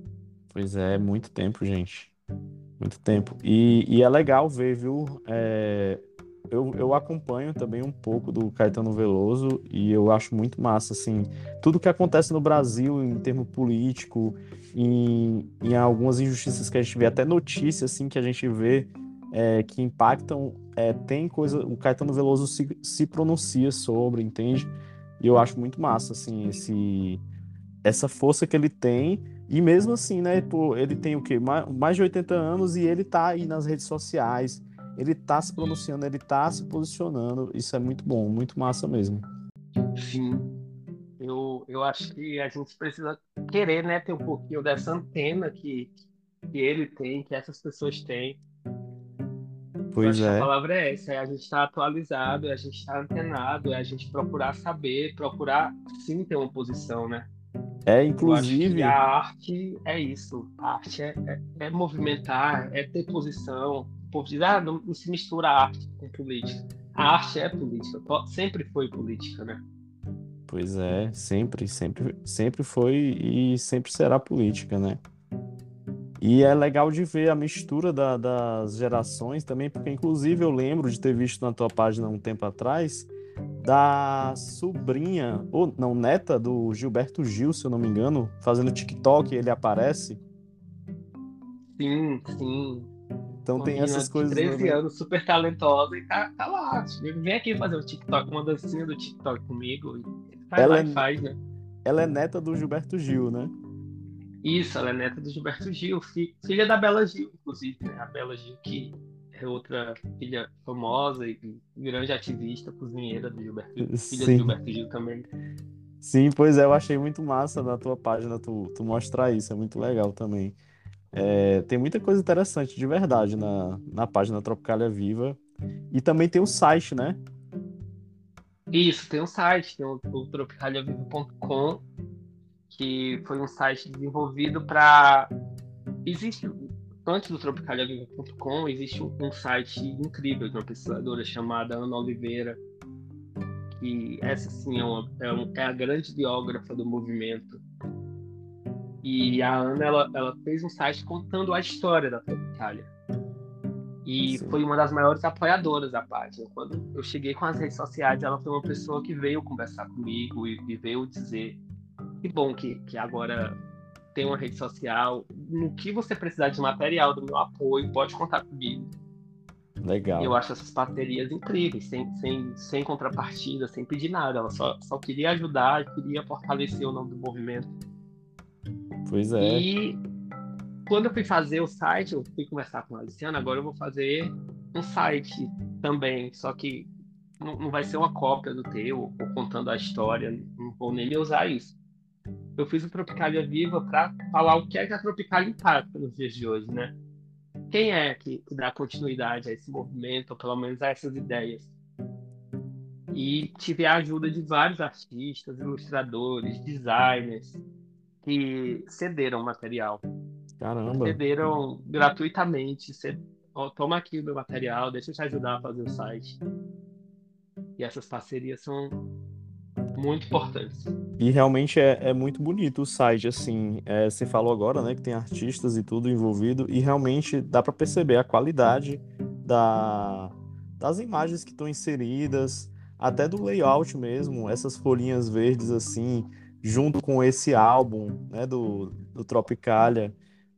Pois 0.53 0.76
é, 0.76 0.99
muito 0.99 1.30
tempo, 1.30 1.64
gente. 1.64 2.11
Muito 2.78 2.99
tempo. 3.01 3.36
E, 3.43 3.84
e 3.88 4.03
é 4.03 4.09
legal 4.09 4.49
ver, 4.49 4.74
viu? 4.74 5.22
É, 5.26 5.99
eu, 6.51 6.72
eu 6.76 6.95
acompanho 6.95 7.55
também 7.55 7.82
um 7.82 7.93
pouco 7.93 8.32
do 8.32 8.51
Caetano 8.51 8.93
Veloso 8.93 9.61
e 9.70 9.93
eu 9.93 10.11
acho 10.11 10.34
muito 10.34 10.61
massa, 10.61 10.93
assim, 10.93 11.24
tudo 11.62 11.78
que 11.78 11.88
acontece 11.88 12.32
no 12.32 12.41
Brasil 12.41 13.03
em 13.05 13.18
termo 13.18 13.45
político, 13.45 14.34
em, 14.74 15.49
em 15.62 15.76
algumas 15.76 16.18
injustiças 16.18 16.68
que 16.68 16.78
a 16.78 16.82
gente 16.82 16.99
vê, 16.99 17.07
até 17.07 17.24
notícias, 17.24 17.93
assim, 17.93 18.09
que 18.09 18.18
a 18.18 18.22
gente 18.22 18.49
vê 18.49 18.88
é, 19.33 19.62
que 19.62 19.81
impactam, 19.81 20.55
é, 20.76 20.93
tem 20.93 21.28
coisa, 21.28 21.64
o 21.64 21.76
Caetano 21.76 22.12
Veloso 22.12 22.47
se, 22.47 22.68
se 22.83 23.07
pronuncia 23.07 23.70
sobre, 23.70 24.22
entende? 24.22 24.66
E 25.20 25.26
eu 25.26 25.39
acho 25.39 25.59
muito 25.59 25.81
massa, 25.81 26.12
assim, 26.12 26.49
esse, 26.49 27.20
essa 27.85 28.09
força 28.09 28.47
que 28.47 28.57
ele 28.57 28.68
tem 28.68 29.22
e 29.49 29.61
mesmo 29.61 29.93
assim, 29.93 30.22
né, 30.22 30.41
pô, 30.41 30.76
ele 30.76 30.95
tem 30.95 31.16
o 31.16 31.22
quê? 31.22 31.39
Mais 31.41 31.97
de 31.97 32.03
80 32.03 32.35
anos 32.35 32.76
e 32.76 32.83
ele 32.83 33.03
tá 33.03 33.26
aí 33.26 33.47
nas 33.47 33.66
redes 33.66 33.85
sociais, 33.85 34.62
ele 34.97 35.12
tá 35.12 35.43
se 35.43 35.53
pronunciando, 35.53 36.07
ele 36.07 36.18
tá 36.18 36.49
se 36.53 36.64
posicionando. 36.64 37.51
Isso 37.53 37.74
é 37.74 37.78
muito 37.81 38.05
bom, 38.05 38.28
muito 38.28 38.57
massa 38.57 38.87
mesmo. 38.87 39.20
Sim. 39.97 40.39
Eu, 41.18 41.64
eu 41.66 41.83
acho 41.83 42.14
que 42.14 42.39
a 42.39 42.49
gente 42.49 42.76
precisa 42.78 43.18
querer, 43.51 43.83
né, 43.83 43.99
ter 43.99 44.12
um 44.12 44.18
pouquinho 44.18 44.62
dessa 44.62 44.93
antena 44.93 45.51
que, 45.51 45.91
que 46.53 46.59
ele 46.59 46.87
tem, 46.87 47.24
que 47.24 47.35
essas 47.35 47.61
pessoas 47.61 48.01
têm. 48.03 48.39
Pois 49.93 50.20
é. 50.20 50.36
A 50.36 50.41
palavra 50.41 50.74
é 50.74 50.95
essa, 50.95 51.12
é 51.12 51.18
a 51.18 51.24
gente 51.24 51.41
estar 51.41 51.59
tá 51.59 51.64
atualizado, 51.64 52.49
é 52.49 52.53
a 52.53 52.57
gente 52.57 52.76
estar 52.76 52.93
tá 52.93 53.01
antenado, 53.01 53.72
é 53.72 53.76
a 53.76 53.82
gente 53.82 54.09
procurar 54.11 54.55
saber, 54.55 55.14
procurar 55.14 55.72
sim 56.05 56.24
ter 56.24 56.36
uma 56.36 56.51
posição, 56.51 57.09
né? 57.09 57.26
É, 57.86 58.05
inclusive. 58.05 58.82
a 58.82 58.93
arte 58.93 59.78
é 59.84 59.99
isso. 59.99 60.49
A 60.59 60.74
arte 60.74 61.03
é, 61.03 61.14
é, 61.26 61.41
é 61.66 61.70
movimentar, 61.70 62.70
é 62.72 62.84
ter 62.84 63.05
posição, 63.05 63.88
povo 64.11 64.26
diz, 64.26 64.41
ah, 64.43 64.61
não, 64.61 64.80
não, 64.84 64.95
se 64.95 65.11
mistura 65.11 65.49
a 65.49 65.62
arte 65.64 65.88
com 65.99 66.09
política. 66.09 66.66
A 66.95 67.14
arte 67.14 67.38
é 67.38 67.49
política, 67.49 68.01
sempre 68.26 68.64
foi 68.64 68.88
política, 68.88 69.45
né? 69.45 69.62
Pois 70.47 70.76
é, 70.76 71.11
sempre, 71.12 71.68
sempre, 71.68 72.16
sempre 72.24 72.62
foi 72.64 72.95
e 72.97 73.59
sempre 73.59 73.93
será 73.93 74.18
política, 74.18 74.78
né? 74.78 74.99
E 76.21 76.43
é 76.43 76.55
legal 76.55 76.91
de 76.91 77.05
ver 77.05 77.31
a 77.31 77.35
mistura 77.35 77.93
da, 77.93 78.16
das 78.16 78.77
gerações 78.77 79.43
também, 79.43 79.71
porque 79.71 79.89
inclusive 79.89 80.45
eu 80.45 80.51
lembro 80.51 80.91
de 80.91 81.01
ter 81.01 81.14
visto 81.14 81.41
na 81.43 81.53
tua 81.53 81.68
página 81.68 82.09
um 82.09 82.18
tempo 82.18 82.45
atrás 82.45 83.07
da 83.64 84.35
sobrinha, 84.37 85.43
ou 85.51 85.73
não, 85.79 85.95
neta 85.95 86.39
do 86.39 86.75
Gilberto 86.75 87.25
Gil, 87.25 87.53
se 87.55 87.64
eu 87.64 87.71
não 87.71 87.79
me 87.79 87.89
engano, 87.89 88.31
fazendo 88.43 88.71
TikTok, 88.71 89.35
ele 89.35 89.49
aparece. 89.49 90.21
Sim, 91.81 92.21
sim. 92.39 92.85
Então 93.43 93.57
uma 93.57 93.64
tem 93.64 93.81
essas 93.81 94.09
coisas. 94.09 94.35
13 94.35 94.62
né? 94.62 94.71
anos, 94.71 94.99
super 94.99 95.25
talentosa 95.25 95.97
e 95.97 96.07
tá, 96.07 96.31
tá 96.37 96.47
lá. 96.47 96.85
Vem 97.01 97.35
aqui 97.35 97.57
fazer 97.57 97.77
um 97.77 97.81
TikTok, 97.81 98.31
uma 98.31 98.45
dancinha 98.45 98.85
do 98.85 98.95
TikTok 98.95 99.43
comigo. 99.47 100.03
Faz 100.51 100.62
ela 100.62 100.75
lá 100.75 100.81
é, 100.81 100.87
faz, 100.87 101.23
né? 101.23 101.37
Ela 101.83 102.03
é 102.03 102.07
neta 102.07 102.41
do 102.41 102.55
Gilberto 102.55 102.99
Gil, 102.99 103.31
né? 103.31 103.49
Isso, 104.43 104.78
ela 104.78 104.91
é 104.91 104.93
neta 104.93 105.20
do 105.20 105.30
Gilberto 105.30 105.72
Gil, 105.72 106.01
filha 106.01 106.66
da 106.66 106.76
Bela 106.76 107.07
Gil, 107.07 107.30
inclusive, 107.34 107.76
né? 107.82 107.99
A 107.99 108.07
Bela 108.07 108.36
Gil, 108.36 108.57
que 108.64 108.93
é 109.32 109.47
outra 109.47 109.95
filha 110.18 110.49
famosa 110.64 111.26
e 111.26 111.38
grande 111.76 112.12
ativista, 112.12 112.72
cozinheira 112.72 113.30
do 113.30 113.43
Gilberto 113.43 113.76
Gil, 113.76 113.86
filha 113.86 113.99
Sim. 113.99 114.32
do 114.32 114.36
Gilberto 114.38 114.72
Gil 114.72 114.88
também. 114.88 115.22
Sim, 116.01 116.30
pois 116.34 116.57
é, 116.57 116.64
eu 116.64 116.72
achei 116.72 116.97
muito 116.97 117.22
massa 117.22 117.62
na 117.62 117.76
tua 117.76 117.97
página 117.97 118.38
tu, 118.38 118.72
tu 118.74 118.82
mostrar 118.82 119.30
isso, 119.32 119.53
é 119.53 119.57
muito 119.57 119.78
legal 119.78 120.12
também. 120.12 120.55
É, 121.12 121.61
tem 121.62 121.76
muita 121.76 121.99
coisa 121.99 122.20
interessante 122.20 122.76
de 122.76 122.86
verdade 122.86 123.36
na, 123.36 123.78
na 123.93 124.07
página 124.07 124.41
Tropicalia 124.41 124.88
Viva. 124.88 125.36
E 125.93 126.01
também 126.01 126.28
tem 126.28 126.41
o 126.41 126.47
site, 126.47 126.95
né? 126.95 127.16
Isso, 128.72 129.09
tem 129.09 129.20
um 129.20 129.26
site, 129.26 129.76
tem 129.76 129.84
o, 129.84 130.01
o 130.11 130.26
tropicaliaviva.com, 130.26 131.82
que 132.81 133.22
foi 133.26 133.39
um 133.39 133.47
site 133.47 133.91
desenvolvido 133.91 134.62
para. 134.62 135.28
Existe, 136.07 136.51
antes 137.07 137.31
do 137.31 137.39
tropicaliaviva.com, 137.39 138.66
existe 138.70 139.03
um, 139.03 139.14
um, 139.20 139.31
site 139.31 139.81
incrível 139.81 140.49
de 140.49 140.57
uma 140.57 140.64
pesquisadora 140.64 141.22
chamada 141.22 141.76
Ana 141.76 141.95
Oliveira, 141.95 142.57
que 143.78 144.18
essa 144.22 144.49
sim 144.49 144.81
é, 144.81 144.85
uma, 144.85 145.11
é, 145.20 145.31
um, 145.31 145.53
é 145.55 145.62
a 145.62 145.72
grande 145.72 146.14
biógrafa 146.14 146.74
do 146.74 146.87
movimento 146.87 147.61
e 149.05 149.43
a 149.43 149.59
Ana, 149.59 149.85
ela, 149.85 150.11
ela 150.14 150.35
fez 150.43 150.64
um 150.64 150.70
site 150.70 151.05
contando 151.05 151.53
a 151.53 151.61
história 151.61 152.11
da 152.11 152.20
Tropicália. 152.20 152.87
E 154.07 154.39
Sim. 154.39 154.49
foi 154.49 154.64
uma 154.64 154.74
das 154.74 154.91
maiores 154.91 155.22
apoiadoras 155.22 155.93
da 155.93 156.01
página. 156.01 156.49
Quando 156.55 156.83
eu 156.95 157.03
cheguei 157.03 157.35
com 157.35 157.45
as 157.45 157.59
redes 157.59 157.76
sociais, 157.76 158.22
ela 158.22 158.39
foi 158.39 158.51
uma 158.51 158.62
pessoa 158.62 159.03
que 159.03 159.14
veio 159.14 159.43
conversar 159.43 159.87
comigo 159.89 160.47
e, 160.47 160.59
e 160.66 160.76
veio 160.78 161.07
dizer 161.07 161.59
que 162.21 162.29
bom 162.29 162.55
que, 162.55 162.77
que 162.87 162.99
agora 162.99 163.57
tem 164.14 164.27
uma 164.27 164.37
rede 164.37 164.57
social. 164.57 165.25
No 165.49 165.73
que 165.75 165.93
você 165.93 166.14
precisar 166.14 166.49
de 166.49 166.61
material 166.61 167.14
do 167.14 167.25
meu 167.25 167.37
apoio, 167.37 167.91
pode 167.93 168.14
contar 168.14 168.45
comigo. 168.45 168.89
Legal. 169.77 170.23
Eu 170.23 170.35
acho 170.35 170.53
essas 170.53 170.71
parcerias 170.71 171.31
incríveis, 171.31 171.85
sem, 171.85 172.11
sem, 172.16 172.55
sem 172.57 172.85
contrapartida, 172.85 173.66
sem 173.66 173.85
pedir 173.85 174.11
nada. 174.11 174.39
Ela 174.39 174.51
só, 174.51 174.77
só 174.83 174.99
queria 174.99 175.31
ajudar, 175.31 175.85
queria 175.95 176.23
fortalecer 176.25 176.87
o 176.87 176.93
nome 176.93 177.11
do 177.11 177.16
movimento. 177.16 177.68
Pois 179.09 179.33
é. 179.33 179.59
E 179.59 179.99
quando 180.87 181.07
eu 181.07 181.12
fui 181.12 181.25
fazer 181.25 181.61
o 181.61 181.66
site, 181.66 182.12
eu 182.12 182.25
fui 182.35 182.45
conversar 182.47 182.83
com 182.83 182.97
a 182.97 183.03
Luciana, 183.03 183.39
agora 183.39 183.59
eu 183.59 183.64
vou 183.64 183.75
fazer 183.75 184.31
um 184.75 184.83
site 184.83 185.49
também, 185.81 186.33
só 186.35 186.53
que 186.53 186.87
não, 187.41 187.59
não 187.59 187.71
vai 187.71 187.83
ser 187.83 187.97
uma 187.97 188.12
cópia 188.12 188.53
do 188.53 188.62
teu, 188.62 189.01
ou 189.01 189.35
contando 189.35 189.71
a 189.71 189.77
história, 189.77 190.31
não 190.59 190.73
vou 190.73 190.93
nem 190.93 191.16
usar 191.16 191.47
isso. 191.47 191.80
Eu 192.61 192.67
fiz 192.67 192.85
o 192.85 192.91
Tropicalia 192.91 193.47
Viva 193.47 193.81
para 193.81 194.15
falar 194.31 194.57
o 194.57 194.69
que 194.69 194.77
é 194.77 194.87
que 194.87 194.93
a 194.93 194.99
Tropicalia 195.01 195.49
impacta 195.49 195.99
nos 195.99 196.15
dias 196.15 196.35
de 196.35 196.47
hoje, 196.47 196.71
né? 196.71 196.95
Quem 197.71 197.91
é 197.91 198.15
que, 198.15 198.45
que 198.47 198.55
dá 198.55 198.71
continuidade 198.71 199.49
a 199.49 199.53
esse 199.53 199.71
movimento, 199.71 200.33
ou 200.33 200.37
pelo 200.37 200.55
menos 200.57 200.83
a 200.83 200.89
essas 200.89 201.17
ideias? 201.17 201.67
E 203.15 203.49
tive 203.59 203.87
a 203.87 203.95
ajuda 203.95 204.31
de 204.31 204.43
vários 204.43 204.79
artistas, 204.79 205.59
ilustradores, 205.59 206.61
designers, 206.61 207.59
que 208.23 208.85
cederam 208.89 209.43
material. 209.43 209.99
Caramba. 210.59 211.07
Cederam 211.07 211.81
gratuitamente. 211.87 212.93
Ced... 212.93 213.19
Oh, 213.55 213.71
toma 213.71 213.97
aqui 213.97 214.21
o 214.21 214.23
meu 214.23 214.35
material, 214.35 214.91
deixa 214.91 215.13
eu 215.13 215.15
te 215.15 215.23
ajudar 215.23 215.57
a 215.57 215.61
fazer 215.63 215.83
o 215.83 215.89
site. 215.89 216.39
E 217.79 217.83
essas 217.83 218.05
parcerias 218.05 218.61
são 218.61 218.91
muito 219.97 220.26
importantes. 220.26 220.84
E 221.18 221.30
realmente 221.30 221.78
é, 221.78 221.99
é 222.01 222.12
muito 222.12 222.43
bonito 222.43 222.82
o 222.82 222.86
site, 222.86 223.28
assim. 223.28 223.80
É, 223.84 224.09
você 224.09 224.24
falou 224.24 224.53
agora, 224.53 224.82
né, 224.82 224.95
que 224.95 225.03
tem 225.03 225.14
artistas 225.14 225.76
e 225.76 225.82
tudo 225.82 226.09
envolvido, 226.09 226.66
e 226.68 226.80
realmente 226.80 227.41
dá 227.41 227.62
para 227.62 227.72
perceber 227.72 228.16
a 228.16 228.24
qualidade 228.24 229.01
da, 229.45 230.30
das 230.78 230.99
imagens 230.99 231.45
que 231.45 231.51
estão 231.51 231.68
inseridas, 231.68 232.70
até 232.99 233.26
do 233.26 233.43
layout 233.43 233.97
mesmo, 233.97 234.49
essas 234.49 234.76
folhinhas 234.76 235.28
verdes 235.28 235.70
assim, 235.70 236.24
junto 236.62 237.03
com 237.03 237.22
esse 237.24 237.55
álbum 237.55 238.26
né, 238.30 238.47
do, 238.47 238.93
do 239.14 239.24
Tropicalia, 239.24 240.14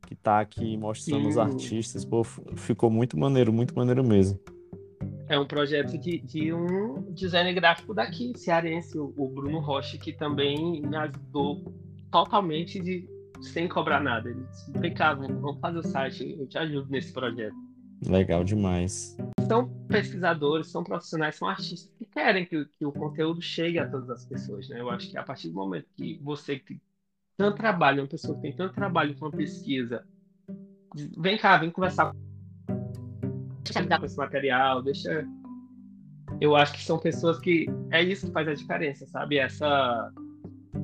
que 0.06 0.14
tá 0.14 0.40
aqui 0.40 0.76
mostrando 0.76 1.22
Sim. 1.22 1.28
os 1.28 1.38
artistas. 1.38 2.04
Pô, 2.04 2.24
ficou 2.24 2.90
muito 2.90 3.18
maneiro, 3.18 3.52
muito 3.52 3.74
maneiro 3.74 4.04
mesmo. 4.04 4.38
É 5.32 5.38
um 5.38 5.46
projeto 5.46 5.96
de, 5.96 6.18
de 6.18 6.52
um 6.52 7.10
designer 7.10 7.54
gráfico 7.54 7.94
daqui, 7.94 8.34
cearense, 8.36 8.98
o, 8.98 9.14
o 9.16 9.30
Bruno 9.30 9.60
Rocha, 9.60 9.96
que 9.96 10.12
também 10.12 10.82
me 10.82 10.94
ajudou 10.94 11.64
totalmente 12.10 12.78
de, 12.78 13.08
sem 13.40 13.66
cobrar 13.66 13.98
nada. 13.98 14.28
Ele 14.28 14.44
disse, 14.44 14.70
vem 14.78 14.92
cá, 14.92 15.14
vamos 15.14 15.58
fazer 15.58 15.78
o 15.78 15.82
site, 15.82 16.36
eu 16.38 16.46
te 16.46 16.58
ajudo 16.58 16.90
nesse 16.90 17.14
projeto. 17.14 17.56
Legal 18.06 18.44
demais. 18.44 19.16
São 19.48 19.70
pesquisadores, 19.88 20.66
são 20.66 20.84
profissionais, 20.84 21.34
são 21.36 21.48
artistas 21.48 21.90
que 21.98 22.04
querem 22.04 22.44
que, 22.44 22.66
que, 22.66 22.84
o 22.84 22.92
conteúdo 22.92 23.40
chegue 23.40 23.78
a 23.78 23.88
todas 23.88 24.10
as 24.10 24.26
pessoas. 24.26 24.68
Né? 24.68 24.82
Eu 24.82 24.90
acho 24.90 25.10
que 25.10 25.16
a 25.16 25.22
partir 25.22 25.48
do 25.48 25.54
momento 25.54 25.86
que 25.96 26.20
você 26.22 26.58
que 26.58 26.74
tem 26.74 26.80
tanto 27.38 27.56
trabalho, 27.56 28.02
uma 28.02 28.08
pessoa 28.08 28.34
que 28.34 28.42
tem 28.42 28.54
tanto 28.54 28.74
trabalho 28.74 29.16
com 29.16 29.24
a 29.24 29.30
pesquisa, 29.30 30.06
vem 31.16 31.38
cá, 31.38 31.56
vem 31.56 31.70
conversar. 31.70 32.12
Deixa 33.72 33.80
lidar 33.80 33.98
com 33.98 34.04
esse 34.04 34.16
material, 34.18 34.82
deixa. 34.82 35.26
Eu 36.40 36.54
acho 36.54 36.74
que 36.74 36.82
são 36.82 36.98
pessoas 36.98 37.38
que. 37.38 37.66
É 37.90 38.02
isso 38.02 38.26
que 38.26 38.32
faz 38.32 38.46
a 38.46 38.54
diferença, 38.54 39.06
sabe? 39.06 39.38
Essa. 39.38 40.12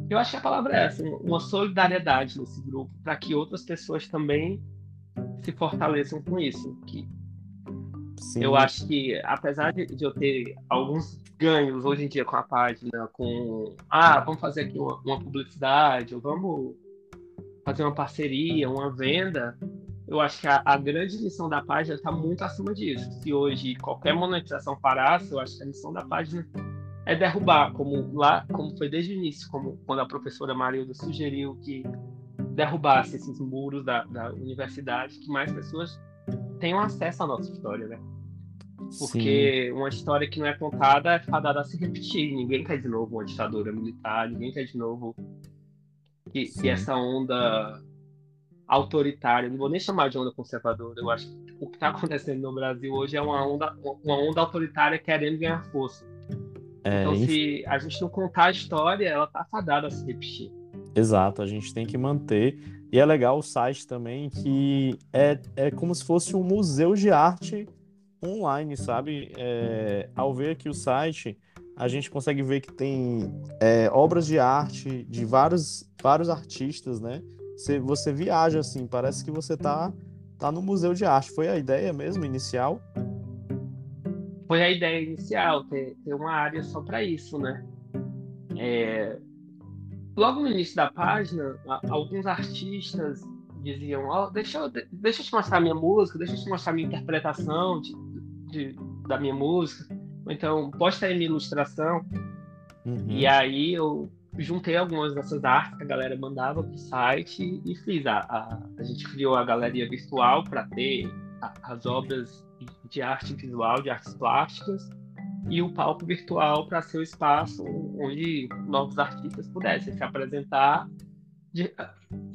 Eu 0.09 0.19
acho 0.19 0.31
que 0.31 0.37
a 0.39 0.41
palavra 0.41 0.75
é 0.75 0.87
essa, 0.87 1.03
uma 1.03 1.39
solidariedade 1.39 2.41
nesse 2.41 2.63
grupo, 2.63 2.91
para 3.05 3.15
que 3.17 3.35
outras 3.35 3.63
pessoas 3.63 4.09
também 4.09 4.63
se 5.43 5.53
fortaleçam 5.53 6.23
com 6.23 6.39
isso. 6.39 6.75
Que 6.87 7.07
Sim. 8.19 8.43
eu 8.43 8.57
acho 8.57 8.87
que, 8.87 9.21
apesar 9.25 9.73
de, 9.73 9.85
de, 9.85 10.03
eu 10.03 10.13
ter 10.15 10.57
alguns 10.69 11.23
ganhos 11.39 11.85
hoje 11.85 12.05
em 12.05 12.09
dia 12.09 12.25
com 12.25 12.37
a 12.37 12.43
página, 12.43 13.07
com 13.13 13.77
ah, 13.91 14.21
vamos 14.21 14.41
fazer 14.41 14.63
aqui 14.63 14.79
uma, 14.79 14.99
uma 15.05 15.19
publicidade, 15.19 16.15
ou 16.15 16.21
vamos 16.23 16.75
fazer 17.65 17.83
uma 17.83 17.95
parceria, 17.95 18.69
uma 18.69 18.91
venda, 18.91 19.59
eu 20.09 20.21
acho 20.21 20.41
que 20.41 20.47
a, 20.47 20.63
a 20.65 20.77
grande 20.79 21.19
missão 21.19 21.49
da 21.49 21.63
página 21.63 21.95
está 21.95 22.11
muito 22.11 22.43
acima 22.43 22.73
disso. 22.73 23.11
Se 23.21 23.33
hoje 23.33 23.75
qualquer 23.77 24.15
monetização 24.15 24.75
parasse, 24.81 25.31
eu 25.31 25.39
acho 25.39 25.59
que 25.59 25.63
a 25.63 25.67
missão 25.67 25.93
da 25.93 26.05
página 26.05 26.49
é 27.05 27.15
derrubar, 27.15 27.73
como 27.73 28.11
lá, 28.15 28.47
como 28.51 28.77
foi 28.77 28.89
desde 28.89 29.13
o 29.13 29.17
início, 29.17 29.49
como 29.51 29.79
quando 29.87 30.01
a 30.01 30.07
professora 30.07 30.55
Marilda 30.55 30.95
sugeriu 30.95 31.57
que 31.63 31.83
derrubasse 32.55 33.17
esses 33.17 33.39
muros 33.39 33.85
da, 33.85 34.05
da 34.05 34.33
universidade, 34.33 35.19
que 35.19 35.29
mais 35.29 35.53
pessoas 35.53 36.01
tenham 36.59 36.81
acesso 36.81 37.23
à 37.23 37.27
nossa 37.27 37.53
história, 37.53 37.87
né? 37.87 38.01
Porque 38.99 39.67
Sim. 39.67 39.73
uma 39.73 39.89
história 39.91 40.29
que 40.29 40.41
não 40.41 40.47
é 40.47 40.55
contada 40.55 41.15
é 41.15 41.19
fadada 41.19 41.61
a 41.61 41.65
se 41.65 41.77
repetir. 41.77 42.35
Ninguém 42.35 42.65
quer 42.65 42.81
de 42.81 42.89
novo 42.89 43.17
uma 43.17 43.25
ditadura 43.25 43.71
militar, 43.71 44.31
ninguém 44.31 44.53
quer 44.53 44.65
de 44.65 44.79
novo 44.79 45.15
que, 46.33 46.47
que 46.47 46.69
essa 46.69 46.97
onda 46.97 47.83
autoritária, 48.69 49.49
não 49.49 49.57
vou 49.57 49.71
nem 49.71 49.81
chamar 49.81 50.11
de 50.11 50.19
onda 50.19 50.31
conservadora, 50.31 51.01
eu 51.01 51.11
acho 51.11 51.27
que 51.27 51.57
o 51.59 51.67
que 51.67 51.77
está 51.77 51.89
acontecendo 51.91 52.43
no 52.43 52.55
Brasil 52.55 52.93
hoje 52.93 53.17
é 53.17 53.23
uma 53.23 53.45
onda, 53.47 53.75
uma 54.05 54.17
onda 54.17 54.41
autoritária 54.41 54.99
querendo 54.99 55.39
ganhar 55.39 55.65
força. 55.73 56.07
É, 56.85 57.03
então, 57.03 57.17
se 57.17 57.65
a 57.67 57.79
gente 57.79 58.01
não 58.01 58.09
contar 58.09 58.45
a 58.45 58.51
história, 58.51 59.09
ela 59.09 59.27
tá 59.27 59.45
fadada 59.51 59.89
a 59.89 59.91
se 59.91 60.05
repetir. 60.07 60.53
Exato, 60.95 61.43
a 61.43 61.47
gente 61.47 61.73
tem 61.73 61.87
que 61.87 61.97
manter. 61.97 62.59
E 62.91 62.99
é 62.99 63.05
legal 63.05 63.39
o 63.39 63.43
site 63.43 63.87
também, 63.87 64.31
que 64.31 64.99
é, 65.13 65.39
é 65.57 65.71
como 65.71 65.95
se 65.95 66.05
fosse 66.05 66.35
um 66.35 66.43
museu 66.43 66.95
de 66.95 67.11
arte 67.11 67.67
online, 68.25 68.77
sabe? 68.77 69.33
É, 69.37 70.09
ao 70.15 70.35
ver 70.35 70.53
aqui 70.53 70.69
o 70.69 70.75
site, 70.75 71.39
a 71.77 71.87
gente 71.87 72.11
consegue 72.11 72.43
ver 72.43 72.61
que 72.61 72.73
tem 72.73 73.31
é, 73.61 73.91
obras 73.93 74.27
de 74.27 74.39
arte 74.39 75.05
de 75.05 75.25
vários, 75.25 75.89
vários 76.03 76.29
artistas, 76.29 77.01
né? 77.01 77.23
Você, 77.59 77.81
você 77.81 78.13
viaja 78.13 78.61
assim, 78.61 78.87
parece 78.87 79.25
que 79.25 79.33
você 79.33 79.57
tá, 79.57 79.93
tá 80.39 80.53
no 80.53 80.63
museu 80.63 80.95
de 80.95 81.05
arte. 81.05 81.33
Foi 81.33 81.49
a 81.49 81.57
ideia 81.57 81.93
mesmo 81.93 82.25
inicial? 82.25 82.81
Foi 84.47 84.63
a 84.63 84.71
ideia 84.71 85.03
inicial, 85.03 85.65
ter, 85.65 85.97
ter 86.05 86.15
uma 86.15 86.31
área 86.31 86.63
só 86.63 86.81
para 86.81 87.03
isso, 87.03 87.37
né? 87.37 87.67
É, 88.57 89.19
logo 90.17 90.41
no 90.41 90.49
início 90.49 90.77
da 90.77 90.89
página, 90.93 91.59
alguns 91.91 92.27
artistas 92.27 93.21
diziam: 93.61 94.09
oh, 94.09 94.31
deixa, 94.31 94.59
eu, 94.59 94.71
deixa 94.93 95.23
eu 95.23 95.27
te 95.27 95.33
mostrar 95.33 95.61
minha 95.61 95.75
música, 95.75 96.17
deixa 96.17 96.35
eu 96.35 96.39
te 96.39 96.49
mostrar 96.49 96.73
minha 96.73 96.87
interpretação 96.87 97.81
de, 97.81 97.93
de, 98.53 98.77
da 99.09 99.19
minha 99.19 99.35
música. 99.35 99.93
Ou 100.25 100.31
então, 100.31 100.71
posta 100.71 101.07
aí 101.07 101.15
minha 101.15 101.29
ilustração. 101.29 102.07
Uhum. 102.87 103.05
E 103.09 103.27
aí 103.27 103.75
eu 103.75 104.09
juntei 104.39 104.77
algumas 104.77 105.15
dessas 105.15 105.45
artes 105.45 105.77
que 105.77 105.85
a 105.85 105.87
galera 105.87 106.17
mandava 106.17 106.63
pro 106.63 106.79
site 106.79 107.61
e 107.65 107.75
fiz. 107.77 108.07
A, 108.07 108.19
a, 108.19 108.63
a 108.79 108.83
gente 108.83 109.05
criou 109.09 109.35
a 109.35 109.45
galeria 109.45 109.89
virtual 109.89 110.45
para 110.45 110.67
ter 110.69 111.11
a, 111.43 111.53
as 111.73 111.87
obras 111.87 112.47
de 112.89 113.03
arte 113.03 113.35
visual, 113.35 113.83
de 113.83 113.91
artes 113.91 114.15
plásticas 114.15 114.89
e 115.49 115.63
o 115.63 115.73
palco 115.73 116.05
virtual 116.05 116.67
para 116.67 116.83
ser 116.83 116.99
o 116.99 117.03
espaço 117.03 117.65
onde 117.99 118.49
novos 118.67 118.99
artistas 118.99 119.49
pudessem 119.49 119.95
se 119.95 120.03
apresentar. 120.03 120.89
De... 121.53 121.75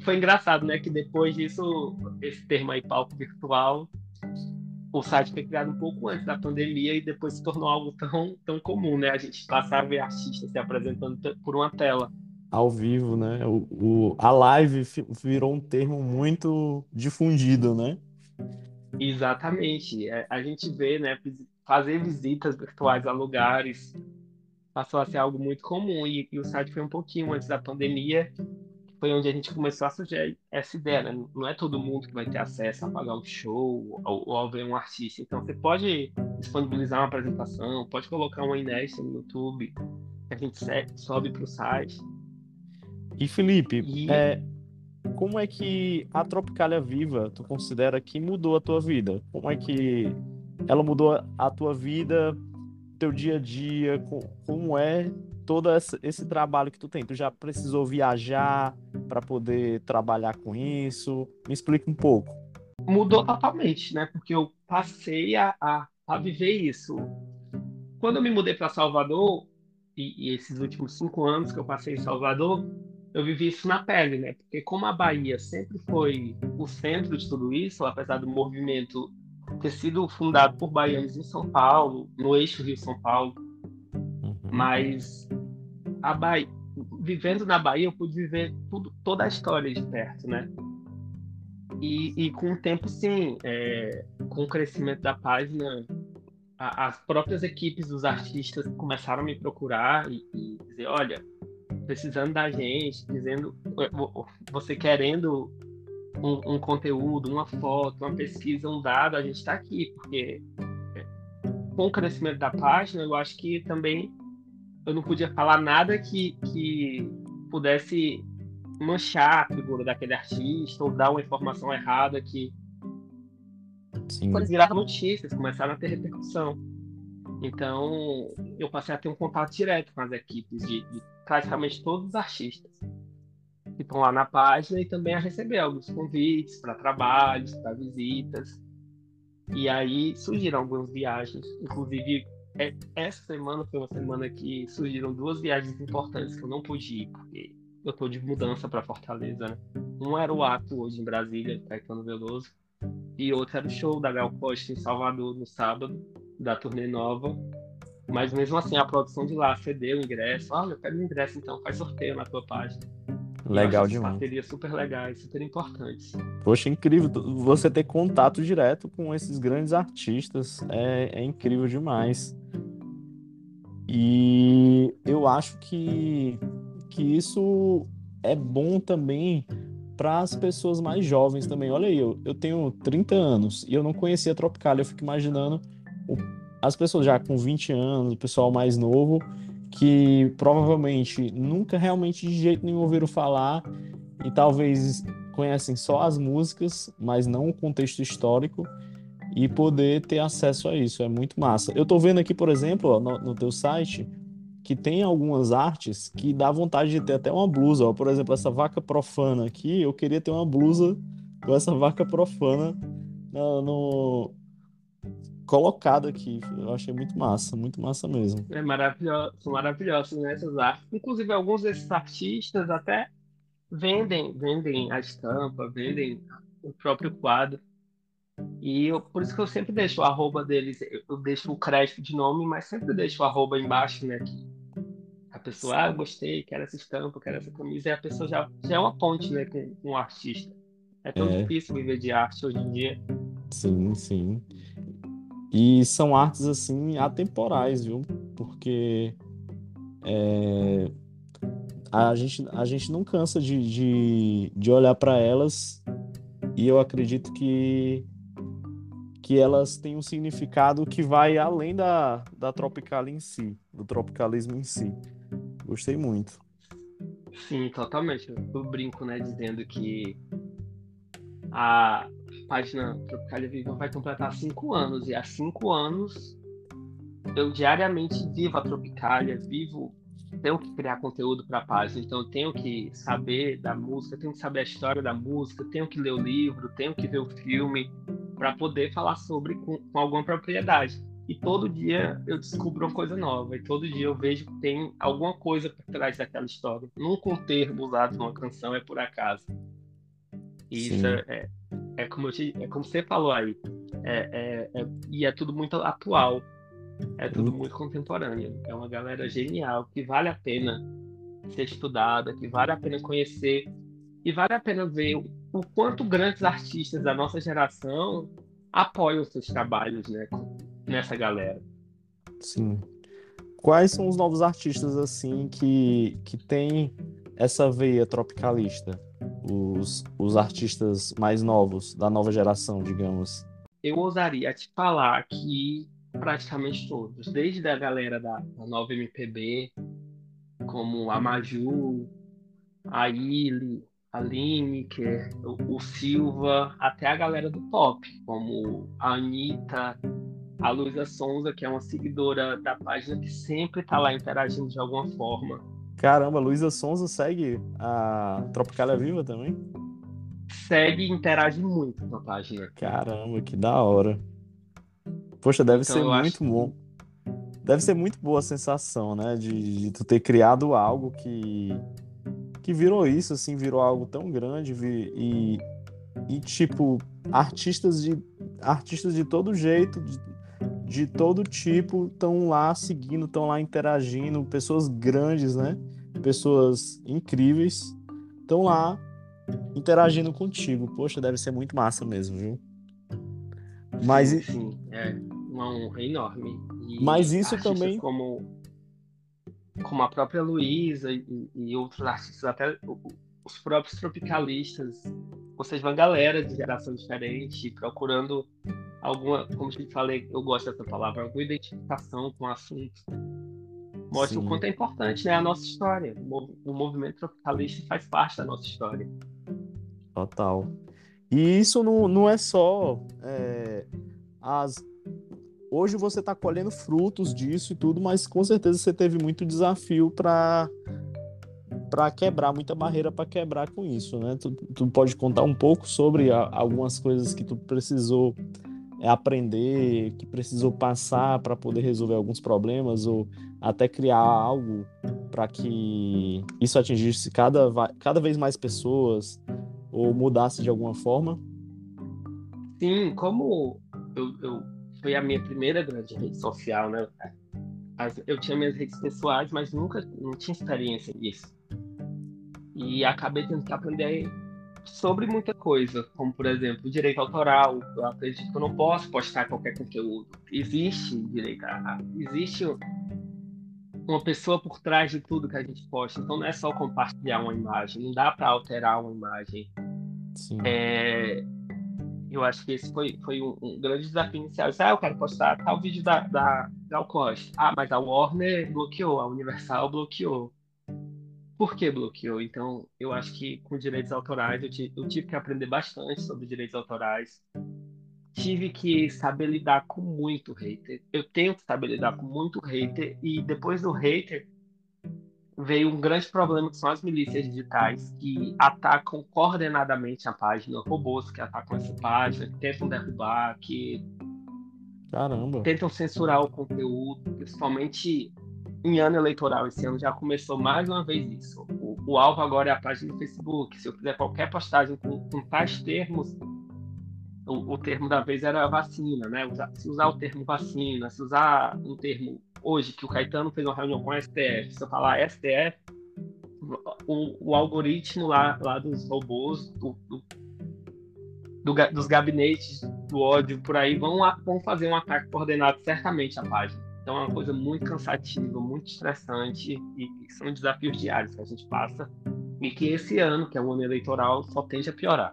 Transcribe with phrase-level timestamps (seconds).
[0.02, 3.88] Foi engraçado, né, que depois disso, esse termo aí, palco virtual,
[4.94, 8.36] o site foi criado um pouco antes da pandemia e depois se tornou algo tão,
[8.46, 9.10] tão comum, né?
[9.10, 12.12] A gente passar a ver artistas se apresentando por uma tela.
[12.48, 13.44] Ao vivo, né?
[13.44, 14.82] O, o, a live
[15.20, 17.98] virou um termo muito difundido, né?
[19.00, 20.08] Exatamente.
[20.08, 21.18] É, a gente vê, né,
[21.66, 23.92] fazer visitas virtuais a lugares
[24.72, 27.58] passou a ser algo muito comum e, e, o site foi um pouquinho antes da
[27.58, 28.32] pandemia
[29.04, 31.26] foi onde a gente começou a sugerir essa ideia né?
[31.36, 34.50] não é todo mundo que vai ter acesso a pagar um show ou, ou a
[34.50, 35.20] ver um artista.
[35.20, 39.74] Então você pode disponibilizar uma apresentação pode colocar uma inédita no YouTube
[40.26, 40.58] que a gente
[40.96, 41.98] sobe para o site.
[43.18, 44.10] E Felipe e...
[44.10, 44.42] É,
[45.16, 49.20] como é que a Tropicália Viva tu considera que mudou a tua vida?
[49.30, 50.06] Como é que
[50.66, 52.34] ela mudou a tua vida,
[52.98, 54.02] teu dia a dia,
[54.46, 55.12] como é
[55.44, 55.68] todo
[56.02, 57.04] esse trabalho que tu tem?
[57.04, 58.76] Tu já precisou viajar
[59.08, 61.28] para poder trabalhar com isso?
[61.46, 62.34] Me explica um pouco.
[62.86, 64.06] Mudou totalmente, né?
[64.06, 66.96] Porque eu passei a, a, a viver isso.
[67.98, 69.46] Quando eu me mudei para Salvador,
[69.96, 72.66] e, e, esses últimos cinco anos que eu passei em Salvador,
[73.14, 74.34] eu vivi isso na pele, né?
[74.34, 79.10] Porque como a Bahia sempre foi o centro de tudo isso, apesar do movimento
[79.60, 83.34] ter sido fundado por baianos em São Paulo, no eixo Rio-São Paulo.
[84.54, 85.28] Mas
[86.00, 86.48] a Bahia,
[87.00, 90.48] vivendo na Bahia, eu pude viver tudo, toda a história de perto, né?
[91.80, 95.84] E, e com o tempo, sim, é, com o crescimento da página,
[96.56, 101.20] a, as próprias equipes dos artistas começaram a me procurar e, e dizer, olha,
[101.84, 103.56] precisando da gente, dizendo,
[104.52, 105.50] você querendo
[106.18, 110.40] um, um, conteúdo, uma foto, uma pesquisa, um dado, a gente está aqui, porque
[110.94, 111.06] é,
[111.74, 114.14] com o crescimento da página, eu acho que também
[114.86, 117.08] eu não podia falar nada que, que
[117.50, 118.24] pudesse
[118.80, 122.52] manchar a figura daquele artista ou dar uma informação errada que
[124.08, 124.30] Sim.
[124.30, 126.58] Quando viraram notícias, começaram a ter repercussão.
[127.42, 132.08] Então, eu passei a ter um contato direto com as equipes de, de praticamente todos
[132.08, 132.70] os artistas
[133.76, 138.60] que estão lá na página e também a receber alguns convites para trabalhos, para visitas.
[139.48, 142.26] E aí surgiram algumas viagens, inclusive
[142.58, 147.02] é, essa semana foi uma semana que surgiram duas viagens importantes que eu não pude
[147.02, 149.48] ir, porque eu estou de mudança para Fortaleza.
[149.48, 149.58] Né?
[150.00, 152.50] Um era o ato hoje em Brasília, Caetano Veloso,
[153.18, 156.00] e outro era o show da Gal Costa em Salvador no sábado,
[156.38, 157.36] da turnê nova.
[158.08, 160.52] Mas mesmo assim, a produção de lá cedeu o ingresso.
[160.52, 162.80] Olha, eu quero o ingresso então, faz sorteio na tua página.
[163.46, 164.14] Legal demais.
[164.14, 166.12] Parcerias super legais, super importantes.
[166.42, 167.10] Poxa, incrível.
[167.44, 172.34] Você ter contato direto com esses grandes artistas é, é incrível demais.
[173.86, 176.38] E eu acho que,
[176.88, 177.86] que isso
[178.22, 179.46] é bom também
[179.96, 181.70] para as pessoas mais jovens também.
[181.70, 184.78] Olha aí, eu, eu tenho 30 anos e eu não conhecia Tropical.
[184.78, 185.60] Eu fico imaginando
[186.08, 186.16] o,
[186.60, 189.18] as pessoas já com 20 anos, o pessoal mais novo,
[189.76, 193.62] que provavelmente nunca realmente de jeito nenhum ouviram falar
[194.24, 195.02] e talvez
[195.34, 198.64] conhecem só as músicas, mas não o contexto histórico
[199.34, 201.02] e poder ter acesso a isso.
[201.02, 201.72] É muito massa.
[201.74, 204.08] Eu tô vendo aqui, por exemplo, ó, no, no teu site,
[204.62, 207.84] que tem algumas artes que dá vontade de ter até uma blusa.
[207.84, 207.92] Ó.
[207.92, 210.96] Por exemplo, essa vaca profana aqui, eu queria ter uma blusa
[211.44, 212.78] com essa vaca profana
[213.32, 214.34] no, no...
[215.46, 216.40] colocada aqui.
[216.58, 218.44] Eu achei muito massa, muito massa mesmo.
[218.50, 220.86] É maravilhoso, são maravilhosas né, essas artes.
[220.92, 223.08] Inclusive, alguns desses artistas até
[223.70, 226.20] vendem, vendem a estampa, vendem
[226.62, 227.60] o próprio quadro.
[228.60, 230.78] E eu, por isso que eu sempre deixo o arroba deles,
[231.08, 234.18] eu deixo o crédito de nome, mas sempre deixo o arroba embaixo, né?
[234.18, 234.46] Que
[235.30, 238.76] a pessoa, ah, gostei, quero essa estampa, quero essa camisa, e a pessoa já, já
[238.76, 240.52] é uma ponte, né, com, com o artista.
[241.04, 241.42] É tão é.
[241.42, 243.00] difícil viver de arte hoje em dia.
[243.52, 244.42] Sim, sim.
[245.56, 248.02] E são artes, assim, atemporais, viu?
[248.34, 249.14] Porque
[250.04, 250.90] é,
[251.92, 255.80] a, gente, a gente não cansa de, de, de olhar para elas
[256.56, 258.04] e eu acredito que
[259.22, 264.54] que elas têm um significado que vai além da, da tropical em si, do tropicalismo
[264.54, 264.92] em si.
[265.64, 266.38] Gostei muito.
[267.48, 268.30] Sim, totalmente.
[268.52, 270.14] Eu brinco, né, dizendo que
[271.50, 272.06] a
[272.46, 276.36] página Tropicalia Viva vai completar cinco anos, e há cinco anos
[277.36, 279.94] eu diariamente vivo a Tropicalia, vivo
[280.42, 284.32] tenho que criar conteúdo para a página, então eu tenho que saber da música, tenho
[284.32, 287.30] que saber a história da música, tenho que ler o livro, tenho que ver o
[287.30, 287.90] filme
[288.36, 291.02] para poder falar sobre com, com, alguma propriedade.
[291.28, 294.92] E todo dia eu descubro uma coisa nova, e todo dia eu vejo que tem
[294.98, 296.88] alguma coisa por trás daquela história.
[296.96, 299.46] Nunca um termo usado numa canção é por acaso.
[300.70, 301.48] E isso é,
[301.96, 303.56] é, como te, é como você falou aí,
[304.02, 306.42] é, é, é, e é tudo muito atual.
[307.18, 307.56] É tudo hum.
[307.56, 308.60] muito contemporâneo.
[308.66, 310.80] É uma galera genial que vale a pena
[311.50, 313.64] ser estudada, que vale a pena conhecer
[314.24, 318.28] e vale a pena ver o quanto grandes artistas da nossa geração
[318.72, 320.28] apoiam os seus trabalhos, né,
[320.86, 321.60] nessa galera.
[322.40, 322.80] Sim.
[323.56, 326.94] Quais são os novos artistas assim que que tem
[327.36, 328.98] essa veia tropicalista?
[329.50, 333.44] Os, os artistas mais novos da nova geração, digamos.
[333.82, 339.72] Eu ousaria te falar que praticamente todos, desde a galera da, da nova MPB,
[340.66, 342.08] como a Maju,
[342.86, 349.98] a Illy, a Lineker, o, o, Silva, até a galera do pop, como a Anitta,
[350.60, 354.78] a Luísa Sonza, que é uma seguidora da página que sempre está lá interagindo de
[354.78, 355.73] alguma forma.
[356.04, 359.56] Caramba, Luísa Sonza segue a Tropicália Viva também?
[360.68, 362.70] Segue e interage muito na página.
[362.74, 364.20] Caramba, que da hora.
[365.40, 366.74] Poxa, deve então, ser muito bom.
[367.64, 369.34] Deve ser muito boa a sensação, né?
[369.34, 371.74] De, de, tu ter criado algo que,
[372.60, 375.58] que virou isso, assim, virou algo tão grande e,
[376.28, 376.98] e tipo,
[377.32, 378.22] artistas de,
[378.60, 380.20] artistas de todo jeito, de,
[380.84, 385.78] de todo tipo, estão lá seguindo, estão lá interagindo, pessoas grandes, né?
[386.24, 387.94] Pessoas incríveis,
[388.40, 388.98] estão lá
[389.76, 390.86] interagindo contigo.
[390.96, 392.60] Poxa, deve ser muito massa mesmo, viu?
[394.02, 394.30] Mas.
[394.46, 395.10] Sim, é
[395.50, 396.58] uma honra enorme.
[396.88, 397.98] E Mas isso também.
[397.98, 398.58] Como,
[399.82, 402.78] como a própria Luísa e, e, outros artistas, até
[403.44, 405.02] os próprios tropicalistas,
[405.62, 408.46] seja, uma galera de geração diferente, procurando
[409.02, 413.02] alguma, como eu falei, eu gosto dessa palavra, alguma identificação com o assunto.
[414.14, 414.46] Mostra Sim.
[414.46, 416.14] o quanto é importante né, a nossa história.
[416.64, 419.08] O movimento tropicalista faz parte da nossa história.
[420.14, 420.70] Total.
[421.30, 423.84] E isso não, não é só é,
[424.40, 424.76] as
[425.76, 430.08] Hoje você está colhendo frutos disso e tudo, mas com certeza você teve muito desafio
[430.08, 430.70] para
[431.90, 434.36] para quebrar, muita barreira para quebrar com isso, né?
[434.36, 438.36] Tu, tu pode contar um pouco sobre a, algumas coisas que tu precisou
[439.02, 443.28] aprender, que precisou passar para poder resolver alguns problemas ou
[443.64, 444.86] até criar algo
[445.30, 449.40] para que isso atingisse cada, cada vez mais pessoas
[449.90, 451.40] ou mudasse de alguma forma?
[452.78, 453.80] Sim, como
[454.14, 454.62] eu, eu
[455.00, 457.08] foi a minha primeira grande rede social, né?
[458.26, 461.46] eu tinha minhas redes pessoais, mas nunca não tinha experiência nisso.
[462.74, 464.28] E acabei tendo que aprender
[464.84, 467.80] sobre muita coisa, como por exemplo, direito autoral.
[467.96, 470.26] Eu acredito que eu não posso postar qualquer conteúdo.
[470.52, 472.64] Existe direito a, existe
[474.06, 476.20] uma pessoa por trás de tudo que a gente posta.
[476.20, 479.70] Então não é só compartilhar uma imagem, não dá para alterar uma imagem
[480.34, 480.58] Sim.
[480.64, 481.44] É,
[482.30, 484.70] eu acho que esse foi, foi um, um grande desafio inicial.
[484.78, 487.52] ah, eu quero postar tal vídeo da, da Gal Costa.
[487.56, 490.52] Ah, mas a Warner bloqueou, a Universal bloqueou.
[491.56, 492.40] Por que bloqueou?
[492.40, 496.74] Então, eu acho que com direitos autorais, eu, eu tive que aprender bastante sobre direitos
[496.74, 497.40] autorais.
[498.34, 501.00] Tive que saber lidar com muito hater.
[501.12, 503.16] Eu tenho que saber lidar com muito hater.
[503.22, 504.46] E depois do hater,
[505.56, 511.30] veio um grande problema que são as milícias digitais que atacam coordenadamente a página, robôs
[511.30, 514.04] que atacam essa página, que tentam derrubar, que
[515.10, 515.62] Caramba.
[515.62, 518.32] tentam censurar o conteúdo, principalmente
[518.84, 519.66] em ano eleitoral.
[519.66, 521.64] Esse ano já começou mais uma vez isso.
[521.80, 523.80] O, o alvo agora é a página do Facebook.
[523.80, 526.36] Se eu fizer qualquer postagem com, com tais termos,
[527.46, 529.48] o, o, termo da vez era vacina, né?
[529.74, 533.74] se usar o termo vacina, se usar um termo hoje que o Caetano fez uma
[533.74, 535.76] reunião com o STF, se eu falar STF,
[537.06, 540.22] o, o algoritmo lá, lá dos robôs, do, do,
[541.64, 546.42] do, dos gabinetes do ódio por aí, vão, vão fazer um ataque coordenado certamente à
[546.42, 546.82] página.
[547.02, 551.66] Então é uma coisa muito cansativa, muito estressante e são desafios diários que a gente
[551.66, 552.10] passa
[552.62, 555.30] e que esse ano, que é o ano eleitoral, só tende a piorar.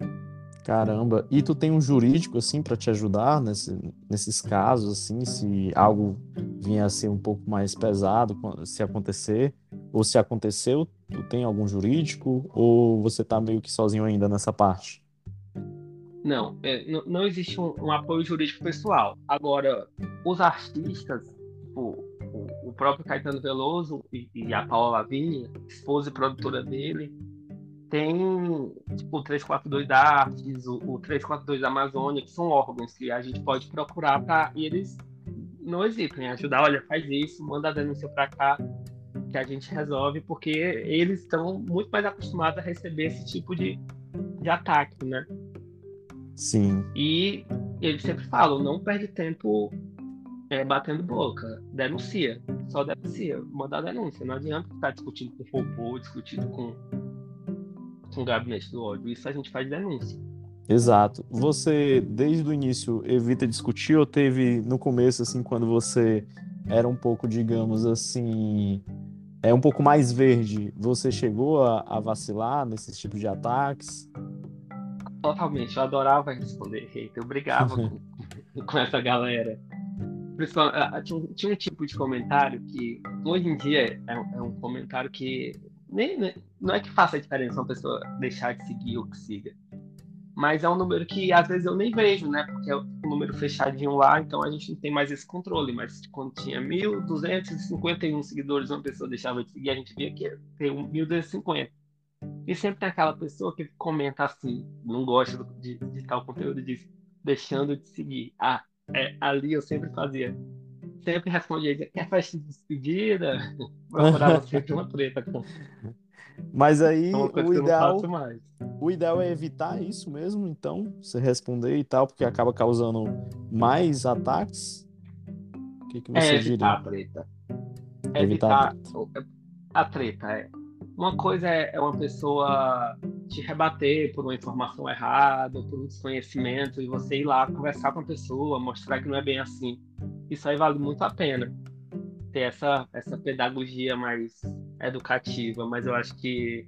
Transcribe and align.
Caramba, 0.63 1.27
e 1.31 1.41
tu 1.41 1.55
tem 1.55 1.71
um 1.71 1.81
jurídico 1.81 2.37
assim 2.37 2.61
para 2.61 2.77
te 2.77 2.89
ajudar 2.91 3.41
nesse, 3.41 3.77
nesses 4.09 4.41
casos 4.41 4.91
assim, 4.91 5.25
se 5.25 5.71
algo 5.75 6.15
vinha 6.59 6.85
a 6.85 6.89
ser 6.89 7.09
um 7.09 7.17
pouco 7.17 7.49
mais 7.49 7.73
pesado, 7.73 8.37
se 8.63 8.83
acontecer, 8.83 9.53
ou 9.91 10.03
se 10.03 10.19
aconteceu, 10.19 10.87
tu 11.09 11.23
tem 11.23 11.43
algum 11.43 11.67
jurídico 11.67 12.45
ou 12.53 13.01
você 13.01 13.23
tá 13.23 13.41
meio 13.41 13.59
que 13.59 13.71
sozinho 13.71 14.03
ainda 14.03 14.29
nessa 14.29 14.53
parte? 14.53 15.03
Não, 16.23 16.59
é, 16.61 16.85
não, 17.07 17.25
existe 17.25 17.59
um, 17.59 17.73
um, 17.79 17.91
apoio 17.91 18.23
jurídico 18.23 18.63
pessoal. 18.63 19.17
Agora, 19.27 19.87
os 20.23 20.39
artistas, 20.39 21.35
o, 21.75 21.97
o, 22.21 22.69
o 22.69 22.73
próprio 22.73 23.03
Caetano 23.03 23.41
Veloso 23.41 24.05
e, 24.13 24.29
e 24.35 24.53
a 24.53 24.63
Paula 24.63 24.99
Lavigne, 24.99 25.49
esposa 25.67 26.09
e 26.09 26.13
produtora 26.13 26.63
dele, 26.63 27.11
tem 27.91 28.73
tipo, 28.95 29.17
o 29.17 29.21
342 29.21 29.85
da 29.85 29.99
Artes, 29.99 30.65
o, 30.65 30.77
o 30.77 30.99
342 30.99 31.59
da 31.59 31.67
Amazônia, 31.67 32.23
que 32.23 32.31
são 32.31 32.47
órgãos 32.47 32.97
que 32.97 33.11
a 33.11 33.21
gente 33.21 33.41
pode 33.41 33.67
procurar 33.67 34.19
para 34.21 34.51
e 34.55 34.65
eles 34.65 34.97
não 35.59 35.85
hesitam 35.85 36.23
em 36.23 36.29
ajudar. 36.29 36.63
Olha, 36.63 36.81
faz 36.87 37.05
isso, 37.07 37.45
manda 37.45 37.67
a 37.67 37.73
denúncia 37.73 38.07
para 38.07 38.27
cá, 38.27 38.57
que 39.29 39.37
a 39.37 39.43
gente 39.43 39.69
resolve, 39.69 40.21
porque 40.21 40.49
eles 40.49 41.19
estão 41.19 41.59
muito 41.59 41.89
mais 41.91 42.05
acostumados 42.05 42.57
a 42.59 42.61
receber 42.61 43.07
esse 43.07 43.25
tipo 43.25 43.53
de, 43.53 43.77
de 44.41 44.49
ataque, 44.49 45.05
né? 45.05 45.27
Sim. 46.35 46.85
E 46.95 47.45
eles 47.81 48.01
sempre 48.01 48.23
falam, 48.25 48.63
não 48.63 48.79
perde 48.79 49.09
tempo 49.09 49.69
é, 50.49 50.63
batendo 50.63 51.03
boca, 51.03 51.61
denuncia, 51.73 52.41
só 52.69 52.85
denuncia, 52.85 53.41
manda 53.51 53.77
a 53.77 53.81
denúncia. 53.81 54.25
Não 54.25 54.35
adianta 54.35 54.73
estar 54.73 54.91
discutindo 54.91 55.33
com 55.35 55.61
robô, 55.61 55.99
discutindo 55.99 56.47
com 56.47 56.73
com 58.13 58.21
o 58.21 58.25
gabinete 58.25 58.71
do 58.71 58.83
ódio. 58.83 59.09
Isso 59.09 59.27
a 59.27 59.31
gente 59.31 59.49
faz 59.49 59.69
denúncia. 59.69 60.19
Exato. 60.67 61.25
Você, 61.29 62.01
desde 62.01 62.47
o 62.47 62.53
início, 62.53 63.03
evita 63.05 63.47
discutir 63.47 63.97
ou 63.97 64.05
teve 64.05 64.61
no 64.61 64.77
começo, 64.77 65.21
assim, 65.21 65.43
quando 65.43 65.65
você 65.65 66.25
era 66.67 66.87
um 66.87 66.95
pouco, 66.95 67.27
digamos 67.27 67.85
assim, 67.85 68.81
é 69.43 69.53
um 69.53 69.59
pouco 69.59 69.81
mais 69.81 70.11
verde, 70.11 70.71
você 70.77 71.11
chegou 71.11 71.63
a, 71.63 71.81
a 71.87 71.99
vacilar 71.99 72.65
nesses 72.65 72.97
tipos 72.97 73.19
de 73.19 73.27
ataques? 73.27 74.09
Totalmente. 75.21 75.75
Eu 75.75 75.83
adorava 75.83 76.31
responder 76.31 76.89
hater. 76.93 77.11
Eu 77.15 77.25
brigava 77.25 77.75
com, 77.75 77.99
com 78.65 78.77
essa 78.77 79.01
galera. 79.01 79.59
Tinha, 81.03 81.27
tinha 81.35 81.53
um 81.53 81.55
tipo 81.55 81.85
de 81.85 81.95
comentário 81.95 82.59
que, 82.61 83.01
hoje 83.23 83.47
em 83.47 83.57
dia, 83.57 84.01
é, 84.07 84.13
é 84.13 84.41
um 84.41 84.53
comentário 84.59 85.09
que 85.09 85.51
nem, 85.91 86.17
nem, 86.17 86.33
não 86.59 86.75
é 86.75 86.79
que 86.79 86.89
faça 86.89 87.19
diferença 87.19 87.59
uma 87.59 87.67
pessoa 87.67 87.99
deixar 88.19 88.53
de 88.53 88.65
seguir 88.65 88.97
ou 88.97 89.05
que 89.07 89.17
siga. 89.17 89.53
Mas 90.33 90.63
é 90.63 90.69
um 90.69 90.77
número 90.77 91.05
que 91.05 91.31
às 91.33 91.47
vezes 91.47 91.65
eu 91.65 91.75
nem 91.75 91.91
vejo, 91.91 92.29
né? 92.29 92.45
Porque 92.49 92.71
é 92.71 92.75
um 92.75 93.01
número 93.03 93.33
fechadinho 93.33 93.95
lá, 93.95 94.19
então 94.19 94.41
a 94.41 94.49
gente 94.49 94.71
não 94.71 94.79
tem 94.79 94.89
mais 94.89 95.11
esse 95.11 95.27
controle. 95.27 95.73
Mas 95.73 96.07
quando 96.07 96.33
tinha 96.33 96.61
1.251 96.61 98.23
seguidores, 98.23 98.69
uma 98.69 98.81
pessoa 98.81 99.09
deixava 99.09 99.43
de 99.43 99.51
seguir, 99.51 99.69
a 99.69 99.75
gente 99.75 99.93
via 99.93 100.13
que 100.13 100.29
tem 100.57 100.71
1.250. 100.71 101.69
E 102.47 102.55
sempre 102.55 102.79
tem 102.79 102.89
aquela 102.89 103.13
pessoa 103.13 103.53
que 103.55 103.65
comenta 103.77 104.23
assim, 104.23 104.65
não 104.85 105.03
gosta 105.03 105.43
de, 105.59 105.77
de 105.77 106.03
tal 106.05 106.25
conteúdo, 106.25 106.61
diz, 106.61 106.87
deixando 107.23 107.75
de 107.75 107.87
seguir. 107.89 108.33
Ah, 108.39 108.63
é, 108.93 109.15
ali 109.19 109.53
eu 109.53 109.61
sempre 109.61 109.89
fazia 109.91 110.35
sempre 111.03 111.29
respondia, 111.29 111.75
quer 111.75 112.09
festa 112.09 112.37
de 112.37 112.43
despedida? 112.45 113.37
Procurava 113.89 114.41
sempre 114.43 114.73
uma 114.73 114.87
treta 114.87 115.21
com. 115.21 115.43
Mas 116.53 116.81
aí 116.81 117.11
é 117.11 117.15
o 117.15 117.53
ideal, 117.53 118.01
o 118.79 118.89
ideal 118.89 119.21
é 119.21 119.29
evitar 119.29 119.81
isso 119.81 120.09
mesmo, 120.09 120.47
então, 120.47 120.93
você 121.01 121.19
responder 121.19 121.77
e 121.77 121.83
tal, 121.83 122.07
porque 122.07 122.23
acaba 122.23 122.53
causando 122.53 123.03
mais 123.51 124.05
ataques. 124.05 124.87
O 125.81 125.87
que, 125.89 126.01
que 126.01 126.11
você 126.11 126.35
é 126.35 126.37
diria? 126.37 126.67
A 126.67 126.81
treta. 126.81 127.27
É 128.13 128.23
evitar, 128.23 128.73
evitar 128.73 129.25
a 129.73 129.85
treta. 129.85 130.31
É. 130.31 130.49
Uma 130.97 131.15
coisa 131.15 131.47
é, 131.47 131.71
é 131.73 131.79
uma 131.79 131.97
pessoa 131.97 132.97
te 133.29 133.41
rebater 133.41 134.13
por 134.13 134.25
uma 134.25 134.35
informação 134.35 134.89
errada, 134.89 135.61
por 135.63 135.79
um 135.79 135.87
desconhecimento, 135.87 136.81
e 136.81 136.87
você 136.87 137.19
ir 137.19 137.23
lá 137.23 137.47
conversar 137.47 137.91
com 137.91 137.99
a 138.01 138.05
pessoa, 138.05 138.59
mostrar 138.59 139.01
que 139.01 139.07
não 139.07 139.15
é 139.15 139.21
bem 139.21 139.39
assim 139.39 139.79
isso 140.31 140.47
aí 140.47 140.55
vale 140.55 140.79
muito 140.79 141.03
a 141.03 141.09
pena 141.09 141.53
ter 142.31 142.39
essa, 142.41 142.87
essa 142.93 143.17
pedagogia 143.17 143.97
mais 143.97 144.41
educativa, 144.79 145.67
mas 145.67 145.85
eu 145.85 145.93
acho 145.93 146.15
que 146.15 146.65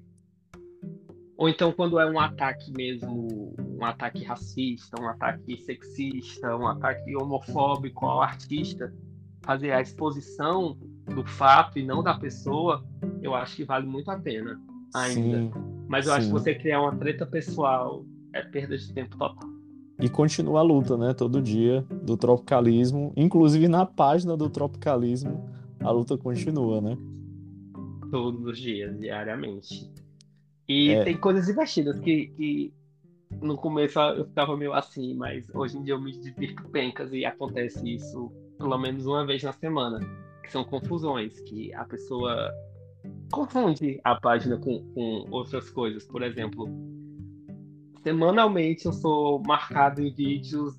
ou 1.37 1.47
então 1.49 1.71
quando 1.71 1.97
é 1.97 2.09
um 2.09 2.19
ataque 2.19 2.71
mesmo, 2.71 3.55
um 3.57 3.83
ataque 3.83 4.23
racista, 4.23 5.01
um 5.01 5.07
ataque 5.07 5.57
sexista, 5.57 6.55
um 6.55 6.67
ataque 6.67 7.15
homofóbico 7.15 8.05
ao 8.05 8.21
artista, 8.21 8.93
fazer 9.41 9.71
a 9.71 9.81
exposição 9.81 10.77
do 11.13 11.25
fato 11.25 11.79
e 11.79 11.85
não 11.85 12.03
da 12.03 12.13
pessoa, 12.13 12.85
eu 13.21 13.33
acho 13.33 13.55
que 13.55 13.63
vale 13.63 13.87
muito 13.87 14.11
a 14.11 14.19
pena 14.19 14.61
ainda. 14.93 15.37
Sim, 15.37 15.51
Mas 15.87 16.05
eu 16.05 16.11
sim. 16.11 16.17
acho 16.17 16.27
que 16.27 16.33
você 16.33 16.55
criar 16.55 16.81
uma 16.81 16.95
treta 16.95 17.25
pessoal 17.25 18.05
é 18.33 18.41
perda 18.41 18.77
de 18.77 18.93
tempo 18.93 19.17
total. 19.17 19.52
E 19.99 20.09
continua 20.09 20.59
a 20.59 20.63
luta, 20.63 20.97
né? 20.97 21.13
Todo 21.13 21.41
dia 21.41 21.85
do 22.03 22.17
tropicalismo, 22.17 23.13
inclusive 23.15 23.67
na 23.67 23.85
página 23.85 24.35
do 24.35 24.49
tropicalismo, 24.49 25.49
a 25.79 25.91
luta 25.91 26.17
continua, 26.17 26.81
né? 26.81 26.97
Todos 28.09 28.45
os 28.45 28.57
dias, 28.57 28.99
diariamente. 28.99 29.91
E 30.67 30.91
é... 30.91 31.03
tem 31.03 31.17
coisas 31.17 31.47
investidas 31.47 31.99
que, 31.99 32.27
que 32.27 32.73
no 33.41 33.57
começo 33.57 33.99
eu 33.99 34.25
ficava 34.25 34.55
meio 34.55 34.73
assim, 34.73 35.13
mas 35.13 35.47
hoje 35.53 35.77
em 35.77 35.83
dia 35.83 35.93
eu 35.93 36.01
me 36.01 36.11
divirto 36.11 36.63
pencas 36.69 37.11
e 37.13 37.25
acontece 37.25 37.87
isso 37.93 38.31
pelo 38.57 38.77
menos 38.77 39.05
uma 39.05 39.25
vez 39.25 39.43
na 39.43 39.51
semana. 39.51 39.99
Que 40.43 40.51
são 40.51 40.63
confusões, 40.63 41.39
que 41.41 41.73
a 41.73 41.85
pessoa 41.85 42.51
confunde 43.31 43.99
a 44.03 44.15
página 44.15 44.57
com, 44.57 44.83
com 44.93 45.25
outras 45.31 45.69
coisas. 45.69 46.05
Por 46.05 46.21
exemplo, 46.21 46.67
semanalmente 48.03 48.85
eu 48.85 48.93
sou 48.93 49.41
marcado 49.41 50.01
em 50.01 50.13
vídeos 50.13 50.75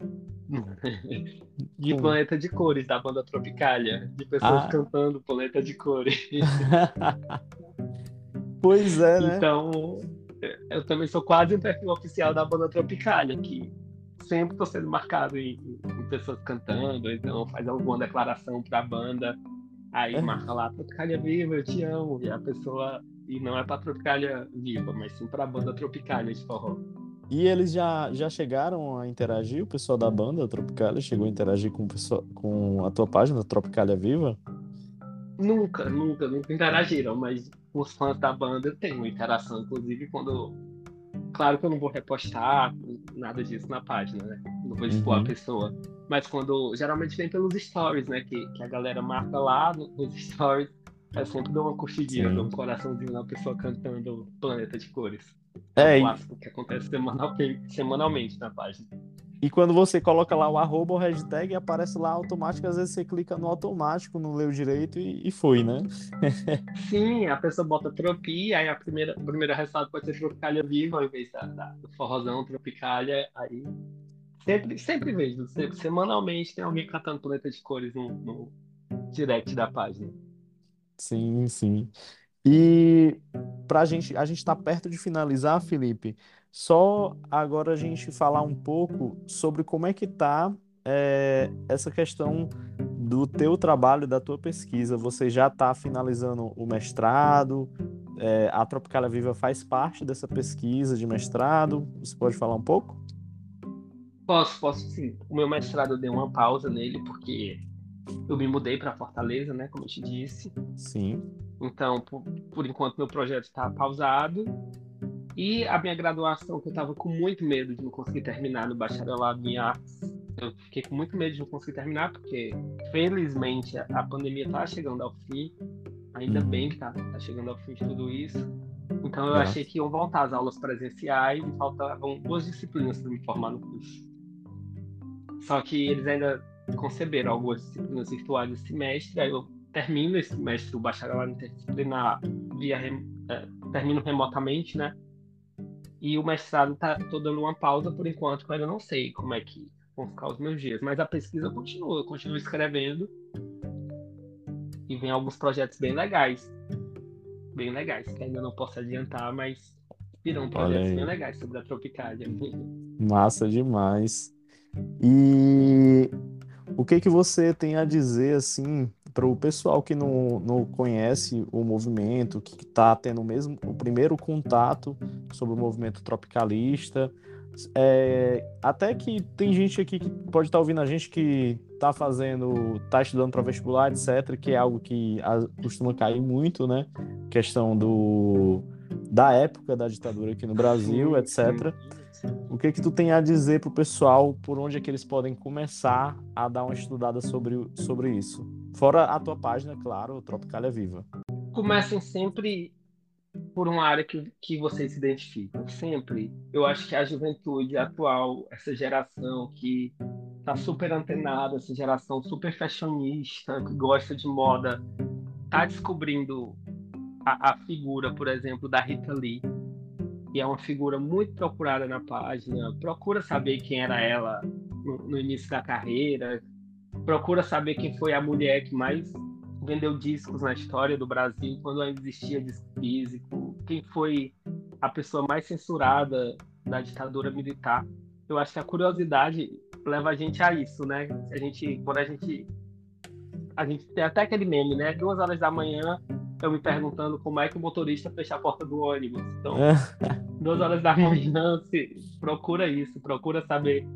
de 1.79 1.95
Planeta 1.97 2.39
de 2.39 2.49
Cores, 2.49 2.87
da 2.87 2.99
banda 2.99 3.25
Tropicália, 3.25 4.13
de 4.15 4.27
pessoas 4.27 4.65
ah. 4.65 4.69
cantando 4.69 5.21
Planeta 5.21 5.63
de 5.63 5.75
Cores. 5.75 6.29
pois 8.61 9.01
é, 9.01 9.21
né? 9.21 9.37
Então, 9.37 9.99
eu 10.71 10.85
também 10.85 11.07
sou 11.07 11.23
quase 11.23 11.57
um 11.57 11.61
perfil 11.61 11.91
oficial 11.91 12.35
da 12.35 12.45
banda 12.45 12.69
Tropicália, 12.69 13.37
que 13.39 13.73
sempre 14.25 14.55
estou 14.55 14.67
sendo 14.67 14.89
marcado 14.89 15.39
em, 15.39 15.59
em, 15.85 16.09
pessoas 16.09 16.39
cantando, 16.43 17.11
então 17.11 17.47
faz 17.49 17.67
alguma 17.69 17.99
declaração 17.99 18.63
para 18.63 18.81
a 18.81 18.83
banda, 18.83 19.37
aí 19.93 20.15
é. 20.15 20.21
marca 20.21 20.53
lá 20.53 20.71
Tropicália 20.71 21.19
Viva, 21.19 21.57
eu 21.57 21.65
te 21.65 21.83
amo, 21.83 22.21
e 22.23 22.31
a 22.31 22.39
pessoa. 22.39 23.03
E 23.27 23.41
não 23.41 23.59
é 23.59 23.65
para 23.65 23.81
Tropicália 23.81 24.47
Viva, 24.55 24.93
mas 24.93 25.13
sim 25.13 25.27
para 25.27 25.45
a 25.45 25.47
banda 25.47 25.73
Tropicália 25.73 26.35
de 26.35 26.45
forró. 26.45 26.77
E 27.35 27.49
eles 27.49 27.73
já, 27.73 28.13
já 28.13 28.31
chegaram 28.31 28.97
a 28.97 29.09
interagir, 29.09 29.65
o 29.65 29.67
pessoal 29.67 29.99
da 29.99 30.09
banda 30.09 30.47
Tropicalia 30.47 31.01
chegou 31.01 31.27
a 31.27 31.29
interagir 31.29 31.69
com, 31.69 31.89
pessoal, 31.89 32.25
com 32.33 32.85
a 32.85 32.93
tua 32.93 33.09
página, 33.09 33.43
Tropicalia 33.43 33.97
Viva? 33.97 34.39
Nunca, 35.37 35.91
nunca, 35.91 36.29
nunca 36.29 36.55
interagiram, 36.55 37.17
mas 37.17 37.51
os 37.73 37.93
fãs 37.93 38.17
da 38.19 38.33
banda 38.33 38.77
têm 38.77 38.93
uma 38.93 39.09
interação, 39.09 39.63
inclusive 39.63 40.07
quando. 40.13 40.55
Claro 41.33 41.59
que 41.59 41.67
eu 41.67 41.71
não 41.71 41.81
vou 41.81 41.91
repostar 41.91 42.73
nada 43.17 43.43
disso 43.43 43.69
na 43.69 43.81
página, 43.81 44.25
né? 44.25 44.41
Não 44.65 44.77
vou 44.77 44.87
expor 44.87 45.17
uhum. 45.17 45.23
a 45.23 45.25
pessoa. 45.25 45.75
Mas 46.09 46.29
quando. 46.29 46.77
Geralmente 46.77 47.17
vem 47.17 47.29
pelos 47.29 47.53
stories, 47.61 48.07
né? 48.07 48.21
Que, 48.21 48.47
que 48.53 48.63
a 48.63 48.69
galera 48.69 49.03
marca 49.03 49.41
lá 49.41 49.73
nos 49.75 50.15
stories. 50.15 50.71
É 51.17 51.25
sempre 51.25 51.53
dá 51.53 51.63
uma 51.63 51.77
curtidinha, 51.77 52.33
dá 52.33 52.43
um 52.43 52.51
coraçãozinho 52.51 53.13
na 53.13 53.25
pessoa 53.25 53.57
cantando 53.57 54.29
Planeta 54.41 54.79
de 54.79 54.89
Cores. 54.91 55.35
É, 55.77 55.83
é 55.83 55.97
um 55.97 56.01
clássico 56.01 56.37
que 56.37 56.49
acontece 56.49 56.89
semanalmente 57.69 58.39
na 58.39 58.51
página. 58.51 58.87
E 59.43 59.51
quando 59.51 59.75
você 59.75 60.01
coloca 60.01 60.35
lá 60.35 60.49
o 60.49 60.57
arroba 60.57 60.95
ou 60.95 60.99
hashtag, 60.99 61.55
aparece 61.55 61.99
lá 61.99 62.11
automático, 62.11 62.67
às 62.67 62.77
vezes 62.77 62.95
você 62.95 63.05
clica 63.05 63.37
no 63.37 63.47
automático, 63.47 64.19
não 64.19 64.35
leu 64.35 64.51
direito 64.51 64.99
e, 64.99 65.27
e 65.27 65.31
foi, 65.31 65.63
né? 65.63 65.79
Sim, 66.89 67.27
a 67.27 67.37
pessoa 67.37 67.67
bota 67.67 67.91
tropia, 67.93 68.59
aí 68.59 68.69
a 68.69 68.75
primeira, 68.75 69.15
o 69.19 69.25
primeiro 69.25 69.55
resultado 69.55 69.91
pode 69.91 70.07
ser 70.07 70.19
tropicalha 70.19 70.63
viva 70.63 70.97
ao 70.99 71.05
invés 71.05 71.31
da, 71.31 71.43
da, 71.43 71.67
do 71.73 71.89
forrozão 71.91 72.45
tropicalha, 72.45 73.29
aí 73.35 73.65
sempre, 74.45 74.79
sempre 74.79 75.13
vejo, 75.15 75.47
sempre, 75.49 75.77
semanalmente 75.77 76.55
tem 76.55 76.65
alguém 76.65 76.87
cantando 76.87 77.21
planeta 77.21 77.51
de 77.51 77.61
cores 77.63 77.95
no, 77.95 78.09
no 78.11 78.53
direct 79.13 79.55
da 79.55 79.71
página. 79.71 80.13
Sim, 80.99 81.49
sim. 81.49 81.91
E 82.45 83.19
pra 83.67 83.85
gente, 83.85 84.17
a 84.17 84.25
gente 84.25 84.39
está 84.39 84.55
perto 84.55 84.91
de 84.91 84.99
finalizar, 84.99 85.61
Felipe. 85.61 86.17
Só 86.51 87.17
agora 87.31 87.73
a 87.73 87.77
gente 87.77 88.13
falar 88.13 88.43
um 88.43 88.55
pouco 88.55 89.17
sobre 89.27 89.65
como 89.65 89.87
é 89.87 89.93
que 89.93 90.07
tá 90.07 90.55
é, 90.85 91.51
essa 91.69 91.91
questão 91.91 92.49
do 92.99 93.27
teu 93.27 93.57
trabalho, 93.57 94.07
da 94.07 94.21
tua 94.21 94.39
pesquisa. 94.39 94.97
Você 94.97 95.31
já 95.31 95.49
está 95.49 95.75
finalizando 95.75 96.53
o 96.57 96.67
mestrado? 96.67 97.69
É, 98.19 98.51
a 98.53 98.65
Tropicalia 98.65 99.09
Viva 99.09 99.35
faz 99.35 99.65
parte 99.65 100.05
dessa 100.05 100.29
pesquisa 100.29 100.97
de 100.97 101.07
mestrado? 101.07 101.89
Você 101.99 102.15
pode 102.15 102.37
falar 102.37 102.55
um 102.55 102.63
pouco? 102.63 102.97
Posso, 104.27 104.61
posso 104.61 104.89
sim. 104.91 105.17
O 105.29 105.35
meu 105.35 105.49
mestrado 105.49 105.99
deu 105.99 106.13
uma 106.13 106.31
pausa 106.31 106.71
nele 106.71 107.03
porque 107.05 107.59
eu 108.29 108.37
me 108.37 108.47
mudei 108.47 108.77
para 108.77 108.93
Fortaleza, 108.97 109.53
né, 109.55 109.69
como 109.69 109.85
eu 109.85 109.89
te 109.89 110.01
disse. 110.01 110.53
Sim. 110.77 111.23
Então, 111.61 112.01
por, 112.01 112.23
por 112.53 112.67
enquanto 112.67 112.97
meu 112.97 113.07
projeto 113.07 113.45
está 113.45 113.71
pausado 113.71 114.45
e 115.37 115.67
a 115.67 115.81
minha 115.81 115.95
graduação, 115.95 116.61
que 116.61 116.69
eu 116.69 116.71
estava 116.71 116.95
com 116.95 117.09
muito 117.09 117.45
medo 117.45 117.75
de 117.75 117.83
não 117.83 117.91
conseguir 117.91 118.23
terminar 118.23 118.69
no 118.69 118.75
bacharelado 118.75 119.47
em 119.49 119.57
artes, 119.57 120.01
eu 120.41 120.53
fiquei 120.65 120.83
com 120.83 120.95
muito 120.95 121.17
medo 121.17 121.35
de 121.35 121.41
não 121.41 121.47
conseguir 121.47 121.73
terminar, 121.73 122.13
porque 122.13 122.51
felizmente 122.91 123.77
a, 123.79 124.03
pandemia 124.03 124.45
está 124.45 124.67
chegando 124.67 125.03
ao 125.03 125.13
fim, 125.27 125.53
ainda 126.15 126.41
uhum. 126.41 126.51
bem 126.51 126.69
que 126.69 126.75
está 126.75 126.93
tá 126.93 127.19
chegando 127.19 127.51
ao 127.51 127.59
fim 127.59 127.75
de 127.75 127.85
tudo 127.85 128.11
isso. 128.11 128.39
Então 129.03 129.27
eu 129.27 129.37
é. 129.37 129.43
achei 129.43 129.65
que 129.65 129.79
iam 129.79 129.89
voltar 129.89 130.23
as 130.23 130.33
aulas 130.33 130.59
presenciais 130.59 131.43
e 131.43 131.57
faltavam 131.57 132.19
duas 132.21 132.47
disciplinas 132.47 133.01
para 133.01 133.11
me 133.11 133.25
formar 133.25 133.51
no 133.51 133.61
curso. 133.61 134.15
Só 135.43 135.61
que 135.63 135.89
eles 135.89 136.07
ainda 136.07 136.43
conceberam 136.77 137.33
algumas 137.33 137.63
disciplinas 137.63 138.11
virtuais 138.11 138.51
esse 138.53 138.67
semestre, 138.67 139.21
aí 139.21 139.31
eu 139.31 139.47
termino 139.73 140.17
esse 140.17 140.31
semestre 140.31 140.77
o 140.77 140.81
bacharelado 140.81 141.33
interdisciplinar 141.33 142.21
via 142.59 142.79
é, 142.79 143.47
termino 143.73 144.01
remotamente, 144.01 144.79
né? 144.79 144.95
E 146.01 146.19
o 146.19 146.25
mestrado 146.25 146.77
tá 146.77 146.99
tô 147.11 147.19
dando 147.19 147.41
uma 147.41 147.55
pausa 147.55 147.91
por 147.91 148.07
enquanto, 148.07 148.41
porque 148.41 148.53
eu 148.53 148.55
ainda 148.57 148.67
não 148.67 148.79
sei 148.79 149.11
como 149.13 149.35
é 149.35 149.41
que 149.41 149.69
vão 149.97 150.09
ficar 150.09 150.29
os 150.29 150.39
meus 150.39 150.61
dias. 150.61 150.81
Mas 150.81 151.01
a 151.01 151.07
pesquisa 151.07 151.51
continua, 151.51 152.01
eu 152.01 152.05
continuo 152.05 152.37
escrevendo. 152.37 153.09
E 154.89 154.97
vem 154.97 155.11
alguns 155.11 155.37
projetos 155.37 155.79
bem 155.79 155.93
legais. 155.93 156.53
Bem 157.55 157.71
legais, 157.71 158.07
que 158.07 158.23
ainda 158.23 158.43
não 158.43 158.53
posso 158.55 158.81
adiantar, 158.81 159.33
mas 159.33 159.75
virão 160.23 160.51
projetos 160.51 160.93
bem 160.93 161.05
legais 161.05 161.39
sobre 161.39 161.59
a 161.59 161.63
Tropicália. 161.63 162.27
Massa 163.01 163.49
demais. 163.49 164.33
E 165.01 165.94
o 166.85 166.87
que 166.87 167.01
que 167.01 167.09
você 167.09 167.55
tem 167.55 167.77
a 167.77 167.85
dizer 167.87 168.37
assim 168.37 168.91
para 169.15 169.27
o 169.27 169.35
pessoal 169.35 169.83
que 169.83 169.95
não, 169.95 170.39
não 170.39 170.67
conhece 170.67 171.47
o 171.51 171.65
movimento, 171.65 172.43
que 172.43 172.63
está 172.63 172.95
tendo 172.95 173.25
mesmo 173.25 173.59
o 173.65 173.73
primeiro 173.73 174.19
contato 174.19 174.95
sobre 175.33 175.55
o 175.55 175.57
movimento 175.57 176.03
tropicalista, 176.03 177.11
é, 177.75 178.45
até 178.63 178.95
que 178.95 179.23
tem 179.35 179.55
gente 179.55 179.81
aqui 179.81 179.99
que 179.99 180.11
pode 180.11 180.49
estar 180.49 180.59
tá 180.59 180.61
ouvindo 180.61 180.83
a 180.83 180.85
gente 180.85 181.09
que 181.09 181.59
está 181.73 181.91
fazendo, 181.91 182.77
está 182.85 183.01
estudando 183.01 183.31
para 183.31 183.41
vestibular, 183.41 183.91
etc., 183.91 184.37
que 184.39 184.51
é 184.51 184.57
algo 184.59 184.79
que 184.79 185.23
costuma 185.63 185.95
cair 185.95 186.21
muito, 186.21 186.67
né? 186.67 186.85
Questão 187.31 187.75
do 187.75 188.63
da 189.11 189.33
época 189.33 189.75
da 189.75 189.89
ditadura 189.89 190.33
aqui 190.33 190.47
no 190.47 190.55
Brasil, 190.55 191.17
etc. 191.17 191.73
O 192.55 192.57
que 192.57 192.71
que 192.71 192.81
tu 192.81 192.93
tem 192.93 193.11
a 193.11 193.21
dizer 193.21 193.59
para 193.59 193.69
o 193.69 193.75
pessoal, 193.75 194.33
por 194.41 194.61
onde 194.61 194.77
é 194.77 194.81
que 194.81 194.89
eles 194.89 195.05
podem 195.05 195.35
começar 195.35 196.17
a 196.37 196.49
dar 196.49 196.63
uma 196.63 196.73
estudada 196.73 197.21
sobre, 197.21 197.69
sobre 197.75 198.17
isso? 198.17 198.49
Fora 198.77 199.07
a 199.07 199.19
tua 199.19 199.37
página, 199.37 199.77
claro, 199.77 200.23
Tropicalia 200.23 200.71
Viva. 200.71 201.05
Comecem 201.53 202.01
sempre 202.01 202.73
por 203.53 203.67
uma 203.67 203.83
área 203.83 204.05
que, 204.05 204.33
que 204.41 204.57
vocês 204.57 204.93
se 204.93 204.99
identificam. 204.99 205.67
Sempre. 205.67 206.33
Eu 206.53 206.65
acho 206.65 206.89
que 206.89 206.95
a 206.95 207.05
juventude 207.05 207.77
atual, 207.77 208.47
essa 208.53 208.73
geração 208.73 209.51
que 209.57 209.93
tá 210.45 210.55
super 210.55 210.93
antenada, 210.93 211.57
essa 211.57 211.75
geração 211.75 212.23
super 212.23 212.57
fashionista, 212.57 213.65
que 213.65 213.75
gosta 213.75 214.15
de 214.15 214.29
moda, 214.29 214.81
tá 215.51 215.67
descobrindo 215.67 216.55
a, 217.27 217.51
a 217.51 217.57
figura, 217.67 218.15
por 218.15 218.29
exemplo, 218.29 218.69
da 218.69 218.81
Rita 218.81 219.13
Lee, 219.13 219.43
que 220.35 220.41
é 220.41 220.47
uma 220.47 220.59
figura 220.59 220.99
muito 220.99 221.33
procurada 221.35 221.87
na 221.87 222.01
página. 222.01 222.75
Procura 222.81 223.23
saber 223.23 223.61
quem 223.61 223.81
era 223.81 224.01
ela 224.01 224.41
no, 224.85 224.99
no 224.99 225.17
início 225.17 225.49
da 225.49 225.63
carreira, 225.63 226.43
procura 227.05 227.41
saber 227.41 227.77
quem 227.77 227.97
foi 227.97 228.13
a 228.13 228.21
mulher 228.21 228.65
que 228.65 228.75
mais 228.75 229.13
vendeu 229.65 229.97
discos 229.97 230.43
na 230.43 230.53
história 230.53 230.99
do 230.99 231.07
Brasil 231.07 231.61
quando 231.63 231.83
ainda 231.83 232.01
existia 232.01 232.41
disco 232.41 232.67
físico, 232.81 233.57
quem 233.65 233.81
foi 233.85 234.35
a 234.81 234.89
pessoa 234.89 235.25
mais 235.29 235.47
censurada 235.47 236.37
da 236.67 236.81
ditadura 236.81 237.31
militar. 237.31 237.87
Eu 238.29 238.37
acho 238.37 238.55
que 238.55 238.59
a 238.59 238.65
curiosidade 238.65 239.49
leva 239.87 240.11
a 240.11 240.17
gente 240.17 240.43
a 240.43 240.53
isso, 240.53 240.85
né? 240.85 241.07
A 241.31 241.39
gente, 241.39 241.81
quando 241.85 241.99
a 241.99 242.05
gente 242.05 242.45
a 243.57 243.65
gente 243.65 243.87
tem 243.87 244.03
até 244.03 244.23
aquele 244.23 244.45
meme, 244.45 244.75
né? 244.75 244.95
Duas 244.95 245.17
horas 245.21 245.39
da 245.39 245.49
manhã, 245.49 246.03
eu 246.45 246.53
me 246.53 246.59
perguntando 246.59 247.19
como 247.19 247.41
é 247.41 247.49
que 247.49 247.57
o 247.57 247.61
motorista 247.61 248.11
fecha 248.11 248.35
a 248.35 248.39
porta 248.39 248.65
do 248.65 248.81
ônibus. 248.81 249.23
Então, 249.41 249.57
duas 250.41 250.61
horas 250.61 250.83
da 250.83 250.97
manhã, 250.97 251.59
se 251.71 251.91
procura 252.21 252.69
isso, 252.69 253.01
procura 253.01 253.45
saber 253.47 253.87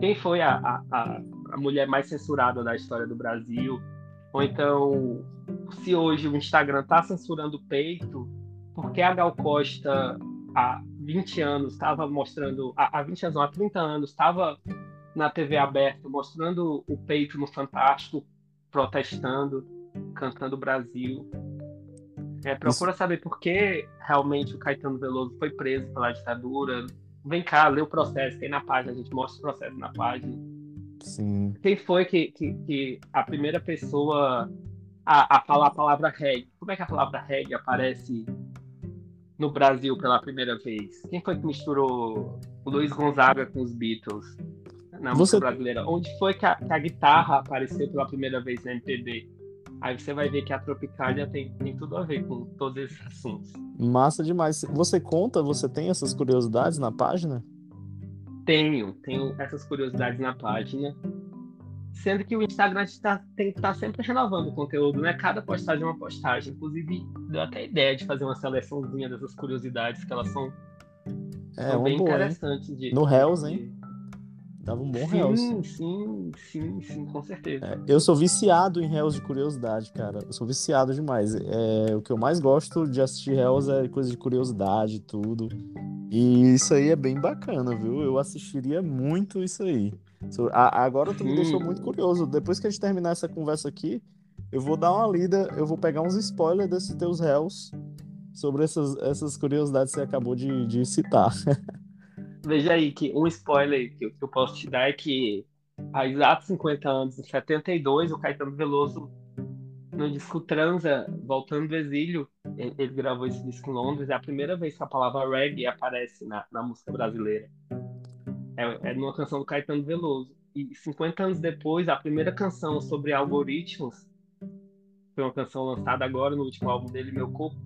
quem 0.00 0.14
foi 0.14 0.40
a, 0.40 0.82
a, 0.90 1.20
a 1.52 1.56
mulher 1.56 1.86
mais 1.86 2.08
censurada 2.08 2.64
da 2.64 2.74
história 2.74 3.06
do 3.06 3.14
Brasil. 3.14 3.80
Ou 4.32 4.42
então, 4.42 5.24
se 5.82 5.94
hoje 5.94 6.28
o 6.28 6.36
Instagram 6.36 6.80
está 6.80 7.02
censurando 7.02 7.56
o 7.56 7.62
peito, 7.62 8.28
por 8.74 8.90
que 8.90 9.00
a 9.00 9.14
Gal 9.14 9.34
Costa 9.36 10.18
há 10.54 10.82
20 11.00 11.40
anos 11.42 11.72
estava 11.74 12.08
mostrando, 12.08 12.72
há 12.76 13.02
20 13.02 13.26
anos, 13.26 13.34
não, 13.34 13.42
há 13.42 13.48
30 13.48 13.80
anos, 13.80 14.10
estava 14.10 14.58
na 15.14 15.30
TV 15.30 15.56
aberta 15.56 16.08
mostrando 16.08 16.82
o 16.88 16.98
peito 16.98 17.38
no 17.38 17.46
Fantástico, 17.46 18.26
protestando, 18.70 19.64
cantando 20.14 20.56
Brasil. 20.56 21.30
É, 22.44 22.54
procura 22.54 22.90
Isso. 22.90 22.98
saber 22.98 23.20
por 23.20 23.40
que 23.40 23.88
realmente 24.06 24.54
o 24.54 24.58
Caetano 24.58 24.98
Veloso 24.98 25.34
foi 25.38 25.50
preso 25.50 25.90
pela 25.92 26.12
ditadura. 26.12 26.86
Vem 27.24 27.42
cá, 27.42 27.68
lê 27.68 27.80
o 27.80 27.86
processo, 27.86 28.38
tem 28.38 28.50
na 28.50 28.60
página, 28.60 28.92
a 28.92 28.94
gente 28.94 29.12
mostra 29.14 29.38
o 29.38 29.42
processo 29.42 29.78
na 29.78 29.90
página. 29.92 30.36
Sim. 31.02 31.54
Quem 31.62 31.76
foi 31.76 32.04
que, 32.04 32.32
que, 32.32 32.54
que 32.66 33.00
a 33.12 33.22
primeira 33.22 33.58
pessoa 33.60 34.50
a, 35.04 35.36
a 35.36 35.40
falar 35.40 35.68
a 35.68 35.70
palavra 35.70 36.08
reggae? 36.08 36.48
Como 36.58 36.70
é 36.70 36.76
que 36.76 36.82
a 36.82 36.86
palavra 36.86 37.20
reggae 37.20 37.54
aparece 37.54 38.26
no 39.38 39.50
Brasil 39.50 39.96
pela 39.96 40.20
primeira 40.20 40.58
vez? 40.58 41.02
Quem 41.08 41.22
foi 41.22 41.36
que 41.36 41.46
misturou 41.46 42.38
o 42.64 42.70
Luiz 42.70 42.92
Gonzaga 42.92 43.46
com 43.46 43.62
os 43.62 43.74
Beatles 43.74 44.36
na 45.00 45.14
música 45.14 45.40
brasileira? 45.40 45.86
Onde 45.86 46.10
foi 46.18 46.34
que 46.34 46.46
a, 46.46 46.56
que 46.56 46.72
a, 46.72 46.78
guitarra 46.78 47.38
apareceu 47.38 47.88
pela 47.90 48.06
primeira 48.06 48.40
vez 48.40 48.62
na 48.64 48.72
MPB? 48.72 49.28
Aí 49.80 49.98
você 49.98 50.14
vai 50.14 50.28
ver 50.28 50.42
que 50.42 50.52
a 50.52 50.58
Tropicália 50.58 51.26
tem, 51.26 51.52
tem 51.54 51.76
tudo 51.76 51.96
a 51.96 52.02
ver 52.02 52.26
com 52.26 52.46
todos 52.56 52.84
esses 52.84 53.06
assuntos. 53.06 53.52
Massa 53.78 54.22
demais. 54.22 54.64
Você 54.70 54.98
conta, 54.98 55.42
você 55.42 55.68
tem 55.68 55.90
essas 55.90 56.14
curiosidades 56.14 56.78
na 56.78 56.90
página? 56.90 57.44
Tenho, 58.46 58.92
tenho 59.02 59.34
essas 59.40 59.64
curiosidades 59.64 60.18
na 60.18 60.34
página. 60.34 60.94
Sendo 61.92 62.24
que 62.24 62.36
o 62.36 62.42
Instagram 62.42 62.82
está, 62.82 63.22
tem 63.36 63.52
que 63.52 63.58
estar 63.58 63.72
tá 63.72 63.74
sempre 63.74 64.06
renovando 64.06 64.48
o 64.48 64.54
conteúdo, 64.54 65.00
né? 65.00 65.14
Cada 65.14 65.40
postagem 65.40 65.84
é 65.84 65.86
uma 65.86 65.98
postagem. 65.98 66.52
Inclusive, 66.52 67.06
deu 67.30 67.40
até 67.40 67.60
a 67.60 67.62
ideia 67.62 67.96
de 67.96 68.04
fazer 68.04 68.24
uma 68.24 68.34
seleçãozinha 68.34 69.08
dessas 69.08 69.34
curiosidades, 69.34 70.04
que 70.04 70.12
elas 70.12 70.28
são 70.28 70.52
É, 71.56 71.70
São 71.70 71.82
bem 71.82 71.96
boa, 71.96 72.10
interessantes. 72.10 72.76
De, 72.76 72.92
no 72.92 73.08
Hells, 73.08 73.46
hein? 73.46 73.73
Dava 74.64 74.82
um 74.82 74.90
bom 74.90 75.06
sim, 75.06 75.18
Hells. 75.18 75.42
Sim, 75.42 75.62
sim, 75.62 76.32
sim, 76.50 76.80
sim, 76.80 77.06
com 77.06 77.22
certeza. 77.22 77.66
É, 77.66 77.78
eu 77.86 78.00
sou 78.00 78.16
viciado 78.16 78.80
em 78.82 78.94
Hells 78.94 79.14
de 79.14 79.22
curiosidade, 79.22 79.92
cara. 79.92 80.20
Eu 80.26 80.32
sou 80.32 80.46
viciado 80.46 80.94
demais. 80.94 81.34
É, 81.34 81.94
o 81.94 82.00
que 82.00 82.10
eu 82.10 82.16
mais 82.16 82.40
gosto 82.40 82.86
de 82.86 83.02
assistir 83.02 83.32
Hells 83.32 83.70
é 83.70 83.86
coisa 83.88 84.10
de 84.10 84.16
curiosidade 84.16 84.96
e 84.96 85.00
tudo. 85.00 85.48
E 86.10 86.54
isso 86.54 86.72
aí 86.72 86.88
é 86.88 86.96
bem 86.96 87.20
bacana, 87.20 87.76
viu? 87.76 88.00
Eu 88.00 88.18
assistiria 88.18 88.80
muito 88.80 89.42
isso 89.42 89.62
aí. 89.62 89.92
Agora 90.52 91.12
tu 91.12 91.24
me 91.24 91.34
deixou 91.34 91.60
muito 91.60 91.82
curioso. 91.82 92.26
Depois 92.26 92.58
que 92.58 92.66
a 92.66 92.70
gente 92.70 92.80
terminar 92.80 93.10
essa 93.10 93.28
conversa 93.28 93.68
aqui, 93.68 94.02
eu 94.50 94.62
vou 94.62 94.76
dar 94.76 94.92
uma 94.92 95.06
lida, 95.06 95.48
eu 95.56 95.66
vou 95.66 95.76
pegar 95.76 96.00
uns 96.00 96.14
spoilers 96.14 96.70
desses 96.70 96.94
teus 96.94 97.20
Hells 97.20 97.70
sobre 98.32 98.64
essas, 98.64 98.96
essas 98.96 99.36
curiosidades 99.36 99.92
que 99.92 100.00
você 100.00 100.04
acabou 100.06 100.34
de, 100.34 100.66
de 100.66 100.86
citar. 100.86 101.34
Veja 102.46 102.74
aí 102.74 102.92
que 102.92 103.12
um 103.14 103.26
spoiler 103.26 103.96
que 103.96 104.14
eu 104.20 104.28
posso 104.28 104.56
te 104.56 104.68
dar 104.68 104.88
é 104.88 104.92
que 104.92 105.46
há 105.92 106.06
exatos 106.06 106.46
50 106.46 106.88
anos, 106.88 107.18
em 107.18 107.22
72, 107.22 108.12
o 108.12 108.18
Caetano 108.18 108.54
Veloso, 108.54 109.10
no 109.92 110.10
disco 110.10 110.40
Transa, 110.40 111.06
voltando 111.24 111.68
do 111.68 111.76
exílio, 111.76 112.28
ele, 112.56 112.74
ele 112.76 112.92
gravou 112.92 113.26
esse 113.26 113.42
disco 113.44 113.70
em 113.70 113.74
Londres, 113.74 114.10
é 114.10 114.14
a 114.14 114.20
primeira 114.20 114.56
vez 114.56 114.76
que 114.76 114.82
a 114.82 114.86
palavra 114.86 115.26
reggae 115.28 115.66
aparece 115.66 116.26
na, 116.26 116.44
na 116.52 116.62
música 116.62 116.92
brasileira. 116.92 117.48
É, 118.56 118.90
é 118.90 118.94
numa 118.94 119.14
canção 119.14 119.38
do 119.38 119.46
Caetano 119.46 119.82
Veloso. 119.82 120.34
E 120.54 120.74
50 120.74 121.22
anos 121.24 121.40
depois, 121.40 121.88
a 121.88 121.96
primeira 121.96 122.30
canção 122.30 122.80
sobre 122.80 123.12
algoritmos 123.12 124.06
foi 125.14 125.24
uma 125.24 125.32
canção 125.32 125.64
lançada 125.64 126.04
agora 126.04 126.36
no 126.36 126.42
último 126.42 126.70
álbum 126.70 126.90
dele, 126.90 127.10
Meu 127.10 127.30
Corpo, 127.30 127.56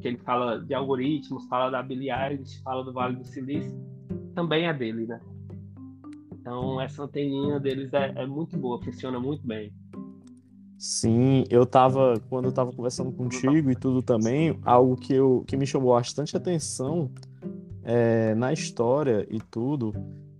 que 0.00 0.08
ele 0.08 0.18
fala 0.18 0.58
de 0.58 0.74
algoritmos, 0.74 1.46
fala 1.48 1.70
da 1.70 1.82
Billie 1.82 2.10
Eilish, 2.10 2.62
fala 2.62 2.84
do 2.84 2.92
Vale 2.92 3.16
do 3.16 3.24
Silício 3.24 3.88
também 4.38 4.68
é 4.68 4.72
dele, 4.72 5.04
né? 5.04 5.20
Então 6.32 6.80
essa 6.80 7.02
anteninha 7.02 7.58
deles 7.58 7.92
é, 7.92 8.12
é 8.14 8.24
muito 8.24 8.56
boa, 8.56 8.80
funciona 8.80 9.18
muito 9.18 9.44
bem. 9.44 9.72
Sim, 10.78 11.42
eu 11.50 11.66
tava, 11.66 12.22
quando 12.28 12.44
eu 12.44 12.52
tava 12.52 12.72
conversando 12.72 13.10
contigo 13.10 13.68
e 13.68 13.74
tudo 13.74 14.00
também, 14.00 14.56
algo 14.62 14.94
que, 14.94 15.12
eu, 15.12 15.42
que 15.44 15.56
me 15.56 15.66
chamou 15.66 15.92
bastante 15.94 16.36
atenção 16.36 17.10
é, 17.82 18.32
na 18.36 18.52
história 18.52 19.26
e 19.28 19.40
tudo, 19.40 19.92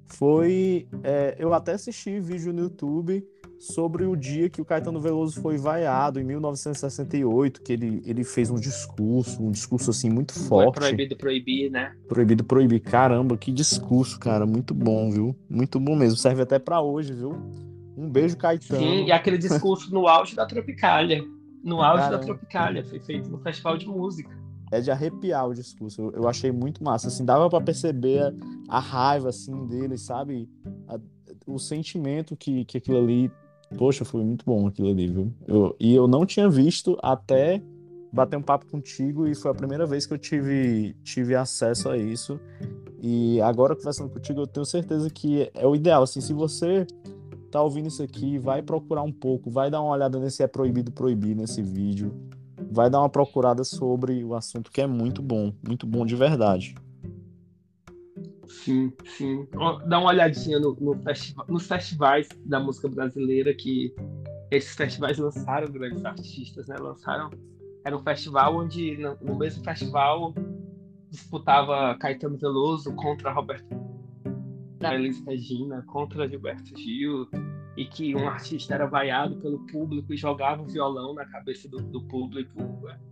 foi, 0.06 0.86
é, 1.02 1.34
eu 1.36 1.52
até 1.52 1.72
assisti 1.72 2.20
vídeo 2.20 2.52
no 2.52 2.60
YouTube 2.60 3.26
sobre 3.58 4.04
o 4.04 4.14
dia 4.14 4.48
que 4.48 4.60
o 4.60 4.64
Caetano 4.64 5.00
Veloso 5.00 5.40
foi 5.40 5.58
vaiado, 5.58 6.20
em 6.20 6.24
1968, 6.24 7.60
que 7.62 7.72
ele, 7.72 8.02
ele 8.06 8.22
fez 8.22 8.50
um 8.50 8.54
discurso, 8.54 9.42
um 9.42 9.50
discurso 9.50 9.90
assim 9.90 10.08
muito 10.08 10.32
forte. 10.32 10.78
Foi 10.78 10.88
proibido 10.88 11.16
proibir, 11.16 11.70
né? 11.70 11.92
Proibido 12.06 12.44
proibir. 12.44 12.80
Caramba, 12.80 13.36
que 13.36 13.50
discurso, 13.50 14.18
cara, 14.18 14.46
muito 14.46 14.72
bom, 14.72 15.10
viu? 15.10 15.36
Muito 15.50 15.80
bom 15.80 15.96
mesmo, 15.96 16.16
serve 16.16 16.42
até 16.42 16.58
para 16.58 16.80
hoje, 16.80 17.12
viu? 17.12 17.36
Um 17.96 18.08
beijo, 18.08 18.36
Caetano. 18.36 18.80
Sim, 18.80 19.06
e 19.06 19.12
aquele 19.12 19.36
discurso 19.36 19.92
no 19.92 20.06
auge 20.06 20.36
da 20.36 20.46
Tropicália. 20.46 21.24
No 21.64 21.82
auge 21.82 22.04
Caramba. 22.04 22.18
da 22.18 22.24
Tropicália, 22.24 22.84
foi 22.84 23.00
feito 23.00 23.28
no 23.28 23.38
Festival 23.38 23.76
de 23.76 23.88
Música. 23.88 24.30
É 24.70 24.80
de 24.80 24.90
arrepiar 24.90 25.48
o 25.48 25.54
discurso. 25.54 26.00
Eu, 26.02 26.12
eu 26.12 26.28
achei 26.28 26.52
muito 26.52 26.84
massa. 26.84 27.08
Assim, 27.08 27.24
dava 27.24 27.50
para 27.50 27.60
perceber 27.60 28.20
a, 28.68 28.76
a, 28.76 28.78
raiva 28.78 29.30
assim 29.30 29.66
dele, 29.66 29.98
sabe? 29.98 30.48
A, 30.86 31.00
o 31.46 31.58
sentimento 31.58 32.36
que, 32.36 32.64
que 32.64 32.78
aquilo 32.78 32.98
ali 32.98 33.32
Poxa, 33.76 34.04
foi 34.04 34.24
muito 34.24 34.44
bom 34.44 34.66
aquilo 34.66 34.88
ali, 34.88 35.06
viu? 35.06 35.32
Eu, 35.46 35.76
e 35.78 35.94
eu 35.94 36.08
não 36.08 36.24
tinha 36.24 36.48
visto 36.48 36.98
até 37.02 37.62
bater 38.12 38.36
um 38.36 38.42
papo 38.42 38.66
contigo 38.66 39.26
e 39.26 39.34
foi 39.34 39.50
a 39.50 39.54
primeira 39.54 39.86
vez 39.86 40.06
que 40.06 40.14
eu 40.14 40.18
tive, 40.18 40.94
tive 41.04 41.34
acesso 41.34 41.88
a 41.88 41.96
isso. 41.96 42.40
E 43.00 43.40
agora 43.42 43.76
conversando 43.76 44.10
contigo, 44.10 44.40
eu 44.40 44.46
tenho 44.46 44.64
certeza 44.64 45.10
que 45.10 45.50
é 45.54 45.66
o 45.66 45.74
ideal. 45.74 46.02
Assim, 46.02 46.20
se 46.20 46.32
você 46.32 46.86
tá 47.50 47.62
ouvindo 47.62 47.88
isso 47.88 48.02
aqui, 48.02 48.38
vai 48.38 48.62
procurar 48.62 49.02
um 49.02 49.12
pouco, 49.12 49.50
vai 49.50 49.70
dar 49.70 49.80
uma 49.80 49.92
olhada 49.92 50.18
nesse 50.18 50.42
é 50.42 50.46
proibido 50.46 50.90
proibir 50.90 51.36
nesse 51.36 51.62
vídeo, 51.62 52.12
vai 52.70 52.90
dar 52.90 53.00
uma 53.00 53.08
procurada 53.08 53.64
sobre 53.64 54.24
o 54.24 54.34
assunto 54.34 54.70
que 54.70 54.80
é 54.80 54.86
muito 54.86 55.22
bom, 55.22 55.52
muito 55.66 55.86
bom 55.86 56.04
de 56.04 56.16
verdade. 56.16 56.74
Sim, 58.48 58.92
sim. 59.04 59.46
Dá 59.86 59.98
uma 59.98 60.08
olhadinha 60.08 60.58
no, 60.58 60.74
no 60.80 60.94
festival, 61.02 61.46
nos 61.48 61.66
festivais 61.66 62.28
da 62.44 62.58
música 62.58 62.88
brasileira 62.88 63.54
que 63.54 63.94
esses 64.50 64.74
festivais 64.74 65.18
lançaram 65.18 65.70
grandes 65.70 66.04
artistas, 66.04 66.66
né? 66.66 66.76
Lançaram. 66.78 67.30
Era 67.84 67.96
um 67.96 68.02
festival 68.02 68.56
onde, 68.56 68.96
no, 68.96 69.38
mesmo 69.38 69.62
festival, 69.62 70.34
disputava 71.10 71.96
Caetano 71.98 72.38
Veloso 72.38 72.94
contra 72.94 73.32
Roberto 73.32 73.66
Elis 74.80 75.24
Regina, 75.26 75.82
contra 75.86 76.28
Gilberto 76.28 76.76
Gil, 76.78 77.28
e 77.76 77.84
que 77.84 78.14
um 78.14 78.28
artista 78.28 78.74
era 78.74 78.86
vaiado 78.86 79.36
pelo 79.36 79.58
público 79.66 80.12
e 80.12 80.16
jogava 80.16 80.62
o 80.62 80.66
violão 80.66 81.14
na 81.14 81.24
cabeça 81.26 81.68
do, 81.68 81.78
do 81.78 82.02
público. 82.04 82.58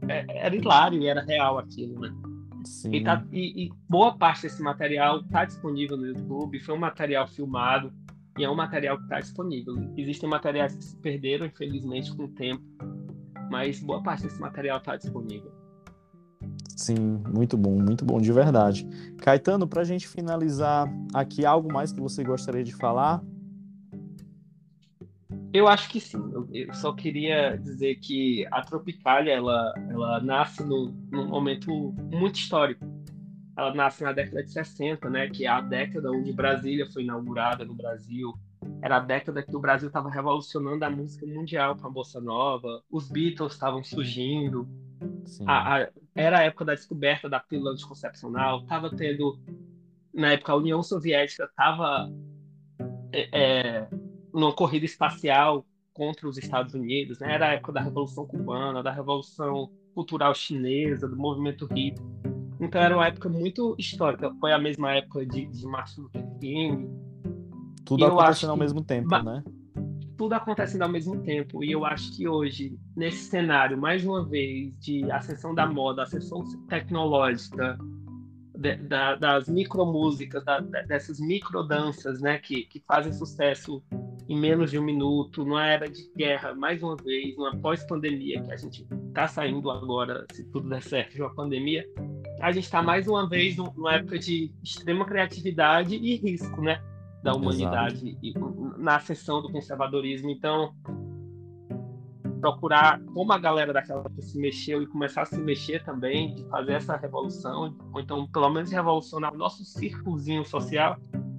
É, 0.09 0.25
era 0.45 0.55
hilário 0.55 1.01
e 1.01 1.07
era 1.07 1.23
real 1.23 1.59
aquilo, 1.59 2.01
né? 2.01 2.15
E, 2.93 3.03
tá, 3.03 3.25
e, 3.33 3.65
e, 3.65 3.73
boa 3.89 4.17
parte 4.17 4.43
desse 4.43 4.63
material 4.63 5.21
está 5.21 5.45
disponível 5.45 5.97
no 5.97 6.07
YouTube, 6.07 6.61
foi 6.61 6.75
um 6.75 6.79
material 6.79 7.27
filmado 7.27 7.93
e 8.39 8.45
é 8.45 8.51
um 8.51 8.55
material 8.55 8.97
que 8.99 9.05
está 9.05 9.21
disponível. 9.21 9.75
Existem 9.97 10.29
materiais 10.29 10.75
que 10.77 10.85
se 10.85 10.97
perderam, 10.97 11.47
infelizmente, 11.47 12.15
com 12.15 12.25
o 12.25 12.29
tempo, 12.29 12.63
mas 13.51 13.81
boa 13.81 14.03
parte 14.03 14.25
desse 14.25 14.41
material 14.41 14.79
está 14.79 14.97
disponível. 14.97 15.53
Sim, 16.77 17.23
muito 17.33 17.57
bom, 17.57 17.81
muito 17.81 18.05
bom, 18.05 18.21
de 18.21 18.31
verdade. 18.31 18.87
Caetano, 19.19 19.67
para 19.67 19.81
a 19.81 19.85
gente 19.85 20.07
finalizar 20.07 20.87
aqui, 21.15 21.45
algo 21.47 21.73
mais 21.73 21.91
que 21.91 22.01
você 22.01 22.23
gostaria 22.23 22.63
de 22.63 22.75
falar? 22.75 23.23
Eu 25.53 25.69
acho 25.69 25.89
que 25.89 26.01
sim. 26.01 26.19
Eu, 26.53 26.73
só 26.75 26.93
queria 26.93 27.57
dizer 27.57 27.97
que 27.97 28.47
a 28.51 28.63
Tropicália 28.63 29.33
ela, 29.33 29.73
ela 29.89 30.21
nasce 30.21 30.65
no, 30.65 30.89
num 31.11 31.27
momento 31.27 31.95
muito 32.13 32.37
histórico. 32.37 32.85
Ela 33.57 33.75
nasce 33.75 34.05
na 34.05 34.13
década 34.13 34.43
de 34.43 34.51
60, 34.51 35.09
né, 35.09 35.31
que 35.31 35.47
é 35.47 35.49
a 35.49 35.61
década 35.61 36.11
onde 36.11 36.33
Brasília 36.33 36.87
foi 36.93 37.05
inaugurada 37.05 37.65
no 37.65 37.75
Brasil. 37.75 38.35
Era 38.83 38.97
a 38.97 39.01
década 39.01 39.43
que 39.43 39.57
o 39.57 39.61
Brasil 39.61 39.89
estava 39.89 40.11
revolucionando 40.11 40.85
a 40.85 40.91
música 40.91 41.27
mundial 41.27 41.77
com 41.77 41.87
a 41.87 41.91
bossa 41.91 42.21
nova. 42.21 42.83
Os 42.91 43.09
Beatles 43.11 43.53
estavam 43.53 43.83
surgindo. 43.83 44.69
A, 45.47 45.77
a, 45.77 45.89
era 46.15 46.41
a 46.41 46.43
época 46.43 46.67
da 46.67 46.75
descoberta 46.75 47.29
da 47.29 47.41
pílula 47.41 47.73
anticoncepcional. 47.73 48.61
Estava 48.61 48.95
tendo, 48.95 49.39
na 50.13 50.33
época, 50.33 50.53
a 50.53 50.57
União 50.57 50.83
Soviética 50.83 51.45
estava 51.45 52.11
é, 53.13 53.29
é 53.33 53.89
numa 54.37 54.53
corrida 54.53 54.85
espacial 54.85 55.67
contra 55.95 56.29
os 56.29 56.37
Estados 56.37 56.75
Unidos, 56.75 57.19
né? 57.19 57.33
Era 57.33 57.49
a 57.49 57.53
época 57.55 57.73
da 57.73 57.81
Revolução 57.81 58.27
Cubana, 58.27 58.83
da 58.83 58.93
Revolução 58.93 59.71
Cultural 59.95 60.35
Chinesa, 60.35 61.09
do 61.09 61.17
movimento 61.17 61.65
hippie. 61.65 62.03
Então 62.61 62.81
era 62.81 62.95
uma 62.95 63.07
época 63.07 63.31
muito 63.31 63.75
histórica. 63.79 64.31
Foi 64.39 64.53
a 64.53 64.59
mesma 64.59 64.93
época 64.93 65.25
de, 65.25 65.47
de 65.47 65.67
Martin 65.67 66.03
Luther 66.03 66.27
King. 66.39 66.89
Tudo 67.85 68.05
acontecendo 68.05 68.51
ao 68.51 68.57
mesmo 68.59 68.85
tempo, 68.85 69.09
né? 69.09 69.43
Tudo 70.19 70.35
acontecendo 70.35 70.83
ao 70.83 70.89
mesmo 70.91 71.23
tempo. 71.23 71.65
E 71.65 71.73
eu 71.73 71.87
acho 71.87 72.15
que 72.15 72.29
hoje, 72.29 72.79
nesse 72.95 73.25
cenário, 73.31 73.79
mais 73.79 74.05
uma 74.05 74.23
vez, 74.23 74.79
de 74.79 75.11
ascensão 75.11 75.55
da 75.55 75.67
moda, 75.67 76.03
ascensão 76.03 76.45
tecnológica, 76.69 77.79
de, 78.55 78.77
da, 78.77 79.15
das 79.15 79.49
micromúsicas, 79.49 80.45
da, 80.45 80.61
dessas 80.61 81.21
microdanças, 81.21 82.21
né, 82.21 82.39
que, 82.39 82.65
que 82.65 82.81
fazem 82.81 83.13
sucesso 83.13 83.83
em 84.29 84.39
menos 84.39 84.71
de 84.71 84.79
um 84.79 84.83
minuto, 84.83 85.45
numa 85.45 85.67
era 85.67 85.89
de 85.89 86.11
guerra, 86.17 86.55
mais 86.55 86.83
uma 86.83 86.97
vez, 86.97 87.37
numa 87.37 87.57
pós-pandemia, 87.57 88.43
que 88.43 88.53
a 88.53 88.57
gente 88.57 88.87
está 89.09 89.29
saindo 89.29 89.71
agora, 89.71 90.27
se 90.33 90.45
tudo 90.51 90.69
der 90.69 90.83
certo, 90.83 91.15
de 91.15 91.23
uma 91.23 91.35
pandemia, 91.35 91.87
a 92.41 92.51
gente 92.51 92.65
está 92.65 92.83
mais 92.83 93.07
uma 93.07 93.29
vez 93.29 93.57
numa 93.57 93.95
época 93.95 94.19
de 94.19 94.53
extrema 94.63 95.05
criatividade 95.05 95.95
e 95.95 96.17
risco, 96.17 96.61
né? 96.61 96.83
Da 97.23 97.35
humanidade, 97.35 98.19
e, 98.23 98.35
na 98.79 98.97
ascensão 98.97 99.41
do 99.41 99.51
conservadorismo. 99.51 100.31
Então, 100.31 100.75
procurar 102.41 103.01
como 103.15 103.33
a 103.33 103.39
galera 103.39 103.73
daquela 103.73 104.01
época 104.01 104.23
se 104.23 104.39
mexeu 104.39 104.83
e 104.83 104.87
começar 104.87 105.23
a 105.23 105.27
se 105.27 105.39
mexer 105.39 105.83
também, 105.85 106.35
de 106.35 106.45
fazer 106.49 106.75
essa 106.75 106.97
revolução, 106.97 107.75
ou 107.93 108.01
então 108.01 108.27
pelo 108.29 108.51
menos 108.51 108.71
revolucionar 108.71 109.33
o 109.35 109.37
nosso 109.37 109.65
círculozinho 109.65 110.45
social, 110.45 110.97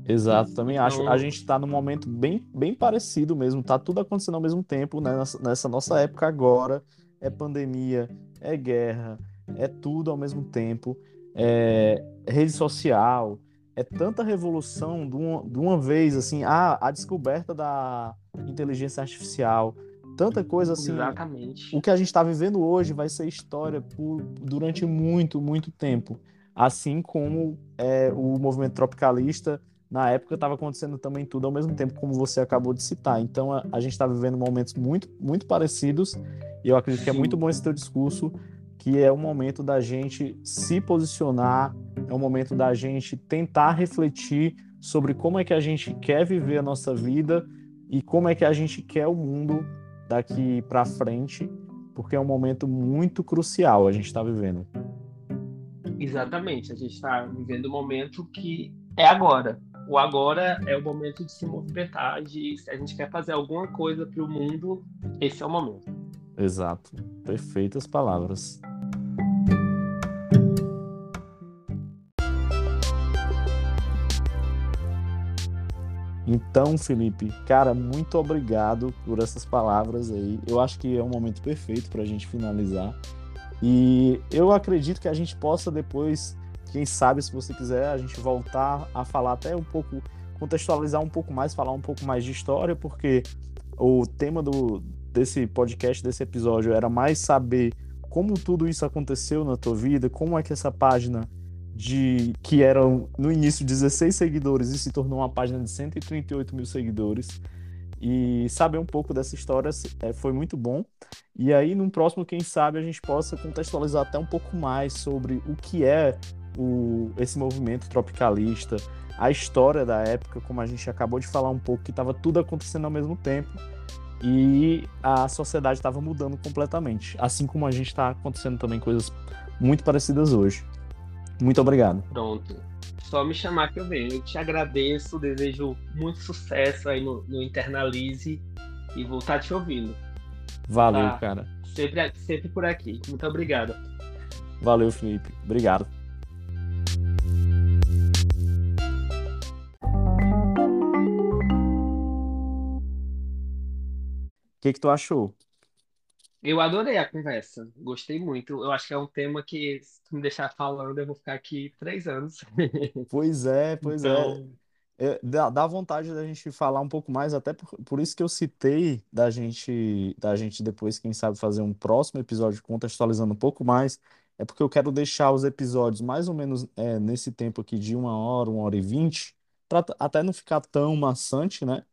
Exato, 0.08 0.54
também 0.54 0.78
acho. 0.78 1.02
Então... 1.02 1.12
A 1.12 1.18
gente 1.18 1.36
está 1.36 1.60
num 1.60 1.68
momento 1.68 2.10
bem, 2.10 2.46
bem 2.54 2.74
parecido 2.74 3.36
mesmo, 3.36 3.62
tá 3.62 3.78
tudo 3.78 4.00
acontecendo 4.00 4.36
ao 4.36 4.42
mesmo 4.42 4.64
tempo, 4.64 5.02
né? 5.02 5.18
nessa, 5.18 5.40
nessa 5.40 5.70
nossa 5.70 6.00
época 6.00 6.28
agora. 6.28 6.82
É 7.20 7.30
pandemia, 7.30 8.08
é 8.40 8.56
guerra, 8.56 9.18
é 9.56 9.68
tudo 9.68 10.12
ao 10.12 10.18
mesmo 10.18 10.44
tempo. 10.44 10.96
É 11.36 12.04
rede 12.28 12.52
social, 12.52 13.40
é 13.76 13.84
tanta 13.84 14.24
revolução 14.24 15.08
de 15.08 15.16
uma, 15.16 15.44
de 15.44 15.60
uma 15.60 15.80
vez, 15.80 16.16
assim, 16.16 16.44
a, 16.44 16.78
a 16.82 16.92
descoberta 16.92 17.54
da 17.54 18.16
inteligência 18.48 19.02
artificial, 19.02 19.76
tanta 20.16 20.44
coisa 20.44 20.74
assim. 20.74 20.94
Exatamente. 20.94 21.76
O 21.76 21.82
que 21.82 21.90
a 21.90 21.96
gente 21.96 22.08
está 22.08 22.24
vivendo 22.24 22.60
hoje 22.60 22.94
vai 22.94 23.10
ser 23.10 23.28
história 23.28 23.82
por, 23.82 24.22
durante 24.24 24.86
muito, 24.86 25.42
muito 25.42 25.72
tempo. 25.72 26.20
assim 26.56 27.04
como 27.04 27.56
é, 27.78 28.12
o 28.12 28.40
movimento 28.40 28.74
tropicalista 28.74 29.62
na 29.90 30.10
época 30.10 30.36
estava 30.36 30.56
acontecendo 30.56 30.98
também 30.98 31.26
tudo 31.26 31.48
ao 31.48 31.52
mesmo 31.52 31.74
tempo, 31.74 31.94
como 32.00 32.14
você 32.14 32.42
acabou 32.42 32.74
de 32.74 32.84
citar. 32.84 33.22
Então 33.22 33.52
a, 33.52 33.66
a 33.72 33.80
gente 33.80 33.94
está 33.94 34.06
vivendo 34.06 34.38
momentos 34.38 34.74
muito, 34.74 35.10
muito 35.20 35.46
parecidos 35.46 36.16
e 36.64 36.70
eu 36.70 36.76
acredito 36.76 37.04
que 37.04 37.10
é 37.10 37.14
muito 37.14 37.38
bom 37.38 37.50
esse 37.50 37.64
teu 37.64 37.72
discurso, 37.72 38.32
que 38.78 39.00
é 39.00 39.12
o 39.12 39.18
momento 39.18 39.64
da 39.64 39.80
gente 39.80 40.38
se 40.44 40.82
posicionar, 40.82 41.76
é 42.08 42.14
o 42.14 42.20
momento 42.20 42.56
da 42.56 42.74
gente 42.74 43.16
tentar 43.16 43.72
refletir 43.72 44.56
sobre 44.80 45.14
como 45.14 45.40
é 45.40 45.44
que 45.44 45.54
a 45.54 45.60
gente 45.60 45.94
quer 45.96 46.26
viver 46.26 46.58
a 46.58 46.62
nossa 46.62 46.94
vida 46.94 47.46
e 47.90 48.02
como 48.02 48.28
é 48.28 48.36
que 48.36 48.46
a 48.46 48.54
gente 48.54 48.82
quer 48.82 49.08
o 49.08 49.16
mundo 49.16 49.66
daqui 50.08 50.62
para 50.64 50.86
frente, 50.86 51.50
porque 51.96 52.16
é 52.16 52.20
um 52.20 52.26
momento 52.26 52.68
muito 52.68 53.24
crucial 53.24 53.88
a 53.88 53.92
gente 53.92 54.06
está 54.06 54.22
vivendo. 54.22 54.66
Exatamente, 56.00 56.72
a 56.72 56.76
gente 56.76 56.94
está 56.94 57.26
vivendo 57.26 57.68
um 57.68 57.72
momento 57.72 58.26
que 58.26 58.74
é 58.96 59.06
agora. 59.06 59.60
O 59.90 59.98
agora 59.98 60.60
é 60.68 60.76
o 60.76 60.82
momento 60.82 61.24
de 61.24 61.32
se 61.32 61.46
movimentar, 61.46 62.22
de 62.22 62.58
se 62.58 62.70
a 62.70 62.76
gente 62.76 62.94
quer 62.96 63.10
fazer 63.10 63.32
alguma 63.32 63.68
coisa 63.68 64.06
para 64.06 64.22
o 64.22 64.28
mundo, 64.28 64.84
esse 65.22 65.42
é 65.42 65.46
o 65.46 65.50
momento. 65.50 65.90
Exato, 66.38 66.92
perfeitas 67.24 67.88
palavras. 67.88 68.60
Então, 76.28 76.78
Felipe, 76.78 77.32
cara, 77.46 77.74
muito 77.74 78.18
obrigado 78.18 78.94
por 79.06 79.20
essas 79.20 79.46
palavras 79.46 80.12
aí. 80.12 80.38
Eu 80.46 80.60
acho 80.60 80.78
que 80.78 80.98
é 80.98 81.02
um 81.02 81.08
momento 81.08 81.42
perfeito 81.42 81.90
para 81.90 82.02
a 82.02 82.06
gente 82.06 82.28
finalizar. 82.28 82.94
E 83.64 84.22
eu 84.30 84.52
acredito 84.52 85.00
que 85.00 85.08
a 85.08 85.14
gente 85.14 85.34
possa 85.38 85.72
depois, 85.72 86.38
quem 86.72 86.86
sabe, 86.86 87.22
se 87.22 87.32
você 87.32 87.54
quiser, 87.54 87.88
a 87.88 87.98
gente 87.98 88.20
voltar 88.20 88.90
a 88.94 89.04
falar 89.06 89.34
até 89.34 89.56
um 89.56 89.64
pouco, 89.64 90.02
contextualizar 90.40 91.02
um 91.02 91.10
pouco 91.10 91.34
mais, 91.34 91.54
falar 91.54 91.72
um 91.72 91.82
pouco 91.82 92.04
mais 92.06 92.24
de 92.24 92.32
história, 92.32 92.76
porque 92.76 93.24
o 93.78 94.06
tema 94.06 94.42
do, 94.42 94.82
desse 95.12 95.48
podcast, 95.48 96.04
desse 96.04 96.24
episódio, 96.24 96.74
era 96.74 96.90
mais 96.90 97.20
saber 97.20 97.74
como 98.10 98.34
tudo 98.34 98.68
isso 98.68 98.86
aconteceu 98.86 99.44
na 99.44 99.58
tua 99.58 99.76
vida, 99.76 100.10
como 100.10 100.38
é 100.38 100.44
que 100.44 100.54
essa 100.54 100.72
página 100.72 101.28
de 101.76 102.34
que 102.42 102.64
eram 102.64 103.08
no 103.18 103.32
início 103.32 103.64
16 103.64 104.16
seguidores 104.16 104.70
e 104.70 104.80
se 104.80 104.92
tornou 104.92 105.20
uma 105.20 105.30
página 105.30 105.64
de 105.64 105.70
138 105.70 106.56
mil 106.56 106.66
seguidores. 106.66 107.40
E 108.02 108.48
saber 108.50 108.78
um 108.78 108.86
pouco 108.86 109.14
dessa 109.14 109.36
história 109.36 109.70
é, 110.00 110.14
foi 110.14 110.32
muito 110.32 110.56
bom. 110.56 110.84
E 111.36 111.54
aí, 111.54 111.76
no 111.76 111.90
próximo, 111.90 112.26
quem 112.26 112.40
sabe, 112.40 112.80
a 112.80 112.82
gente 112.82 113.02
possa 113.02 113.38
contextualizar 113.38 114.08
até 114.08 114.18
um 114.18 114.26
pouco 114.26 114.56
mais 114.56 114.94
sobre 114.94 115.42
o 115.48 115.56
que 115.56 115.84
é 115.84 116.18
o, 116.58 117.12
esse 117.18 117.38
movimento 117.38 117.88
tropicalista, 117.88 118.78
a 119.18 119.32
história 119.32 119.86
da 119.86 120.00
época, 120.00 120.42
como 120.42 120.60
a 120.60 120.66
gente 120.66 120.90
acabou 120.90 121.20
de 121.20 121.28
falar 121.28 121.50
um 121.50 121.60
pouco, 121.60 121.84
que 121.84 121.92
estava 121.92 122.14
tudo 122.14 122.40
acontecendo 122.40 122.86
ao 122.86 122.92
mesmo 122.92 123.16
tempo 123.16 123.50
e 124.22 124.88
a 125.02 125.28
sociedade 125.28 125.80
estava 125.80 126.02
mudando 126.02 126.38
completamente. 126.38 127.16
Assim 127.20 127.46
como 127.46 127.66
a 127.66 127.72
gente 127.72 127.88
está 127.88 128.10
acontecendo 128.10 128.58
também 128.58 128.80
coisas 128.80 129.12
muito 129.60 129.84
parecidas 129.84 130.34
hoje. 130.34 130.64
Muito 131.40 131.62
obrigado. 131.62 132.04
Pronto. 132.10 132.56
Só 133.04 133.24
me 133.24 133.34
chamar 133.34 133.72
que 133.72 133.80
eu 133.80 133.88
venho. 133.88 134.14
Eu 134.14 134.22
te 134.22 134.38
agradeço, 134.38 135.20
desejo 135.20 135.78
muito 135.96 136.20
sucesso 136.20 136.90
aí 136.90 137.04
no, 137.04 137.24
no 137.24 137.42
Internalize 137.42 138.42
e 138.96 139.04
vou 139.04 139.20
estar 139.20 139.40
te 139.40 139.54
ouvindo. 139.54 139.96
Valeu, 140.68 141.10
tá? 141.12 141.18
cara. 141.18 141.48
Sempre, 141.64 142.12
sempre 142.16 142.50
por 142.50 142.66
aqui. 142.66 143.00
Muito 143.08 143.26
obrigado. 143.26 143.76
Valeu, 144.62 144.92
Felipe. 144.92 145.32
Obrigado. 145.46 145.88
Que, 154.68 154.74
que 154.74 154.80
tu 154.80 154.90
achou? 154.90 155.36
Eu 156.42 156.62
adorei 156.62 156.98
a 156.98 157.10
conversa, 157.10 157.70
gostei 157.76 158.20
muito. 158.20 158.64
Eu 158.64 158.72
acho 158.72 158.88
que 158.88 158.94
é 158.94 158.98
um 158.98 159.08
tema 159.08 159.44
que, 159.44 159.80
se 159.84 160.02
me 160.16 160.22
deixar 160.22 160.50
falando, 160.56 160.98
eu 161.00 161.06
vou 161.06 161.16
ficar 161.16 161.34
aqui 161.34 161.74
três 161.80 162.08
anos. 162.08 162.38
Pois 163.10 163.46
é, 163.46 163.76
pois 163.76 164.06
é. 164.06 164.26
Então, 164.26 164.58
É, 164.98 165.20
dá, 165.24 165.50
dá 165.50 165.68
vontade 165.68 166.14
da 166.14 166.26
gente 166.26 166.52
falar 166.52 166.82
um 166.82 166.90
pouco 166.90 167.12
mais, 167.12 167.34
até 167.34 167.54
por, 167.54 167.70
por 167.86 168.00
isso 168.00 168.16
que 168.16 168.24
eu 168.24 168.30
citei 168.30 169.04
da 169.12 169.30
gente, 169.32 170.16
da 170.20 170.36
gente 170.36 170.64
depois, 170.64 171.00
quem 171.00 171.14
sabe, 171.14 171.38
fazer 171.40 171.62
um 171.64 171.74
próximo 171.74 172.20
episódio 172.22 172.62
contextualizando 172.64 173.34
um 173.34 173.38
pouco 173.38 173.66
mais. 173.66 174.00
É 174.38 174.46
porque 174.46 174.64
eu 174.64 174.70
quero 174.70 174.92
deixar 174.92 175.32
os 175.32 175.44
episódios 175.44 176.02
mais 176.02 176.30
ou 176.30 176.36
menos 176.36 176.68
é, 176.78 177.00
nesse 177.00 177.32
tempo 177.32 177.62
aqui 177.62 177.80
de 177.80 177.96
uma 177.96 178.18
hora, 178.18 178.50
uma 178.50 178.64
hora 178.64 178.78
e 178.78 178.82
vinte, 178.82 179.36
para 179.70 179.86
até 180.00 180.24
não 180.24 180.34
ficar 180.34 180.62
tão 180.62 180.96
maçante, 180.96 181.66
né? 181.66 181.86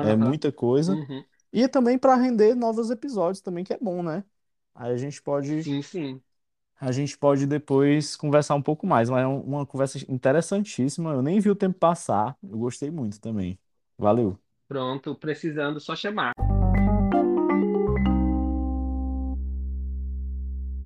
É 0.00 0.16
aham, 0.16 0.16
muita 0.16 0.52
coisa. 0.52 1.00
uhum. 1.08 1.24
E 1.54 1.68
também 1.68 1.98
para 1.98 2.16
render 2.16 2.54
novos 2.56 2.90
episódios 2.90 3.40
também, 3.42 3.64
que 3.64 3.72
é 3.74 3.78
bom, 3.78 4.02
né? 4.04 4.24
Aí 4.74 4.92
a 4.92 4.96
gente 4.96 5.22
pode, 5.22 5.62
Sim, 5.62 5.82
sim. 5.82 6.22
a 6.80 6.92
gente 6.92 7.16
pode 7.18 7.46
depois 7.46 8.16
conversar 8.16 8.54
um 8.54 8.62
pouco 8.62 8.86
mais, 8.86 9.08
mas 9.10 9.22
é 9.22 9.26
um- 9.26 9.40
uma 9.42 9.66
conversa 9.66 9.98
interessantíssima. 10.10 11.12
Eu 11.12 11.22
nem 11.22 11.40
vi 11.40 11.50
o 11.50 11.56
tempo 11.56 11.78
passar. 11.78 12.36
Eu 12.42 12.58
gostei 12.58 12.90
muito 12.90 13.20
também. 13.20 13.58
Valeu. 13.98 14.38
Pronto, 14.68 15.14
precisando, 15.14 15.80
só 15.80 15.94
chamar. 15.96 16.32